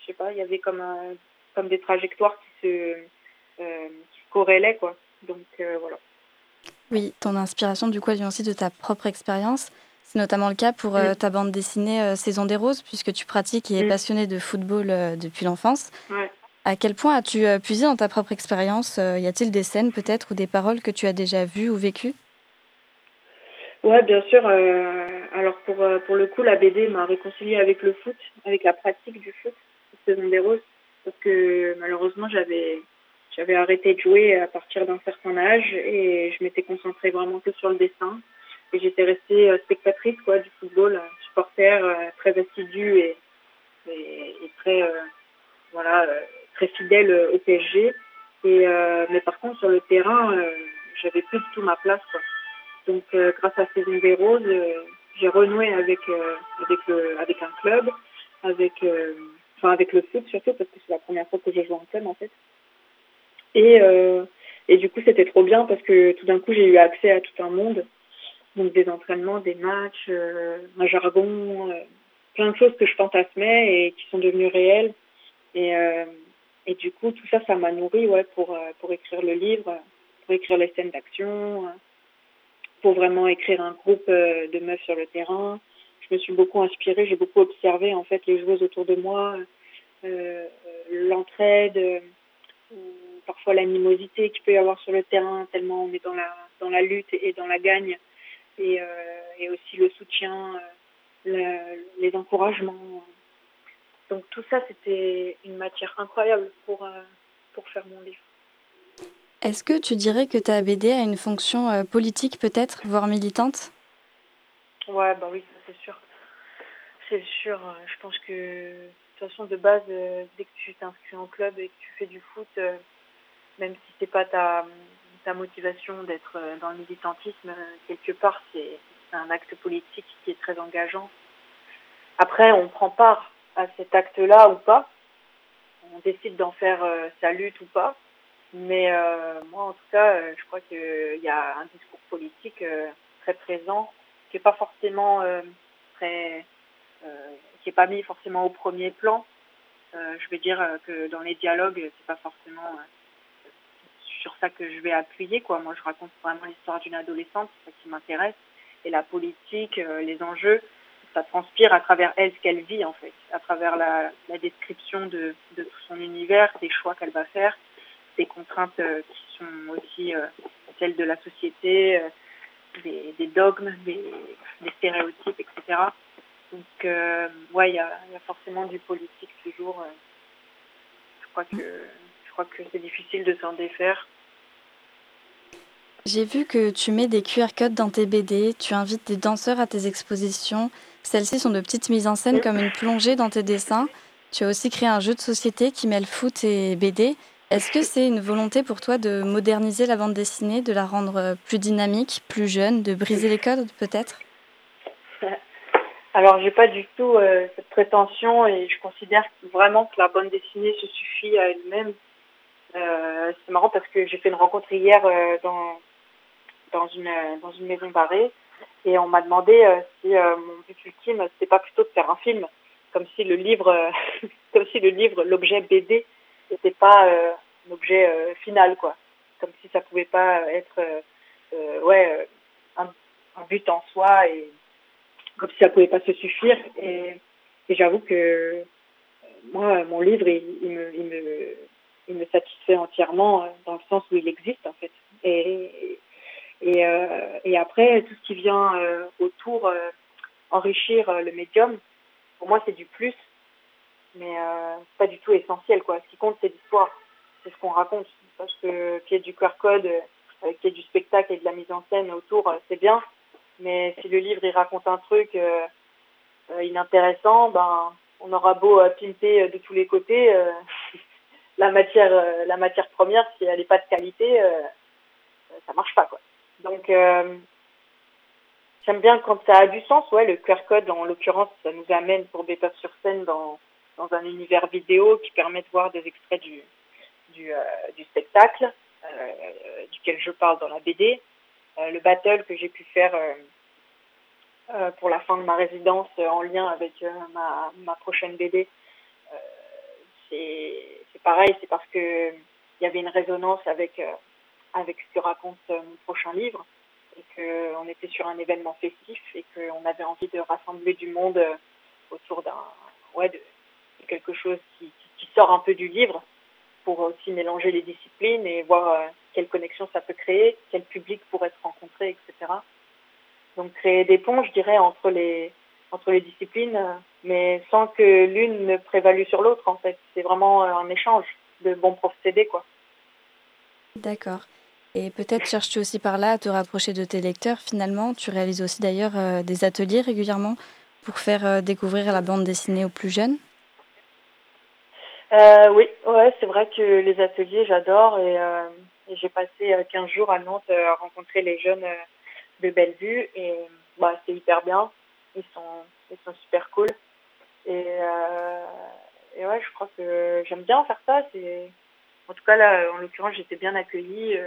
je 0.04 0.08
sais 0.08 0.14
pas, 0.14 0.32
il 0.32 0.38
y 0.38 0.42
avait 0.42 0.60
comme 0.60 0.82
un, 0.82 1.16
comme 1.56 1.68
des 1.68 1.80
trajectoires 1.80 2.36
qui 2.40 2.68
se, 2.68 2.96
euh, 3.60 3.88
qui 4.12 4.20
corrélaient 4.30 4.78
quoi. 4.78 4.96
Donc 5.24 5.46
euh, 5.60 5.78
voilà. 5.80 5.98
Oui, 6.92 7.14
ton 7.20 7.36
inspiration 7.36 7.88
du 7.88 8.00
coup 8.02 8.12
vient 8.12 8.28
aussi 8.28 8.44
de 8.44 8.54
ta 8.54 8.70
propre 8.70 9.08
expérience. 9.08 9.72
C'est 10.14 10.20
notamment 10.20 10.50
le 10.50 10.56
cas 10.56 10.74
pour 10.74 10.96
euh, 10.96 11.16
ta 11.16 11.32
bande 11.32 11.50
dessinée 11.50 12.00
euh, 12.00 12.16
Saison 12.16 12.46
des 12.46 12.56
Roses, 12.56 12.84
puisque 12.84 13.12
tu 13.14 13.26
pratiques 13.26 13.72
et 13.72 13.80
es 13.80 13.88
passionné 13.88 14.28
de 14.28 14.38
football 14.38 14.92
euh, 14.92 15.16
depuis 15.16 15.44
l'enfance. 15.44 15.90
À 16.66 16.76
quel 16.76 16.94
point 16.94 17.16
as-tu 17.16 17.46
puisé 17.62 17.86
dans 17.86 17.96
ta 17.96 18.08
propre 18.08 18.32
expérience 18.32 18.98
Y 18.98 19.28
a-t-il 19.28 19.50
des 19.50 19.64
scènes 19.64 19.92
peut-être 19.92 20.32
ou 20.32 20.36
des 20.36 20.48
paroles 20.48 20.82
que 20.82 20.92
tu 20.92 21.08
as 21.08 21.14
déjà 21.14 21.44
vues 21.44 21.70
ou 21.70 21.76
vécues? 21.76 22.14
Ouais, 23.84 24.02
bien 24.04 24.22
sûr. 24.30 24.48
alors 24.48 25.58
pour, 25.66 25.76
pour 26.06 26.16
le 26.16 26.28
coup, 26.28 26.42
la 26.42 26.56
BD 26.56 26.88
m'a 26.88 27.06
réconcilié 27.06 27.58
avec 27.58 27.82
le 27.82 27.92
foot, 28.02 28.16
avec 28.46 28.64
la 28.64 28.72
pratique 28.72 29.20
du 29.20 29.34
foot, 29.42 29.54
Saison 30.06 30.28
des 30.28 30.40
Roses, 30.40 30.62
parce 31.04 31.18
que 31.20 31.76
malheureusement 31.80 32.30
j'avais 32.30 32.80
j'avais 33.36 33.56
arrêté 33.56 33.96
de 33.96 34.00
jouer 34.00 34.40
à 34.40 34.48
partir 34.48 34.86
d'un 34.86 35.00
certain 35.06 35.36
âge 35.38 35.74
et 35.74 36.36
je 36.38 36.44
m'étais 36.44 36.62
concentrée 36.62 37.10
vraiment 37.10 37.40
que 37.40 37.52
sur 37.54 37.70
le 37.70 37.76
dessin. 37.76 38.20
Et 38.74 38.80
j'étais 38.80 39.04
restée 39.04 39.52
euh, 39.52 39.58
spectatrice 39.60 40.20
quoi, 40.26 40.40
du 40.40 40.50
football, 40.60 40.96
euh, 40.96 41.00
supporter 41.28 41.84
euh, 41.84 41.94
très 42.18 42.38
assidue 42.38 42.98
et, 42.98 43.18
et, 43.88 44.52
très, 44.58 44.82
voilà, 45.72 46.08
très 46.56 46.68
fidèle 46.68 47.30
au 47.34 47.38
PSG. 47.40 47.94
Et, 48.46 48.68
mais 49.10 49.20
par 49.22 49.40
contre, 49.40 49.60
sur 49.60 49.68
le 49.68 49.82
terrain, 49.82 50.34
j'avais 51.02 51.22
plus 51.24 51.40
du 51.40 51.46
tout 51.54 51.62
ma 51.62 51.76
place. 51.78 52.00
Donc, 52.88 53.04
grâce 53.12 53.60
à 53.60 53.66
Saison 53.74 53.98
des 53.98 54.14
Roses, 54.14 54.48
j'ai 55.20 55.28
renoué 55.28 55.74
avec, 55.74 56.00
avec, 56.08 56.80
avec 57.20 57.44
un 57.44 57.52
club, 57.62 57.90
avec, 58.44 58.74
enfin, 59.64 59.74
avec 59.74 59.94
le 59.94 60.02
foot 60.12 60.28
surtout, 60.28 60.54
parce 60.54 60.70
que 60.70 60.78
c'est 60.86 60.94
la 60.94 61.00
première 61.00 61.28
fois 61.28 61.40
que 61.44 61.52
je 61.52 61.64
joue 61.64 61.74
en 61.74 61.86
club 61.90 62.08
en 62.08 62.14
fait. 62.14 62.32
Et, 63.56 63.80
et 64.68 64.78
du 64.78 64.90
coup, 64.90 65.00
c'était 65.06 65.26
trop 65.26 65.44
bien 65.44 65.66
parce 65.66 65.82
que 65.84 66.14
tout 66.14 66.26
d'un 66.26 66.40
coup, 66.40 66.54
j'ai 66.54 66.66
eu 66.66 66.78
accès 66.78 67.12
à 67.12 67.22
tout 67.22 67.44
un 67.44 67.50
monde. 67.50 67.86
Donc 68.56 68.74
des 68.74 68.90
entraînements, 68.90 69.40
des 69.40 69.56
matchs, 69.56 70.10
un 70.10 70.88
jargon, 70.88 71.72
plein 72.34 72.52
de 72.52 72.58
choses 72.58 72.76
que 72.78 72.86
je 72.86 72.96
fantasmais 72.96 73.86
et 73.86 73.92
qui 73.92 74.06
sont 74.10 74.20
devenues 74.20 74.48
réelles. 74.48 74.94
Et, 75.56 75.76
euh, 75.76 76.06
et 76.66 76.76
du 76.76 76.92
coup, 76.92 77.12
tout 77.12 77.28
ça, 77.28 77.42
ça 77.46 77.56
m'a 77.56 77.72
nourri 77.72 78.08
ouais, 78.08 78.26
pour, 78.36 78.54
euh, 78.54 78.72
pour 78.80 78.92
écrire 78.92 79.22
le 79.22 79.34
livre, 79.34 79.78
pour 80.26 80.36
écrire 80.36 80.58
les 80.58 80.72
scènes 80.76 80.90
d'action, 80.90 81.66
pour 82.82 82.94
vraiment 82.94 83.28
écrire 83.28 83.62
un 83.62 83.72
groupe 83.72 84.08
euh, 84.10 84.48
de 84.48 84.60
meufs 84.60 84.82
sur 84.82 84.96
le 84.96 85.06
terrain. 85.08 85.60
Je 86.02 86.16
me 86.16 86.20
suis 86.20 86.34
beaucoup 86.34 86.62
inspirée, 86.62 87.06
j'ai 87.06 87.16
beaucoup 87.16 87.42
observé 87.42 87.94
en 87.94 88.04
fait 88.04 88.26
les 88.28 88.40
joueuses 88.40 88.64
autour 88.64 88.86
de 88.86 88.96
moi, 88.96 89.36
euh, 89.38 89.46
l'entraide, 90.92 92.04
parfois 93.26 93.54
l'animosité 93.54 94.30
qu'il 94.30 94.44
peut 94.44 94.54
y 94.54 94.58
avoir 94.58 94.80
sur 94.82 94.92
le 94.92 95.04
terrain, 95.04 95.48
tellement 95.52 95.86
on 95.86 95.94
est 95.94 96.04
dans 96.04 96.14
la, 96.14 96.36
dans 96.60 96.70
la 96.70 96.82
lutte 96.82 97.14
et 97.14 97.34
dans 97.34 97.48
la 97.48 97.60
gagne, 97.60 97.98
et, 98.58 98.80
et 99.40 99.50
aussi 99.50 99.78
le 99.78 99.90
soutien 99.92 100.60
les 101.26 102.12
encouragements. 102.14 103.04
Donc 104.10 104.30
tout 104.30 104.44
ça, 104.50 104.62
c'était 104.68 105.38
une 105.46 105.58
matière 105.58 105.94
incroyable 105.98 106.52
pour, 106.66 106.84
euh, 106.84 107.02
pour 107.54 107.68
faire 107.70 107.86
mon 107.88 108.02
livre. 108.02 108.22
Est-ce 109.42 109.64
que 109.64 109.80
tu 109.80 109.96
dirais 109.96 110.28
que 110.28 110.38
ta 110.38 110.62
BD 110.62 110.92
a 110.92 111.02
une 111.02 111.18
fonction 111.18 111.70
euh, 111.70 111.84
politique 111.84 112.40
peut-être, 112.40 112.82
voire 112.86 113.08
militante? 113.08 113.72
Ouais, 114.88 115.16
bah 115.16 115.30
oui, 115.32 115.44
c'est 115.66 115.76
sûr. 115.78 116.00
C'est 117.10 117.24
sûr. 117.42 117.58
Euh, 117.58 117.74
je 117.88 118.02
pense 118.02 118.18
que 118.20 118.74
toute 119.20 119.30
façon, 119.30 119.46
de 119.46 119.56
base, 119.56 119.84
dès 119.88 120.44
que 120.44 120.50
tu 120.56 120.74
t'inscris 120.76 121.16
en 121.16 121.28
club 121.28 121.58
et 121.60 121.68
que 121.68 121.74
tu 121.80 121.92
fais 121.98 122.06
du 122.06 122.20
foot, 122.20 122.48
même 123.60 123.74
si 123.74 123.94
c'est 124.00 124.08
pas 124.08 124.26
ta, 124.26 124.66
ta 125.24 125.34
motivation 125.34 126.04
d'être 126.04 126.38
dans 126.62 126.72
le 126.72 126.78
militantisme, 126.78 127.54
quelque 127.88 128.12
part, 128.14 128.42
c'est 128.52 128.80
un 129.14 129.30
acte 129.30 129.56
politique 129.56 130.06
qui 130.24 130.32
est 130.32 130.40
très 130.42 130.58
engageant. 130.60 131.10
Après, 132.18 132.52
on 132.52 132.68
prend 132.68 132.90
part 132.90 133.32
à 133.56 133.68
cet 133.78 133.94
acte-là 133.94 134.50
ou 134.50 134.56
pas. 134.56 134.90
On 135.94 136.00
décide 136.00 136.36
d'en 136.36 136.52
faire 136.52 136.84
euh, 136.84 137.10
sa 137.22 137.32
lutte 137.32 137.60
ou 137.62 137.66
pas. 137.66 137.96
Mais 138.54 138.92
euh, 138.92 139.42
moi, 139.50 139.64
en 139.64 139.74
tout 139.74 139.86
cas, 139.92 140.14
euh, 140.14 140.34
je 140.38 140.46
crois 140.46 140.62
qu'il 140.62 141.20
y 141.22 141.30
a 141.30 141.58
un 141.58 141.66
discours 141.74 142.00
politique 142.10 142.64
très 143.22 143.34
présent, 143.34 143.92
qui 144.30 144.38
n'est 144.38 144.42
pas 144.44 144.54
forcément 144.54 145.24
très, 145.96 146.46
qui 147.64 147.70
est 147.70 147.74
pas 147.74 147.88
mis 147.88 148.04
forcément 148.04 148.46
au 148.46 148.50
premier 148.50 148.92
plan. 148.92 149.26
je 149.94 150.30
vais 150.30 150.40
dire 150.40 150.62
que 150.86 151.08
dans 151.08 151.22
les 151.22 151.36
dialogues, 151.36 151.92
c'est 151.98 152.06
pas 152.06 152.18
forcément 152.18 152.78
sur 154.22 154.36
ça 154.40 154.50
que 154.50 154.70
je 154.70 154.80
vais 154.80 154.92
appuyer. 154.92 155.42
Quoi. 155.42 155.60
Moi, 155.60 155.74
je 155.78 155.84
raconte 155.84 156.12
vraiment 156.22 156.46
l'histoire 156.46 156.80
d'une 156.80 156.96
adolescente, 156.96 157.50
c'est 157.66 157.72
ça 157.72 157.78
qui 157.82 157.90
m'intéresse 157.90 158.36
et 158.86 158.90
la 158.90 159.04
politique, 159.04 159.78
euh, 159.78 160.02
les 160.02 160.22
enjeux, 160.22 160.62
ça 161.14 161.24
transpire 161.24 161.74
à 161.74 161.80
travers 161.80 162.14
elle 162.18 162.32
ce 162.32 162.40
qu'elle 162.42 162.62
vit 162.62 162.84
en 162.84 162.94
fait, 162.94 163.14
à 163.32 163.40
travers 163.40 163.76
la, 163.76 164.12
la 164.30 164.38
description 164.38 165.06
de, 165.06 165.36
de, 165.58 165.64
tout 165.64 165.80
son 165.88 165.96
univers, 165.98 166.52
des 166.62 166.70
choix 166.70 166.96
qu'elle 166.96 167.12
va 167.12 167.26
faire, 167.26 167.58
des 168.18 168.26
contraintes 168.26 168.80
euh, 168.80 169.02
qui 169.02 169.38
sont 169.38 169.74
aussi 169.78 170.16
euh, 170.16 170.26
celles 170.80 170.96
de 170.96 171.04
la 171.04 171.18
société, 171.18 172.02
des, 172.84 173.14
des, 173.18 173.28
dogmes, 173.28 173.74
des, 173.86 174.04
des, 174.62 174.72
stéréotypes, 174.80 175.40
etc. 175.40 175.80
Donc 176.54 176.94
ouais, 177.54 177.70
il 177.72 177.76
y 177.76 177.80
a, 177.80 177.90
forcément 178.28 178.66
du 178.68 178.80
politique 178.80 179.30
toujours. 179.44 179.84
je 181.22 181.28
crois 181.32 181.46
que 181.46 181.58
je 181.58 182.32
crois 182.32 182.46
que 182.46 182.64
c'est 182.72 182.80
difficile 182.80 183.24
de 183.24 183.36
s'en 183.42 183.54
défaire. 183.54 184.08
J'ai 186.06 186.26
vu 186.26 186.46
que 186.46 186.70
tu 186.70 186.92
mets 186.92 187.08
des 187.08 187.22
QR 187.22 187.48
codes 187.56 187.76
dans 187.76 187.90
tes 187.90 188.06
BD, 188.06 188.54
tu 188.60 188.74
invites 188.74 189.08
des 189.08 189.18
danseurs 189.18 189.60
à 189.60 189.68
tes 189.68 189.88
expositions. 189.88 190.70
Celles-ci 191.04 191.40
sont 191.40 191.50
de 191.50 191.62
petites 191.62 191.90
mises 191.90 192.08
en 192.08 192.16
scène 192.16 192.42
comme 192.42 192.60
une 192.60 192.72
plongée 192.72 193.16
dans 193.16 193.30
tes 193.30 193.44
dessins. 193.44 193.88
Tu 194.32 194.44
as 194.44 194.48
aussi 194.48 194.70
créé 194.70 194.90
un 194.90 195.00
jeu 195.00 195.14
de 195.14 195.22
société 195.22 195.72
qui 195.72 195.88
mêle 195.88 196.06
foot 196.06 196.44
et 196.44 196.76
BD. 196.76 197.16
Est-ce 197.52 197.72
que 197.72 197.84
c'est 197.84 198.08
une 198.08 198.20
volonté 198.20 198.64
pour 198.64 198.82
toi 198.82 198.98
de 198.98 199.22
moderniser 199.22 199.86
la 199.86 199.96
bande 199.96 200.14
dessinée, 200.14 200.62
de 200.62 200.74
la 200.74 200.86
rendre 200.86 201.38
plus 201.46 201.60
dynamique, 201.60 202.22
plus 202.28 202.48
jeune, 202.48 202.84
de 202.84 202.96
briser 202.96 203.30
les 203.30 203.38
codes 203.38 203.68
peut-être? 203.80 204.20
Alors 206.14 206.40
j'ai 206.42 206.52
pas 206.52 206.68
du 206.68 206.86
tout 206.96 207.16
euh, 207.16 207.48
cette 207.56 207.70
prétention 207.70 208.46
et 208.46 208.68
je 208.70 208.80
considère 208.80 209.24
vraiment 209.52 209.86
que 209.86 210.00
la 210.00 210.10
bande 210.10 210.30
dessinée 210.30 210.76
se 210.80 210.88
suffit 210.88 211.38
à 211.38 211.50
elle-même. 211.50 211.94
Euh, 212.76 213.34
c'est 213.46 213.52
marrant 213.52 213.70
parce 213.70 213.88
que 213.88 214.06
j'ai 214.06 214.18
fait 214.18 214.30
une 214.30 214.36
rencontre 214.36 214.72
hier 214.72 215.04
euh, 215.06 215.38
dans 215.44 215.80
dans 216.74 216.88
une, 216.88 217.10
dans 217.42 217.52
une 217.52 217.68
maison 217.68 217.90
barrée. 217.90 218.32
Et 218.86 218.98
on 218.98 219.08
m'a 219.08 219.22
demandé 219.22 219.54
euh, 219.54 219.80
si 220.02 220.14
euh, 220.16 220.36
mon 220.36 220.56
but 220.68 220.86
ultime, 220.86 221.26
c'était 221.34 221.46
pas 221.46 221.60
plutôt 221.60 221.84
de 221.84 221.90
faire 221.90 222.10
un 222.10 222.18
film, 222.18 222.46
comme 222.92 223.06
si 223.16 223.24
le 223.24 223.36
livre, 223.36 223.68
euh, 223.70 224.28
comme 224.54 224.66
si 224.68 224.80
le 224.80 224.90
livre, 224.90 225.24
l'objet 225.24 225.62
BD, 225.62 226.06
n'était 226.52 226.72
pas 226.72 227.08
un 227.08 227.72
objet 227.72 228.36
final, 228.42 228.76
quoi. 228.76 228.96
Comme 229.40 229.52
si 229.62 229.70
ça 229.72 229.82
pouvait 229.82 230.06
pas 230.06 230.42
être, 230.52 230.80
ouais, 231.82 232.28
un, 232.78 232.84
un, 233.38 233.44
but 233.50 233.68
en 233.70 233.84
soi 233.92 234.28
et 234.28 234.50
comme 235.38 235.50
si 235.50 235.58
ça 235.60 235.70
pouvait 235.70 235.88
pas 235.88 236.00
se 236.02 236.14
suffire. 236.14 236.58
Et, 236.82 237.16
et 237.70 237.76
j'avoue 237.76 238.00
que 238.00 238.64
moi, 239.52 239.84
mon 239.86 240.02
livre, 240.02 240.28
il, 240.28 240.44
il, 240.62 240.70
me, 240.72 240.96
il, 240.96 241.04
me, 241.06 241.56
il 242.08 242.16
me 242.16 242.26
satisfait 242.26 242.76
entièrement 242.76 243.54
dans 243.66 243.74
le 243.74 243.80
sens 243.90 244.04
où 244.12 244.16
il 244.16 244.28
existe, 244.28 244.66
en 244.66 244.74
fait. 244.74 244.92
Et, 245.24 246.00
et, 246.62 246.86
euh, 246.86 247.40
et 247.44 247.58
après, 247.58 248.04
tout 248.04 248.14
ce 248.14 248.28
qui 248.28 248.36
vient 248.36 248.76
euh, 248.76 249.06
autour 249.20 249.68
euh, 249.68 249.90
enrichir 250.52 251.12
le 251.12 251.32
médium, 251.32 251.78
pour 252.40 252.48
moi, 252.48 252.62
c'est 252.66 252.76
du 252.76 252.86
plus, 252.86 253.14
mais 254.16 254.38
euh, 254.38 254.76
pas 254.98 255.08
du 255.08 255.18
tout 255.20 255.34
essentiel. 255.34 255.82
Quoi. 255.84 256.00
Ce 256.06 256.10
qui 256.10 256.18
compte, 256.18 256.38
c'est 256.42 256.50
l'histoire, 256.54 256.90
c'est 257.44 257.52
ce 257.52 257.58
qu'on 257.58 257.70
raconte. 257.70 258.08
Parce 258.38 258.54
que 258.62 259.00
qu'il 259.00 259.18
y 259.18 259.20
ait 259.20 259.24
du 259.24 259.34
QR 259.34 259.56
code, 259.60 259.86
euh, 259.86 260.54
qu'il 260.60 260.70
y 260.70 260.74
ait 260.74 260.76
du 260.76 260.82
spectacle 260.82 261.34
et 261.34 261.38
de 261.38 261.46
la 261.46 261.52
mise 261.52 261.72
en 261.72 261.84
scène 261.90 262.12
autour, 262.12 262.54
c'est 262.68 262.80
bien. 262.80 263.02
Mais 263.60 263.96
si 264.02 264.08
le 264.08 264.20
livre 264.20 264.44
il 264.44 264.52
raconte 264.52 264.88
un 264.88 264.98
truc 264.98 265.36
euh, 265.36 265.68
inintéressant, 266.62 267.50
ben 267.50 267.94
on 268.20 268.32
aura 268.32 268.54
beau 268.54 268.82
pimper 269.00 269.50
de 269.50 269.58
tous 269.58 269.74
les 269.74 269.86
côtés, 269.86 270.34
la 271.58 271.72
matière, 271.72 272.12
la 272.48 272.58
matière 272.58 272.88
première, 272.90 273.26
si 273.38 273.46
elle 273.46 273.60
n'est 273.60 273.66
pas 273.66 273.80
de 273.80 273.90
qualité, 273.90 274.42
ça 275.66 275.74
marche 275.74 275.94
pas 275.94 276.06
quoi. 276.06 276.20
Donc, 276.64 276.90
euh, 276.90 277.36
j'aime 278.86 279.02
bien 279.02 279.20
quand 279.20 279.44
ça 279.46 279.60
a 279.60 279.68
du 279.68 279.82
sens. 279.82 280.10
Ouais, 280.12 280.26
le 280.26 280.38
QR 280.38 280.64
code, 280.68 280.90
en 280.90 281.06
l'occurrence, 281.06 281.50
ça 281.62 281.72
nous 281.72 281.86
amène 281.90 282.26
pour 282.28 282.44
des 282.46 282.60
sur 282.80 282.90
scène 283.02 283.26
dans, 283.26 283.60
dans 283.98 284.12
un 284.14 284.24
univers 284.26 284.68
vidéo 284.68 285.18
qui 285.24 285.32
permet 285.32 285.62
de 285.62 285.68
voir 285.72 285.92
des 285.92 286.04
extraits 286.06 286.42
du, 286.42 286.62
du, 287.30 287.54
euh, 287.54 287.62
du 287.98 288.04
spectacle 288.06 288.72
euh, 289.04 289.86
duquel 289.92 290.20
je 290.20 290.32
parle 290.32 290.60
dans 290.60 290.70
la 290.70 290.80
BD. 290.80 291.22
Euh, 291.80 291.90
le 291.90 292.00
battle 292.00 292.44
que 292.48 292.56
j'ai 292.56 292.70
pu 292.70 292.84
faire 292.94 293.14
euh, 293.16 293.34
euh, 294.74 294.92
pour 294.92 295.10
la 295.10 295.20
fin 295.22 295.38
de 295.38 295.44
ma 295.44 295.56
résidence 295.56 296.08
en 296.18 296.42
lien 296.44 296.68
avec 296.68 296.94
ma, 297.34 297.72
ma 297.78 297.96
prochaine 297.96 298.36
BD, 298.38 298.68
c'est 300.30 301.22
pareil, 301.24 301.56
c'est 301.62 301.68
parce 301.68 301.86
que 301.88 302.32
il 302.32 302.84
y 302.84 302.86
avait 302.86 303.00
une 303.00 303.10
résonance 303.10 303.66
avec 303.68 304.02
avec 304.74 304.98
ce 305.00 305.14
que 305.14 305.20
raconte 305.20 305.60
mon 305.70 305.96
prochain 306.06 306.34
livre 306.34 306.66
et 307.18 307.24
qu'on 307.36 307.88
était 307.88 308.08
sur 308.08 308.28
un 308.28 308.38
événement 308.40 308.76
festif 308.82 309.22
et 309.36 309.46
qu'on 309.54 309.86
avait 309.86 310.04
envie 310.04 310.28
de 310.30 310.40
rassembler 310.40 310.96
du 310.96 311.08
monde 311.08 311.40
autour 312.10 312.42
d'un 312.42 312.64
ouais 313.14 313.30
de, 313.30 313.40
quelque 314.08 314.34
chose 314.34 314.58
qui, 314.80 314.92
qui, 315.18 315.30
sort 315.36 315.52
un 315.52 315.60
peu 315.60 315.76
du 315.76 315.88
livre 315.88 316.24
pour 316.84 317.00
aussi 317.00 317.32
mélanger 317.32 317.72
les 317.72 317.84
disciplines 317.84 318.46
et 318.48 318.64
voir 318.64 319.12
quelle 319.34 319.48
connexion 319.48 319.88
ça 319.94 320.02
peut 320.02 320.14
créer, 320.14 320.58
quel 320.72 320.84
public 320.84 321.22
pourrait 321.30 321.50
se 321.50 321.64
rencontrer, 321.64 322.10
etc. 322.10 322.52
Donc 323.58 323.74
créer 323.74 324.06
des 324.06 324.18
ponts, 324.18 324.44
je 324.44 324.52
dirais, 324.52 324.78
entre 324.78 325.10
les 325.10 325.52
entre 325.92 326.12
les 326.12 326.22
disciplines, 326.22 326.80
mais 327.24 327.64
sans 327.70 327.86
que 327.86 328.26
l'une 328.26 328.66
ne 328.66 328.78
prévalue 328.78 329.26
sur 329.30 329.44
l'autre 329.44 329.68
en 329.68 329.76
fait. 329.76 329.98
C'est 330.14 330.24
vraiment 330.24 330.64
un 330.64 330.90
échange 330.90 331.26
de 331.62 331.76
bons 331.76 331.94
procédés 331.94 332.48
quoi. 332.48 332.64
D'accord. 333.96 334.48
Et 334.96 335.10
peut-être 335.10 335.46
cherches-tu 335.46 335.80
aussi 335.80 336.00
par 336.00 336.18
là 336.18 336.32
à 336.32 336.38
te 336.38 336.50
rapprocher 336.50 336.94
de 336.94 337.04
tes 337.04 337.22
lecteurs. 337.22 337.60
Finalement, 337.60 338.14
tu 338.14 338.30
réalises 338.30 338.62
aussi 338.62 338.82
d'ailleurs 338.82 339.18
euh, 339.18 339.42
des 339.44 339.64
ateliers 339.64 340.02
régulièrement 340.02 340.56
pour 341.04 341.18
faire 341.18 341.46
euh, 341.46 341.62
découvrir 341.62 342.12
la 342.12 342.22
bande 342.22 342.44
dessinée 342.44 342.86
aux 342.86 342.90
plus 342.90 343.10
jeunes? 343.10 343.38
Euh, 345.34 345.70
oui, 345.72 345.88
ouais, 346.06 346.34
c'est 346.40 346.46
vrai 346.46 346.70
que 346.76 346.82
les 346.82 347.20
ateliers, 347.20 347.66
j'adore 347.66 348.20
et, 348.20 348.38
euh, 348.40 348.68
et 349.08 349.16
j'ai 349.16 349.30
passé 349.30 349.76
15 349.92 350.10
jours 350.10 350.32
à 350.32 350.40
Nantes 350.40 350.70
à 350.70 350.96
rencontrer 350.96 351.42
les 351.42 351.58
jeunes 351.60 351.86
de 352.62 352.70
Bellevue 352.70 353.30
et 353.36 353.54
bah, 353.98 354.20
c'est 354.26 354.34
hyper 354.34 354.64
bien. 354.64 354.92
Ils 355.36 355.44
sont, 355.54 355.84
ils 356.12 356.18
sont 356.26 356.34
super 356.44 356.70
cool. 356.70 356.88
Et, 357.66 357.86
et 359.38 359.46
ouais, 359.46 359.62
je 359.62 359.74
crois 359.74 359.90
que 359.98 360.44
j'aime 360.48 360.64
bien 360.64 360.84
faire 360.86 361.00
ça. 361.06 361.26
C'est, 361.32 361.70
en 362.28 362.34
tout 362.34 362.44
cas 362.46 362.56
là, 362.56 362.92
en 362.94 362.98
l'occurrence, 362.98 363.36
j'étais 363.36 363.56
bien 363.56 363.76
accueillie. 363.76 364.38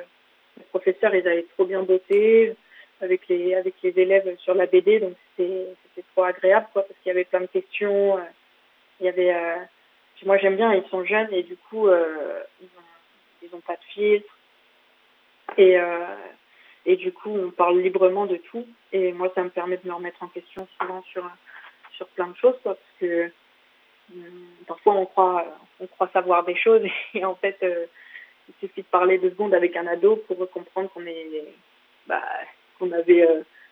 Les 0.56 0.64
professeurs, 0.70 1.14
ils 1.14 1.26
avaient 1.26 1.46
trop 1.54 1.64
bien 1.64 1.82
bossé 1.82 2.56
avec 3.00 3.28
les 3.28 3.54
avec 3.54 3.74
les 3.82 3.92
élèves 3.98 4.36
sur 4.38 4.54
la 4.54 4.66
BD, 4.66 5.00
donc 5.00 5.14
c'était 5.36 5.66
c'était 5.84 6.06
trop 6.14 6.24
agréable 6.24 6.66
quoi, 6.72 6.82
parce 6.82 6.98
qu'il 7.00 7.08
y 7.08 7.12
avait 7.12 7.24
plein 7.24 7.40
de 7.40 7.46
questions. 7.46 8.18
Il 9.00 9.06
y 9.06 9.08
avait 9.08 9.34
moi 10.24 10.38
j'aime 10.38 10.56
bien, 10.56 10.72
ils 10.72 10.88
sont 10.88 11.04
jeunes 11.04 11.28
et 11.32 11.42
du 11.42 11.56
coup 11.56 11.88
euh, 11.88 12.42
ils, 12.60 12.66
ont, 12.66 13.42
ils 13.42 13.54
ont 13.54 13.60
pas 13.60 13.74
de 13.74 13.84
filtre 13.92 14.35
et 15.56 15.78
euh, 15.78 16.04
et 16.84 16.96
du 16.96 17.12
coup 17.12 17.30
on 17.30 17.50
parle 17.50 17.80
librement 17.80 18.26
de 18.26 18.36
tout. 18.36 18.66
Et 18.92 19.12
moi 19.12 19.30
ça 19.34 19.42
me 19.42 19.50
permet 19.50 19.76
de 19.78 19.88
me 19.88 19.94
remettre 19.94 20.22
en 20.22 20.28
question 20.28 20.66
souvent 20.78 21.02
sur 21.02 21.24
sur 21.92 22.06
plein 22.08 22.28
de 22.28 22.36
choses 22.36 22.56
quoi, 22.62 22.74
parce 22.74 23.00
que 23.00 23.30
hum, 24.12 24.46
parfois 24.66 24.94
on 24.94 25.06
croit 25.06 25.44
on 25.80 25.86
croit 25.86 26.10
savoir 26.12 26.44
des 26.44 26.56
choses. 26.56 26.82
Et 27.14 27.24
en 27.24 27.34
fait 27.34 27.58
euh, 27.62 27.86
il 28.48 28.54
suffit 28.60 28.82
de 28.82 28.86
parler 28.86 29.18
deux 29.18 29.30
secondes 29.30 29.54
avec 29.54 29.76
un 29.76 29.86
ado 29.86 30.16
pour 30.28 30.48
comprendre 30.50 30.90
qu'on 30.90 31.06
est 31.06 31.44
bah, 32.06 32.22
qu'on 32.78 32.92
avait 32.92 33.28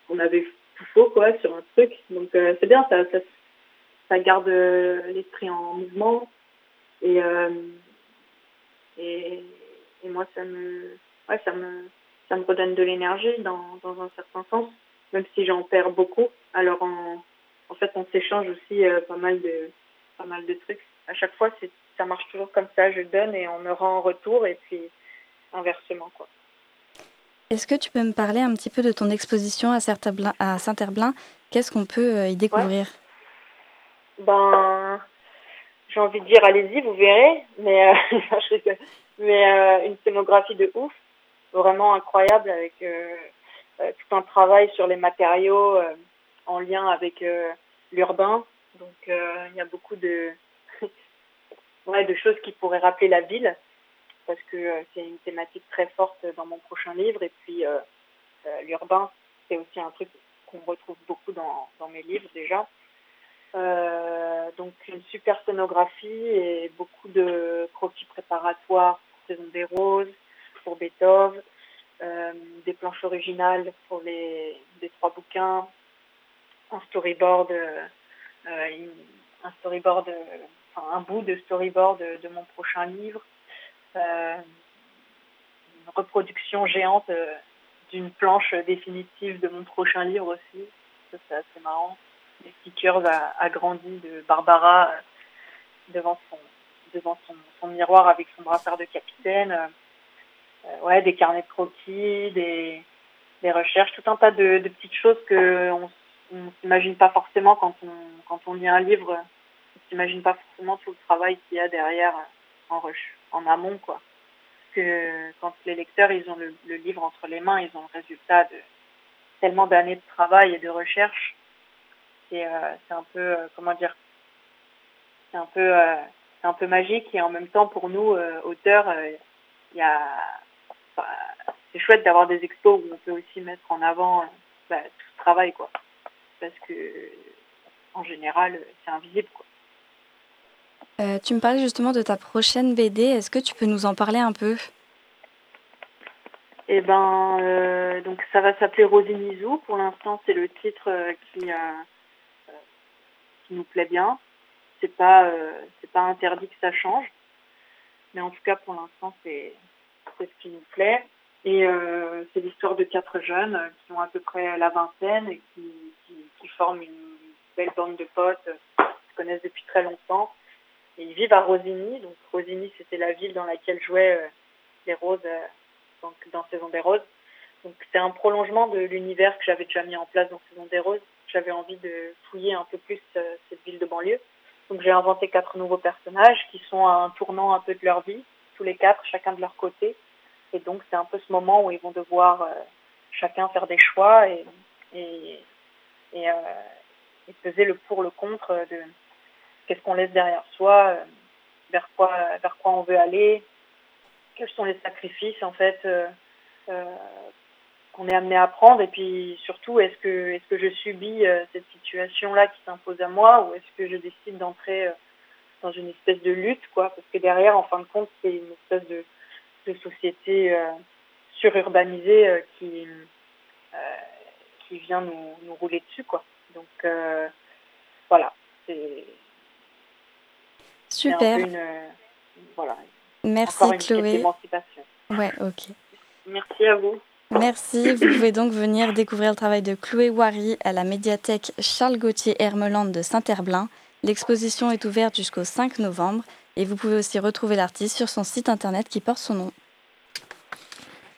qu'on 0.09 0.19
avait 0.19 0.47
tout 0.77 0.85
faux 0.93 1.11
quoi 1.11 1.37
sur 1.39 1.55
un 1.55 1.63
truc. 1.77 1.93
Donc 2.11 2.31
c'est 2.33 2.67
bien 2.67 2.85
ça, 2.89 3.05
ça 3.11 3.19
ça 4.09 4.19
garde 4.19 4.49
l'esprit 4.49 5.51
en 5.51 5.75
mouvement. 5.75 6.29
Et, 7.03 7.23
euh, 7.23 7.51
et, 8.99 9.41
et 10.03 10.09
moi, 10.09 10.27
ça 10.35 10.45
me, 10.45 10.97
ouais, 11.29 11.41
ça 11.45 11.53
me, 11.53 11.89
ça 12.29 12.37
me 12.37 12.45
redonne 12.45 12.75
de 12.75 12.83
l'énergie 12.83 13.39
dans, 13.39 13.79
dans 13.83 14.01
un 14.03 14.11
certain 14.17 14.45
sens, 14.51 14.71
même 15.13 15.25
si 15.35 15.45
j'en 15.45 15.63
perds 15.63 15.91
beaucoup. 15.91 16.29
Alors, 16.53 16.83
en, 16.83 17.23
en 17.69 17.75
fait, 17.75 17.91
on 17.95 18.07
s'échange 18.13 18.47
aussi 18.49 18.85
euh, 18.85 19.01
pas 19.03 19.17
mal 19.17 19.41
de, 19.41 19.71
pas 20.19 20.25
mal 20.25 20.45
de 20.47 20.55
trucs. 20.55 20.81
À 21.09 21.15
chaque 21.15 21.35
fois, 21.35 21.51
c'est, 21.61 21.71
ça 21.97 22.05
marche 22.05 22.25
toujours 22.31 22.51
comme 22.53 22.69
ça. 22.75 22.91
Je 22.93 23.03
donne 23.03 23.35
et 23.35 23.49
on 23.49 23.59
me 23.59 23.73
rend 23.73 23.99
en 23.99 24.01
retour, 24.01 24.47
et 24.47 24.59
puis 24.69 24.81
inversement, 25.53 26.11
quoi. 26.15 26.29
Est-ce 27.51 27.67
que 27.67 27.75
tu 27.75 27.91
peux 27.91 28.03
me 28.03 28.13
parler 28.13 28.41
un 28.41 28.55
petit 28.55 28.71
peu 28.71 28.83
de 28.83 28.91
ton 28.91 29.11
exposition 29.11 29.71
à 29.71 29.79
Saint-Herblain? 29.81 31.15
Qu'est-ce 31.51 31.71
qu'on 31.71 31.85
peut 31.85 32.17
euh, 32.17 32.29
y 32.29 32.37
découvrir? 32.37 32.87
Ben, 34.19 35.01
j'ai 35.89 36.01
envie 36.01 36.21
de 36.21 36.27
dire, 36.27 36.43
allez-y, 36.43 36.81
vous 36.81 36.95
verrez. 36.95 37.45
Mais, 37.59 37.91
euh, 37.91 38.19
mais 39.19 39.53
euh, 39.53 39.87
une 39.87 39.97
scénographie 40.03 40.55
de 40.57 40.71
ouf, 40.75 40.93
vraiment 41.61 41.95
incroyable 41.95 42.51
avec 42.51 42.75
euh, 42.83 43.17
tout 43.79 44.17
un 44.17 44.23
travail 44.23 44.71
sur 44.75 44.87
les 44.87 44.97
matériaux 44.97 45.79
en 46.47 46.61
lien 46.61 46.89
avec 46.89 47.25
l'urbain. 47.93 48.45
Donc 48.79 48.95
il 49.07 49.57
y 49.57 49.61
a 49.61 49.65
beaucoup 49.65 49.97
de, 49.97 50.31
ouais, 51.87 52.05
de 52.05 52.15
choses 52.15 52.37
qui 52.45 52.53
pourraient 52.53 52.79
rappeler 52.79 53.09
la 53.09 53.21
ville 53.23 53.57
parce 54.27 54.41
que 54.51 54.85
c'est 54.95 55.07
une 55.07 55.19
thématique 55.19 55.65
très 55.71 55.87
forte 55.97 56.25
dans 56.37 56.47
mon 56.47 56.59
prochain 56.59 56.95
livre. 56.95 57.23
Et 57.25 57.33
puis 57.43 57.65
l'urbain, 58.67 59.11
c'est 59.49 59.57
aussi 59.57 59.81
un 59.81 59.91
truc 59.91 60.09
qu'on 60.47 60.61
retrouve 60.71 60.97
beaucoup 61.09 61.33
dans, 61.33 61.69
dans 61.81 61.89
mes 61.89 62.03
livres 62.03 62.29
déjà. 62.33 62.69
Euh, 63.55 64.51
donc 64.57 64.73
une 64.89 65.03
super 65.11 65.41
scénographie 65.47 66.09
et 66.09 66.73
beaucoup 66.77 67.09
de 67.09 67.69
croquis 67.75 68.05
préparatoires 68.07 68.99
pour 68.99 69.19
Saison 69.29 69.49
des 69.53 69.65
Roses, 69.65 70.09
pour 70.65 70.77
Beethoven, 70.77 71.41
euh, 72.03 72.33
des 72.67 72.73
planches 72.73 73.05
originales 73.05 73.73
pour 73.89 74.03
les, 74.03 74.61
trois 74.99 75.11
bouquins, 75.11 75.67
un 76.73 76.81
storyboard, 76.89 77.51
euh, 77.51 77.87
un 79.45 79.53
storyboard, 79.61 80.11
enfin, 80.75 80.97
un 80.97 81.01
bout 81.01 81.23
de 81.23 81.37
storyboard 81.45 82.03
de, 82.23 82.29
mon 82.29 82.45
prochain 82.55 82.87
livre, 82.87 83.23
euh, 83.97 84.37
une 84.37 85.93
reproduction 85.95 86.67
géante 86.67 87.11
d'une 87.93 88.11
planche 88.11 88.55
définitive 88.67 89.41
de 89.41 89.49
mon 89.49 89.65
prochain 89.65 90.05
livre 90.05 90.35
aussi. 90.35 90.65
Ça 91.11 91.19
c'est 91.29 91.35
assez 91.37 91.61
marrant 91.63 91.97
les 92.45 92.53
stickers 92.61 93.03
agrandis 93.39 93.99
de 93.99 94.25
Barbara 94.27 94.91
euh, 94.91 95.01
devant 95.95 96.19
son, 96.31 96.39
son, 97.61 97.67
miroir 97.69 98.09
avec 98.09 98.27
son 98.37 98.43
brassard 98.43 98.77
de 98.77 98.85
capitaine. 98.85 99.57
Euh, 100.65 100.69
euh, 100.69 100.87
ouais, 100.87 101.03
des 101.03 101.15
carnets 101.15 101.43
de 101.43 101.49
croquis, 101.49 102.31
des, 102.33 102.83
des 103.43 103.53
recherches, 103.53 103.93
tout 103.93 104.11
un 104.11 104.17
tas 104.17 104.31
de, 104.31 104.59
de 104.59 104.69
petites 104.69 104.95
choses 104.95 105.19
que 105.27 105.71
on, 105.71 105.91
s'imagine 106.61 106.97
pas 106.97 107.11
forcément 107.11 107.55
quand 107.55 107.77
on 107.85 107.91
quand 108.27 108.41
on 108.47 108.55
lit 108.55 108.69
un 108.69 108.81
livre. 108.81 109.13
On 109.17 109.89
s'imagine 109.89 110.23
pas 110.23 110.35
forcément 110.35 110.77
tout 110.79 110.91
le 110.91 110.97
travail 111.07 111.39
qu'il 111.49 111.59
y 111.59 111.61
a 111.61 111.69
derrière 111.69 112.15
en 112.71 112.81
rush, 112.81 113.15
en 113.31 113.47
amont 113.47 113.79
quoi. 113.79 114.01
Que 114.75 115.33
quand 115.41 115.55
les 115.67 115.77
lecteurs 115.77 116.11
ils 116.11 116.29
ont 116.29 116.37
le, 116.37 116.55
le 116.67 116.77
livre 116.77 117.05
entre 117.05 117.29
les 117.29 117.41
mains, 117.41 117.61
ils 117.61 117.71
ont 117.77 117.83
le 117.83 118.01
résultat 118.01 118.45
de 118.45 118.57
tellement 119.41 119.67
d'années 119.67 119.97
de 119.97 120.15
travail 120.15 120.55
et 120.55 120.59
de 120.59 120.69
recherche 120.69 121.37
euh, 122.43 122.75
c'est 122.89 122.95
un 122.95 123.05
peu 123.13 123.21
euh, 123.21 123.47
comment 123.55 123.75
dire 123.75 123.95
c'est 125.31 125.39
un 125.39 125.47
peu 125.55 125.61
euh, 125.61 125.97
un 126.43 126.53
peu 126.53 126.67
magique 126.67 127.15
et 127.15 127.21
en 127.21 127.31
même 127.31 127.49
temps 127.49 127.67
pour 127.67 127.89
nous 127.89 128.17
auteurs 128.45 128.93
il 129.73 129.79
y 129.79 129.81
a 129.81 130.01
c'est 131.73 131.79
chouette 131.79 132.05
d'avoir 132.05 132.27
des 132.27 132.43
expos 132.45 132.81
où 132.81 132.93
on 132.93 132.97
peut 132.99 133.13
aussi 133.13 133.41
mettre 133.41 133.71
en 133.71 133.83
avant 133.83 134.25
bah, 134.71 134.81
tout 134.83 135.07
ce 135.17 135.23
travail 135.23 135.53
quoi 135.53 135.71
parce 136.41 136.53
que 136.69 136.75
en 137.95 138.05
général 138.05 138.59
c'est 138.85 138.91
invisible 138.91 139.29
quoi. 139.35 139.45
Euh, 141.01 141.19
tu 141.19 141.35
me 141.35 141.41
parlais 141.41 141.59
justement 141.59 141.91
de 141.91 142.03
ta 142.03 142.17
prochaine 142.17 142.77
BD. 142.77 143.03
Est-ce 143.03 143.29
que 143.29 143.41
tu 143.41 143.53
peux 143.55 143.67
nous 143.67 143.85
en 143.85 143.97
parler 143.97 144.21
un 144.21 144.33
peu? 144.33 144.57
Eh 146.69 146.81
ben, 146.81 147.39
euh, 147.41 148.01
donc 148.03 148.23
ça 148.33 148.41
va 148.41 148.57
s'appeler 148.59 148.85
Rosinizou. 148.85 149.59
Pour 149.67 149.77
l'instant, 149.77 150.23
c'est 150.25 150.33
le 150.33 150.49
titre 150.49 150.89
euh, 150.89 151.13
qui, 151.33 151.51
qui 153.47 153.55
nous 153.55 153.65
plaît 153.65 153.87
bien. 153.87 154.19
C'est 154.81 154.95
pas 154.97 155.25
euh, 155.25 155.53
c'est 155.81 155.91
pas 155.91 156.03
interdit 156.03 156.49
que 156.49 156.55
ça 156.61 156.73
change, 156.73 157.07
mais 158.15 158.21
en 158.21 158.31
tout 158.31 158.43
cas 158.45 158.57
pour 158.57 158.75
l'instant 158.75 159.15
c'est 159.23 159.55
c'est 160.19 160.27
ce 160.27 160.43
qui 160.43 160.49
nous 160.49 160.63
plaît. 160.73 161.05
Et 161.45 161.67
euh, 161.67 162.25
c'est 162.33 162.41
l'histoire 162.41 162.75
de 162.75 162.85
quatre 162.85 163.21
jeunes 163.21 163.61
qui 163.85 163.93
ont 163.93 164.01
à 164.01 164.07
peu 164.07 164.21
près 164.21 164.57
la 164.57 164.71
vingtaine 164.71 165.29
et 165.29 165.41
qui, 165.55 166.49
forment 166.57 166.83
une 166.83 167.17
belle 167.57 167.73
bande 167.77 167.97
de 167.97 168.07
potes 168.15 168.49
qui 168.77 169.11
se 169.11 169.17
connaissent 169.17 169.43
depuis 169.43 169.65
très 169.67 169.83
longtemps. 169.83 170.33
Et 170.99 171.03
ils 171.03 171.15
vivent 171.15 171.33
à 171.33 171.41
Rosigny. 171.41 171.99
Donc 171.99 172.15
Rosigny, 172.33 172.73
c'était 172.79 172.97
la 172.97 173.13
ville 173.13 173.33
dans 173.33 173.45
laquelle 173.45 173.83
jouaient 173.83 174.19
euh, 174.21 174.29
les 174.87 174.95
roses 174.95 175.19
euh, 175.25 176.09
dans 176.33 176.47
Saison 176.51 176.69
des 176.69 176.79
Roses. 176.79 177.03
Donc 177.65 177.75
c'est 177.91 177.99
un 177.99 178.11
prolongement 178.11 178.69
de 178.69 178.79
l'univers 178.79 179.37
que 179.39 179.45
j'avais 179.45 179.65
déjà 179.65 179.83
mis 179.83 179.97
en 179.97 180.07
place 180.07 180.31
dans 180.31 180.41
Saison 180.51 180.69
des 180.71 180.79
Roses 180.79 181.01
j'avais 181.35 181.51
envie 181.51 181.77
de 181.77 182.15
fouiller 182.31 182.55
un 182.55 182.67
peu 182.71 182.79
plus 182.79 183.01
euh, 183.17 183.35
cette 183.51 183.63
ville 183.67 183.79
de 183.79 183.87
banlieue. 183.87 184.21
Donc 184.71 184.81
j'ai 184.81 184.91
inventé 184.91 185.29
quatre 185.29 185.59
nouveaux 185.59 185.77
personnages 185.77 186.39
qui 186.51 186.63
sont 186.71 186.87
à 186.87 186.93
un 186.93 187.11
tournant 187.11 187.53
un 187.53 187.61
peu 187.61 187.75
de 187.75 187.85
leur 187.85 188.01
vie, 188.03 188.23
tous 188.57 188.65
les 188.65 188.77
quatre, 188.77 189.05
chacun 189.07 189.33
de 189.33 189.41
leur 189.41 189.55
côté. 189.57 189.97
Et 190.53 190.59
donc 190.61 190.83
c'est 190.89 190.97
un 190.97 191.05
peu 191.05 191.19
ce 191.19 191.33
moment 191.33 191.65
où 191.65 191.71
ils 191.71 191.81
vont 191.81 191.91
devoir 191.91 192.43
euh, 192.43 192.53
chacun 193.11 193.49
faire 193.49 193.67
des 193.67 193.79
choix 193.79 194.29
et, 194.29 194.45
euh, 194.95 195.37
et, 196.15 197.33
peser 197.43 197.65
le 197.65 197.75
pour, 197.75 198.03
le 198.03 198.11
contre 198.11 198.55
de 198.71 198.79
qu'est-ce 199.67 199.81
qu'on 199.81 199.95
laisse 199.95 200.13
derrière 200.13 200.45
soi, 200.53 200.91
euh, 200.91 201.05
vers 201.73 201.89
quoi, 201.97 202.11
vers 202.41 202.57
quoi 202.59 202.73
on 202.73 202.83
veut 202.83 202.99
aller, 202.99 203.43
quels 204.37 204.51
sont 204.51 204.65
les 204.65 204.79
sacrifices 204.85 205.43
en 205.43 205.53
fait 205.53 205.81
qu'on 207.93 208.09
est 208.09 208.15
amené 208.15 208.37
à 208.37 208.47
prendre 208.47 208.81
et 208.81 208.89
puis 208.89 209.39
surtout 209.45 209.81
est-ce 209.81 209.97
que 209.99 210.33
est-ce 210.33 210.45
que 210.49 210.59
je 210.59 210.71
subis 210.71 211.25
cette 211.53 211.69
situation 211.73 212.35
là 212.35 212.47
qui 212.47 212.61
s'impose 212.65 213.01
à 213.01 213.09
moi 213.09 213.43
ou 213.43 213.55
est-ce 213.55 213.77
que 213.77 213.89
je 213.89 213.97
décide 213.97 214.39
d'entrer 214.39 214.89
dans 215.65 215.73
une 215.73 215.89
espèce 215.89 216.23
de 216.23 216.31
lutte 216.31 216.61
quoi 216.75 216.91
parce 216.91 217.09
que 217.11 217.19
derrière 217.19 217.57
en 217.57 217.63
fin 217.65 217.79
de 217.79 217.85
compte 217.85 218.11
c'est 218.21 218.31
une 218.31 218.53
espèce 218.53 218.87
de, 218.89 219.03
de 219.67 219.79
société 219.79 220.55
euh, 220.55 220.71
sururbanisée 221.41 222.29
euh, 222.29 222.41
qui 222.59 222.87
euh, 223.75 223.79
qui 224.69 224.79
vient 224.79 225.01
nous, 225.01 225.31
nous 225.45 225.55
rouler 225.55 225.83
dessus 225.89 226.05
quoi. 226.05 226.23
Donc 226.55 226.67
voilà 228.09 228.33
c'est 228.67 229.05
super. 230.91 231.39
une, 231.39 231.59
voilà. 232.55 232.77
Merci 233.25 233.71
Chloé. 233.79 234.23
ouais 235.11 235.33
ok. 235.41 235.75
Merci 236.27 236.67
à 236.67 236.77
vous. 236.77 237.01
Merci. 237.31 237.95
Vous 237.95 238.07
pouvez 238.07 238.33
donc 238.33 238.53
venir 238.53 238.93
découvrir 238.93 239.31
le 239.31 239.37
travail 239.37 239.63
de 239.63 239.75
Chloé 239.75 240.11
Wary 240.11 240.57
à 240.63 240.73
la 240.73 240.85
médiathèque 240.85 241.53
Charles 241.59 241.99
Gauthier 241.99 242.37
Hermeland 242.39 242.87
de 242.87 243.03
Saint-Herblain. 243.03 243.69
L'exposition 244.05 244.71
est 244.71 244.85
ouverte 244.85 245.17
jusqu'au 245.17 245.45
5 245.45 245.79
novembre 245.79 246.25
Et 246.57 246.67
vous 246.67 246.77
pouvez 246.77 246.97
aussi 246.97 247.19
retrouver 247.19 247.57
l'artiste 247.57 247.97
sur 247.97 248.11
son 248.11 248.23
site 248.23 248.51
internet 248.51 248.87
qui 248.87 249.01
porte 249.01 249.17
son 249.17 249.35
nom. 249.35 249.51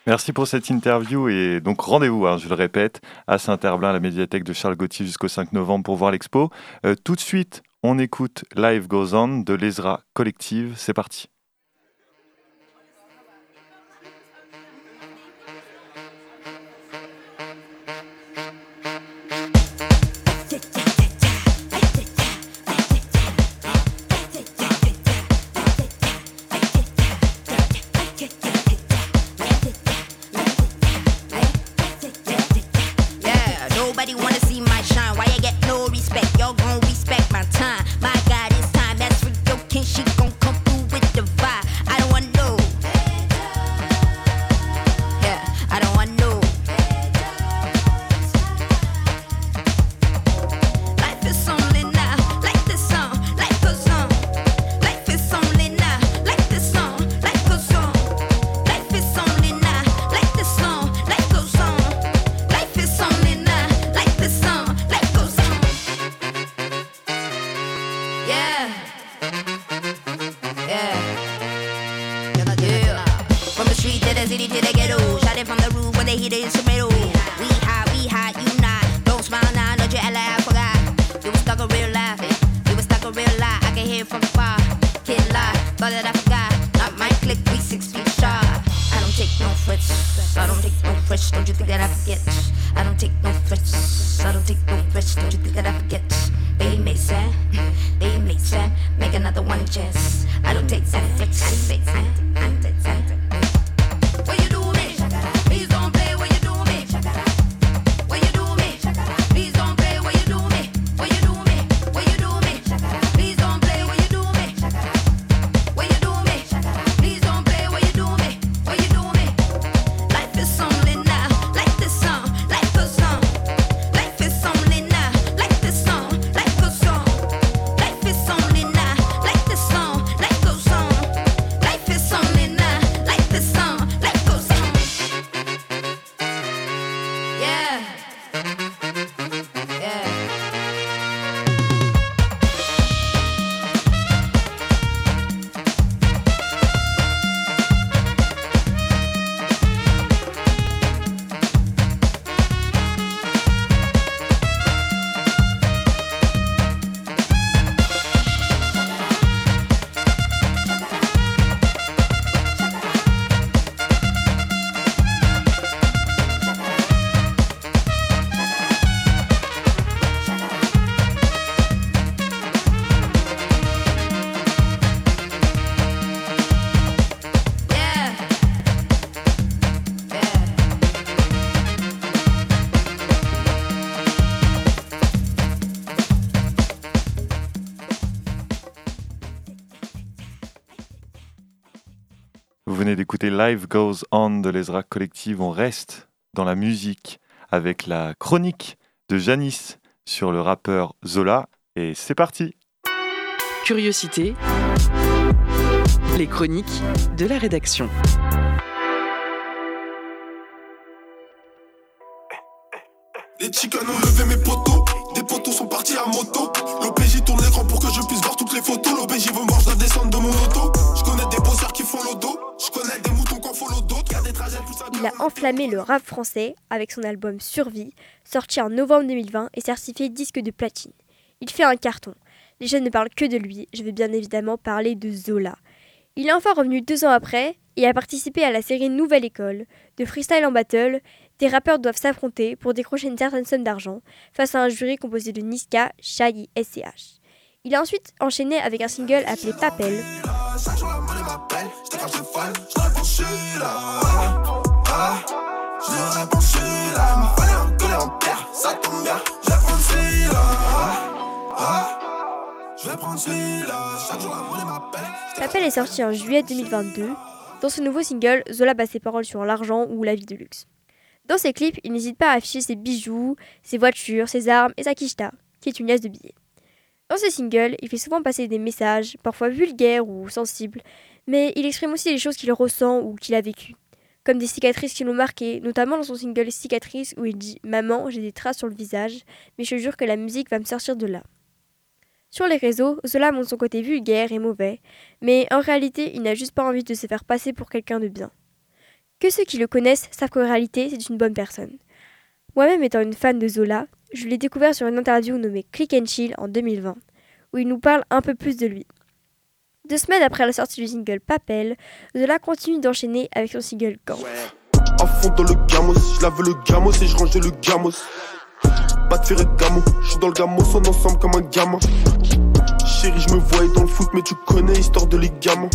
Merci 0.07 0.33
pour 0.33 0.47
cette 0.47 0.71
interview 0.71 1.29
et 1.29 1.61
donc 1.61 1.81
rendez-vous, 1.81 2.29
hein, 2.29 2.39
je 2.39 2.49
le 2.49 2.55
répète, 2.55 3.01
à 3.27 3.39
Saint-Herblain, 3.39 3.93
la 3.93 3.99
médiathèque 3.99 4.45
de 4.45 4.53
Charles 4.53 4.77
Gauthier 4.77 5.05
jusqu'au 5.05 5.27
5 5.27 5.53
novembre 5.53 5.83
pour 5.83 5.97
voir 5.97 6.13
l'expo. 6.13 6.51
Euh, 6.85 6.95
tout 7.03 7.17
de 7.17 7.21
suite, 7.21 7.65
on 7.83 7.99
écoute 7.99 8.45
Live 8.55 8.87
Goes 8.87 9.15
On 9.15 9.39
de 9.39 9.55
l'Ezra 9.55 10.03
Collective. 10.15 10.75
C'est 10.77 10.95
parti. 10.95 11.29
Live 193.37 193.69
Goes 193.69 193.97
On 194.13 194.41
de 194.41 194.49
l'Ezra 194.49 194.83
Collective. 194.83 195.43
On 195.43 195.51
reste 195.51 196.09
dans 196.33 196.45
la 196.45 196.55
musique 196.55 197.21
avec 197.51 197.87
la 197.87 198.15
chronique 198.19 198.79
de 199.11 199.19
Janice 199.19 199.79
sur 200.07 200.33
le 200.33 200.41
rappeur 200.41 200.95
Zola. 201.07 201.51
Et 201.75 201.93
c'est 201.95 202.15
parti 202.15 202.57
Curiosité, 203.67 204.35
les 206.17 206.27
chroniques 206.27 206.81
de 207.19 207.27
la 207.27 207.37
rédaction. 207.37 207.91
Les 213.39 213.53
chicanes 213.53 213.87
ont 213.87 213.99
levé 214.01 214.25
mes 214.35 214.43
poteaux, 214.43 214.83
des 215.15 215.23
poteaux 215.23 215.53
sont 215.53 215.67
partis 215.67 215.97
à 215.99 216.07
moto. 216.07 216.53
L'OPJ 216.83 217.23
tourne 217.23 217.45
l'écran 217.45 217.67
pour 217.67 217.81
que 217.81 217.89
je 217.89 218.01
puisse 218.07 218.23
voir 218.23 218.37
toutes 218.37 218.55
les 218.55 218.63
photos. 218.63 218.95
L'OPJ 218.99 219.31
veut 219.35 219.45
manger 219.45 219.69
la 219.69 219.75
descente 219.75 220.09
de 220.09 220.17
mon 220.17 220.31
auto. 220.31 220.73
Je 220.97 221.03
connais 221.05 221.29
des 221.31 221.43
bosseurs 221.43 221.73
qui 221.75 221.83
font 221.83 222.03
l'auto. 222.03 222.47
Il 224.99 225.07
a 225.07 225.13
enflammé 225.23 225.67
le 225.67 225.81
rap 225.81 226.03
français 226.03 226.55
avec 226.71 226.91
son 226.91 227.03
album 227.03 227.39
Survie, 227.39 227.93
sorti 228.25 228.61
en 228.61 228.71
novembre 228.71 229.07
2020 229.09 229.51
et 229.55 229.61
certifié 229.61 230.09
disque 230.09 230.39
de 230.39 230.51
platine. 230.51 230.93
Il 231.41 231.51
fait 231.51 231.65
un 231.65 231.77
carton. 231.77 232.15
Les 232.61 232.67
jeunes 232.67 232.85
ne 232.85 232.91
parlent 232.91 233.11
que 233.15 233.27
de 233.27 233.37
lui, 233.37 233.69
je 233.75 233.83
vais 233.83 233.93
bien 233.93 234.11
évidemment 234.13 234.57
parler 234.57 234.95
de 234.95 235.11
Zola. 235.11 235.57
Il 236.17 236.27
est 236.29 236.33
enfin 236.33 236.55
revenu 236.55 236.81
deux 236.81 237.05
ans 237.05 237.11
après 237.11 237.59
et 237.77 237.87
a 237.87 237.93
participé 237.93 238.43
à 238.43 238.51
la 238.51 238.63
série 238.63 238.89
Nouvelle 238.89 239.27
École. 239.27 239.67
De 239.99 240.07
freestyle 240.07 240.47
en 240.47 240.53
battle, 240.53 241.01
des 241.39 241.49
rappeurs 241.49 241.79
doivent 241.79 241.99
s'affronter 241.99 242.57
pour 242.57 242.73
décrocher 242.73 243.09
une 243.09 243.19
certaine 243.19 243.45
somme 243.45 243.65
d'argent 243.65 244.01
face 244.33 244.55
à 244.55 244.63
un 244.63 244.71
jury 244.71 244.97
composé 244.97 245.33
de 245.33 245.43
Niska, 245.43 245.93
Shaggy 246.01 246.49
SCH. 246.57 247.21
Il 247.65 247.75
a 247.75 247.83
ensuite 247.83 248.15
enchaîné 248.21 248.59
avec 248.61 248.81
un 248.81 248.89
single 248.89 249.25
appelé 249.27 249.53
Papel. 249.61 250.03
Papel 265.39 265.65
est 265.65 265.71
sorti 265.71 266.03
en 266.03 266.13
juillet 266.13 266.43
2022. 266.43 267.11
Dans 267.61 267.69
ce 267.69 267.81
nouveau 267.81 268.03
single, 268.03 268.43
Zola 268.51 268.75
bat 268.75 268.87
ses 268.87 269.01
paroles 269.01 269.25
sur 269.25 269.45
l'argent 269.45 269.87
ou 269.89 270.03
la 270.03 270.15
vie 270.15 270.25
de 270.25 270.35
luxe. 270.35 270.67
Dans 271.27 271.39
ses 271.39 271.53
clips, 271.53 271.79
il 271.85 271.93
n'hésite 271.93 272.17
pas 272.17 272.31
à 272.31 272.37
afficher 272.37 272.61
ses 272.61 272.77
bijoux, 272.77 273.37
ses 273.63 273.79
voitures, 273.79 274.29
ses 274.29 274.49
armes 274.49 274.73
et 274.77 274.85
sa 274.85 274.95
kishta, 274.95 275.33
qui 275.61 275.69
est 275.69 275.79
une 275.79 275.89
liasse 275.89 276.01
de 276.01 276.09
billets. 276.09 276.35
Dans 277.11 277.17
ses 277.17 277.31
singles, 277.31 277.77
il 277.83 277.89
fait 277.89 277.99
souvent 277.99 278.23
passer 278.23 278.49
des 278.49 278.59
messages, 278.59 279.17
parfois 279.23 279.49
vulgaires 279.49 280.09
ou 280.09 280.29
sensibles, 280.29 280.83
mais 281.27 281.53
il 281.57 281.67
exprime 281.67 281.93
aussi 281.93 282.11
les 282.11 282.19
choses 282.19 282.37
qu'il 282.37 282.53
ressent 282.53 283.01
ou 283.01 283.15
qu'il 283.15 283.35
a 283.35 283.41
vécues, 283.41 283.75
comme 284.27 284.39
des 284.39 284.49
cicatrices 284.49 284.93
qui 284.93 285.05
l'ont 285.05 285.15
marqué, 285.15 285.61
notamment 285.61 285.97
dans 285.97 286.03
son 286.03 286.17
single 286.17 286.51
Cicatrices 286.51 287.15
où 287.17 287.25
il 287.25 287.39
dit 287.39 287.61
Maman, 287.63 288.11
j'ai 288.11 288.21
des 288.21 288.33
traces 288.33 288.59
sur 288.59 288.67
le 288.67 288.75
visage, 288.75 289.21
mais 289.57 289.63
je 289.63 289.77
jure 289.77 289.97
que 289.97 290.05
la 290.05 290.17
musique 290.17 290.51
va 290.51 290.59
me 290.59 290.65
sortir 290.65 290.97
de 290.97 291.07
là. 291.07 291.23
Sur 292.31 292.49
les 292.49 292.57
réseaux, 292.57 292.99
Zola 293.07 293.31
montre 293.31 293.51
son 293.51 293.57
côté 293.57 293.83
vulgaire 293.83 294.33
et 294.33 294.41
mauvais, 294.41 294.81
mais 295.23 295.47
en 295.53 295.61
réalité, 295.61 296.11
il 296.13 296.23
n'a 296.23 296.35
juste 296.35 296.53
pas 296.53 296.69
envie 296.69 296.83
de 296.83 296.93
se 296.93 297.07
faire 297.07 297.25
passer 297.25 297.53
pour 297.53 297.71
quelqu'un 297.71 298.01
de 298.01 298.09
bien. 298.09 298.33
Que 299.21 299.31
ceux 299.31 299.45
qui 299.45 299.59
le 299.59 299.69
connaissent 299.69 300.09
savent 300.11 300.31
qu'en 300.31 300.45
réalité, 300.45 300.91
c'est 300.91 301.09
une 301.09 301.19
bonne 301.19 301.33
personne. 301.33 301.79
Moi-même 302.57 302.83
étant 302.83 303.01
une 303.01 303.15
fan 303.15 303.39
de 303.39 303.47
Zola, 303.47 303.87
je 304.13 304.27
l'ai 304.27 304.39
découvert 304.39 304.75
sur 304.75 304.89
une 304.89 304.99
interview 304.99 305.39
nommée 305.39 305.65
Click 305.71 305.95
and 305.95 306.07
Chill 306.07 306.35
en 306.37 306.49
2020, 306.49 306.97
où 307.53 307.59
il 307.59 307.69
nous 307.69 307.79
parle 307.79 308.05
un 308.11 308.23
peu 308.23 308.35
plus 308.35 308.57
de 308.57 308.67
lui. 308.67 308.87
Deux 309.89 309.99
semaines 309.99 310.23
après 310.23 310.45
la 310.45 310.53
sortie 310.53 310.81
du 310.81 310.89
single 310.89 311.21
Papel, 311.21 311.77
Zola 312.17 312.41
continue 312.41 312.81
d'enchaîner 312.81 313.29
avec 313.33 313.53
son 313.53 313.61
single 313.61 313.99
Gang. 314.05 314.19
À 315.01 315.07
fond 315.07 315.29
dans 315.37 315.45
le 315.45 315.55
gamos, 315.69 315.95
je 315.95 316.23
lave 316.23 316.43
le 316.43 316.55
gamos 316.65 316.91
et 316.91 317.07
je 317.07 317.17
range 317.17 317.37
le 317.37 317.51
gamos. 317.63 317.93
Pas 319.09 319.19
de 319.19 319.25
faire 319.25 319.37
de 319.37 319.45
gamo, 319.57 319.81
je 320.03 320.11
suis 320.11 320.19
dans 320.19 320.27
le 320.27 320.33
gamos, 320.33 320.63
on 320.75 320.85
ensemble 320.89 321.21
comme 321.21 321.37
un 321.37 321.49
gamin. 321.51 321.79
Chérie, 322.85 323.21
je 323.21 323.35
me 323.35 323.39
voyais 323.39 323.73
dans 323.75 323.83
le 323.83 323.87
foot, 323.87 324.09
mais 324.13 324.23
tu 324.23 324.35
connais 324.47 324.73
histoire 324.73 325.07
de 325.07 325.19
les 325.19 325.31
gamins. 325.41 325.71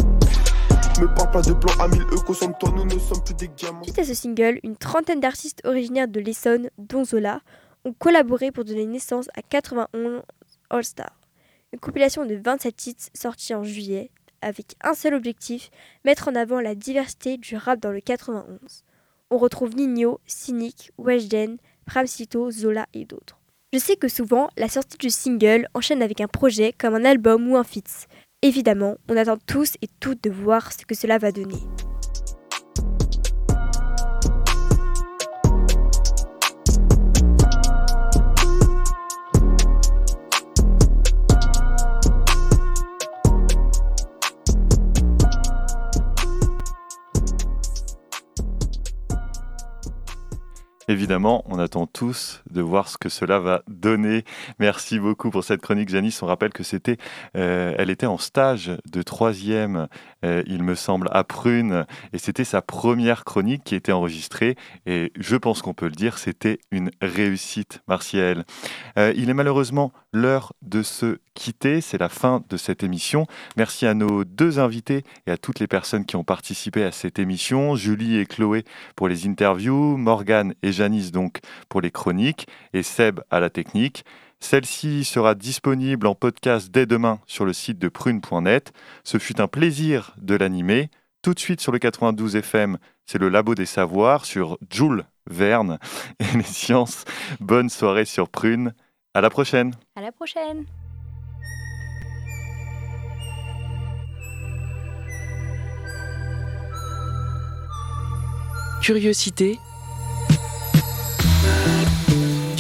Me 1.00 1.08
parle 1.16 1.32
pas 1.32 1.42
de 1.42 1.54
plan 1.54 1.74
à 1.80 1.88
1000 1.88 2.02
euros, 2.12 2.34
sans 2.34 2.52
toi, 2.52 2.70
nous 2.76 2.84
ne 2.84 3.00
sommes 3.00 3.24
plus 3.24 3.36
des 3.36 3.50
gamins. 3.58 3.84
Suite 3.84 4.00
à 4.00 4.04
ce 4.04 4.14
single, 4.14 4.60
une 4.64 4.76
trentaine 4.76 5.22
d'artistes 5.22 5.62
originaires 5.64 6.10
de 6.10 6.20
l'Essonne, 6.20 6.70
dont 6.78 7.06
Zola, 7.06 7.40
ont 7.86 7.94
collaboré 7.94 8.52
pour 8.52 8.66
donner 8.66 8.86
naissance 8.86 9.30
à 9.36 9.42
91 9.42 10.22
All 10.70 10.84
Stars. 10.84 11.21
Une 11.74 11.80
compilation 11.80 12.26
de 12.26 12.36
27 12.36 12.76
titres 12.76 13.06
sortie 13.14 13.54
en 13.54 13.64
juillet, 13.64 14.12
avec 14.42 14.76
un 14.84 14.94
seul 14.94 15.14
objectif, 15.14 15.72
mettre 16.04 16.28
en 16.28 16.36
avant 16.36 16.60
la 16.60 16.76
diversité 16.76 17.38
du 17.38 17.56
rap 17.56 17.80
dans 17.80 17.92
le 17.92 18.02
91. 18.02 18.84
On 19.30 19.38
retrouve 19.38 19.76
Nino, 19.76 20.20
Cynic, 20.26 20.92
Weshden, 20.98 21.58
Pramsito, 21.86 22.52
Zola 22.52 22.88
et 22.94 23.06
d'autres. 23.06 23.40
Je 23.72 23.80
sais 23.80 23.96
que 23.96 24.10
souvent, 24.10 24.50
la 24.58 24.68
sortie 24.68 24.98
du 24.98 25.10
single 25.10 25.68
enchaîne 25.74 26.04
avec 26.04 26.20
un 26.20 26.28
projet 26.28 26.74
comme 26.78 26.96
un 26.96 27.06
album 27.06 27.50
ou 27.50 27.56
un 27.56 27.64
feat. 27.64 28.08
Évidemment, 28.42 28.98
on 29.08 29.16
attend 29.16 29.38
tous 29.38 29.76
et 29.82 29.88
toutes 30.02 30.24
de 30.24 30.30
voir 30.30 30.74
ce 30.74 30.86
que 30.86 30.96
cela 30.96 31.20
va 31.20 31.32
donner. 31.32 31.62
Évidemment, 50.92 51.46
on 51.48 51.58
attend 51.58 51.88
tous 51.88 52.44
de 52.50 52.60
voir 52.60 52.90
ce 52.90 52.98
que 52.98 53.08
cela 53.08 53.40
va 53.40 53.64
donner. 53.70 54.26
Merci 54.60 55.00
beaucoup 55.00 55.30
pour 55.30 55.46
cette 55.46 55.62
chronique, 55.62 55.88
Janice. 55.88 56.22
On 56.22 56.26
rappelle 56.26 56.52
que 56.52 56.64
c'était, 56.64 56.98
euh, 57.38 57.74
elle 57.78 57.90
était 57.90 58.08
en 58.08 58.18
stage 58.18 58.74
de 58.92 59.02
troisième, 59.02 59.88
euh, 60.26 60.44
il 60.46 60.64
me 60.64 60.76
semble, 60.76 61.10
à 61.12 61.24
Prune, 61.24 61.86
et 62.14 62.18
c'était 62.18 62.44
sa 62.44 62.62
première 62.62 63.24
chronique 63.24 63.64
qui 63.64 63.76
était 63.76 63.92
enregistrée. 63.92 64.56
Et 64.86 65.12
je 65.20 65.36
pense 65.36 65.62
qu'on 65.62 65.74
peut 65.74 65.86
le 65.88 65.92
dire, 65.92 66.18
c'était 66.18 66.60
une 66.72 66.92
réussite, 67.02 67.82
Martial. 67.88 68.46
Euh, 68.98 69.14
il 69.16 69.30
est 69.30 69.34
malheureusement 69.34 69.92
l'heure 70.14 70.54
de 70.62 70.84
se 70.84 71.20
quitter. 71.34 71.82
C'est 71.82 71.98
la 71.98 72.10
fin 72.10 72.44
de 72.50 72.58
cette 72.58 72.84
émission. 72.84 73.26
Merci 73.58 73.86
à 73.86 73.94
nos 73.94 74.24
deux 74.24 74.60
invités 74.60 75.04
et 75.28 75.32
à 75.32 75.38
toutes 75.38 75.60
les 75.60 75.68
personnes 75.68 76.06
qui 76.06 76.16
ont 76.16 76.24
participé 76.24 76.84
à 76.84 76.92
cette 76.92 77.20
émission, 77.20 77.76
Julie 77.76 78.18
et 78.18 78.26
Chloé 78.26 78.64
pour 78.96 79.08
les 79.08 79.28
interviews, 79.28 79.98
Morgane 79.98 80.54
et 80.62 80.72
Janice 80.72 81.12
donc 81.12 81.40
pour 81.70 81.82
les 81.82 81.92
chroniques 81.92 82.48
et 82.74 82.84
Seb 82.84 83.22
à 83.30 83.40
la 83.40 83.50
technique. 83.50 84.04
Celle-ci 84.42 85.06
sera 85.06 85.36
disponible 85.36 86.08
en 86.08 86.16
podcast 86.16 86.70
dès 86.72 86.86
demain 86.86 87.20
sur 87.28 87.46
le 87.46 87.54
site 87.54 87.80
de 87.80 87.88
prune.net. 87.88 88.74
Ce 89.04 89.18
fut 89.18 89.40
un 89.40 89.48
plaisir 89.48 90.14
de 90.18 90.36
l'animer. 90.36 90.90
Tout 91.22 91.34
de 91.34 91.40
suite 91.40 91.62
sur 91.62 91.72
le 91.72 91.80
92 91.80 92.36
FM, 92.36 92.78
c'est 93.06 93.20
le 93.20 93.30
Labo 93.30 93.56
des 93.56 93.68
Savoirs 93.68 94.26
sur 94.26 94.58
Jules 94.70 95.06
Verne 95.28 95.78
et 96.20 96.38
les 96.38 96.44
sciences. 96.44 97.06
Bonne 97.40 97.70
soirée 97.70 98.06
sur 98.06 98.28
Prune. 98.28 98.74
À 99.14 99.22
la 99.22 99.30
prochaine. 99.30 99.74
À 99.96 100.02
la 100.02 100.12
prochaine. 100.12 100.66
Curiosité 108.82 109.60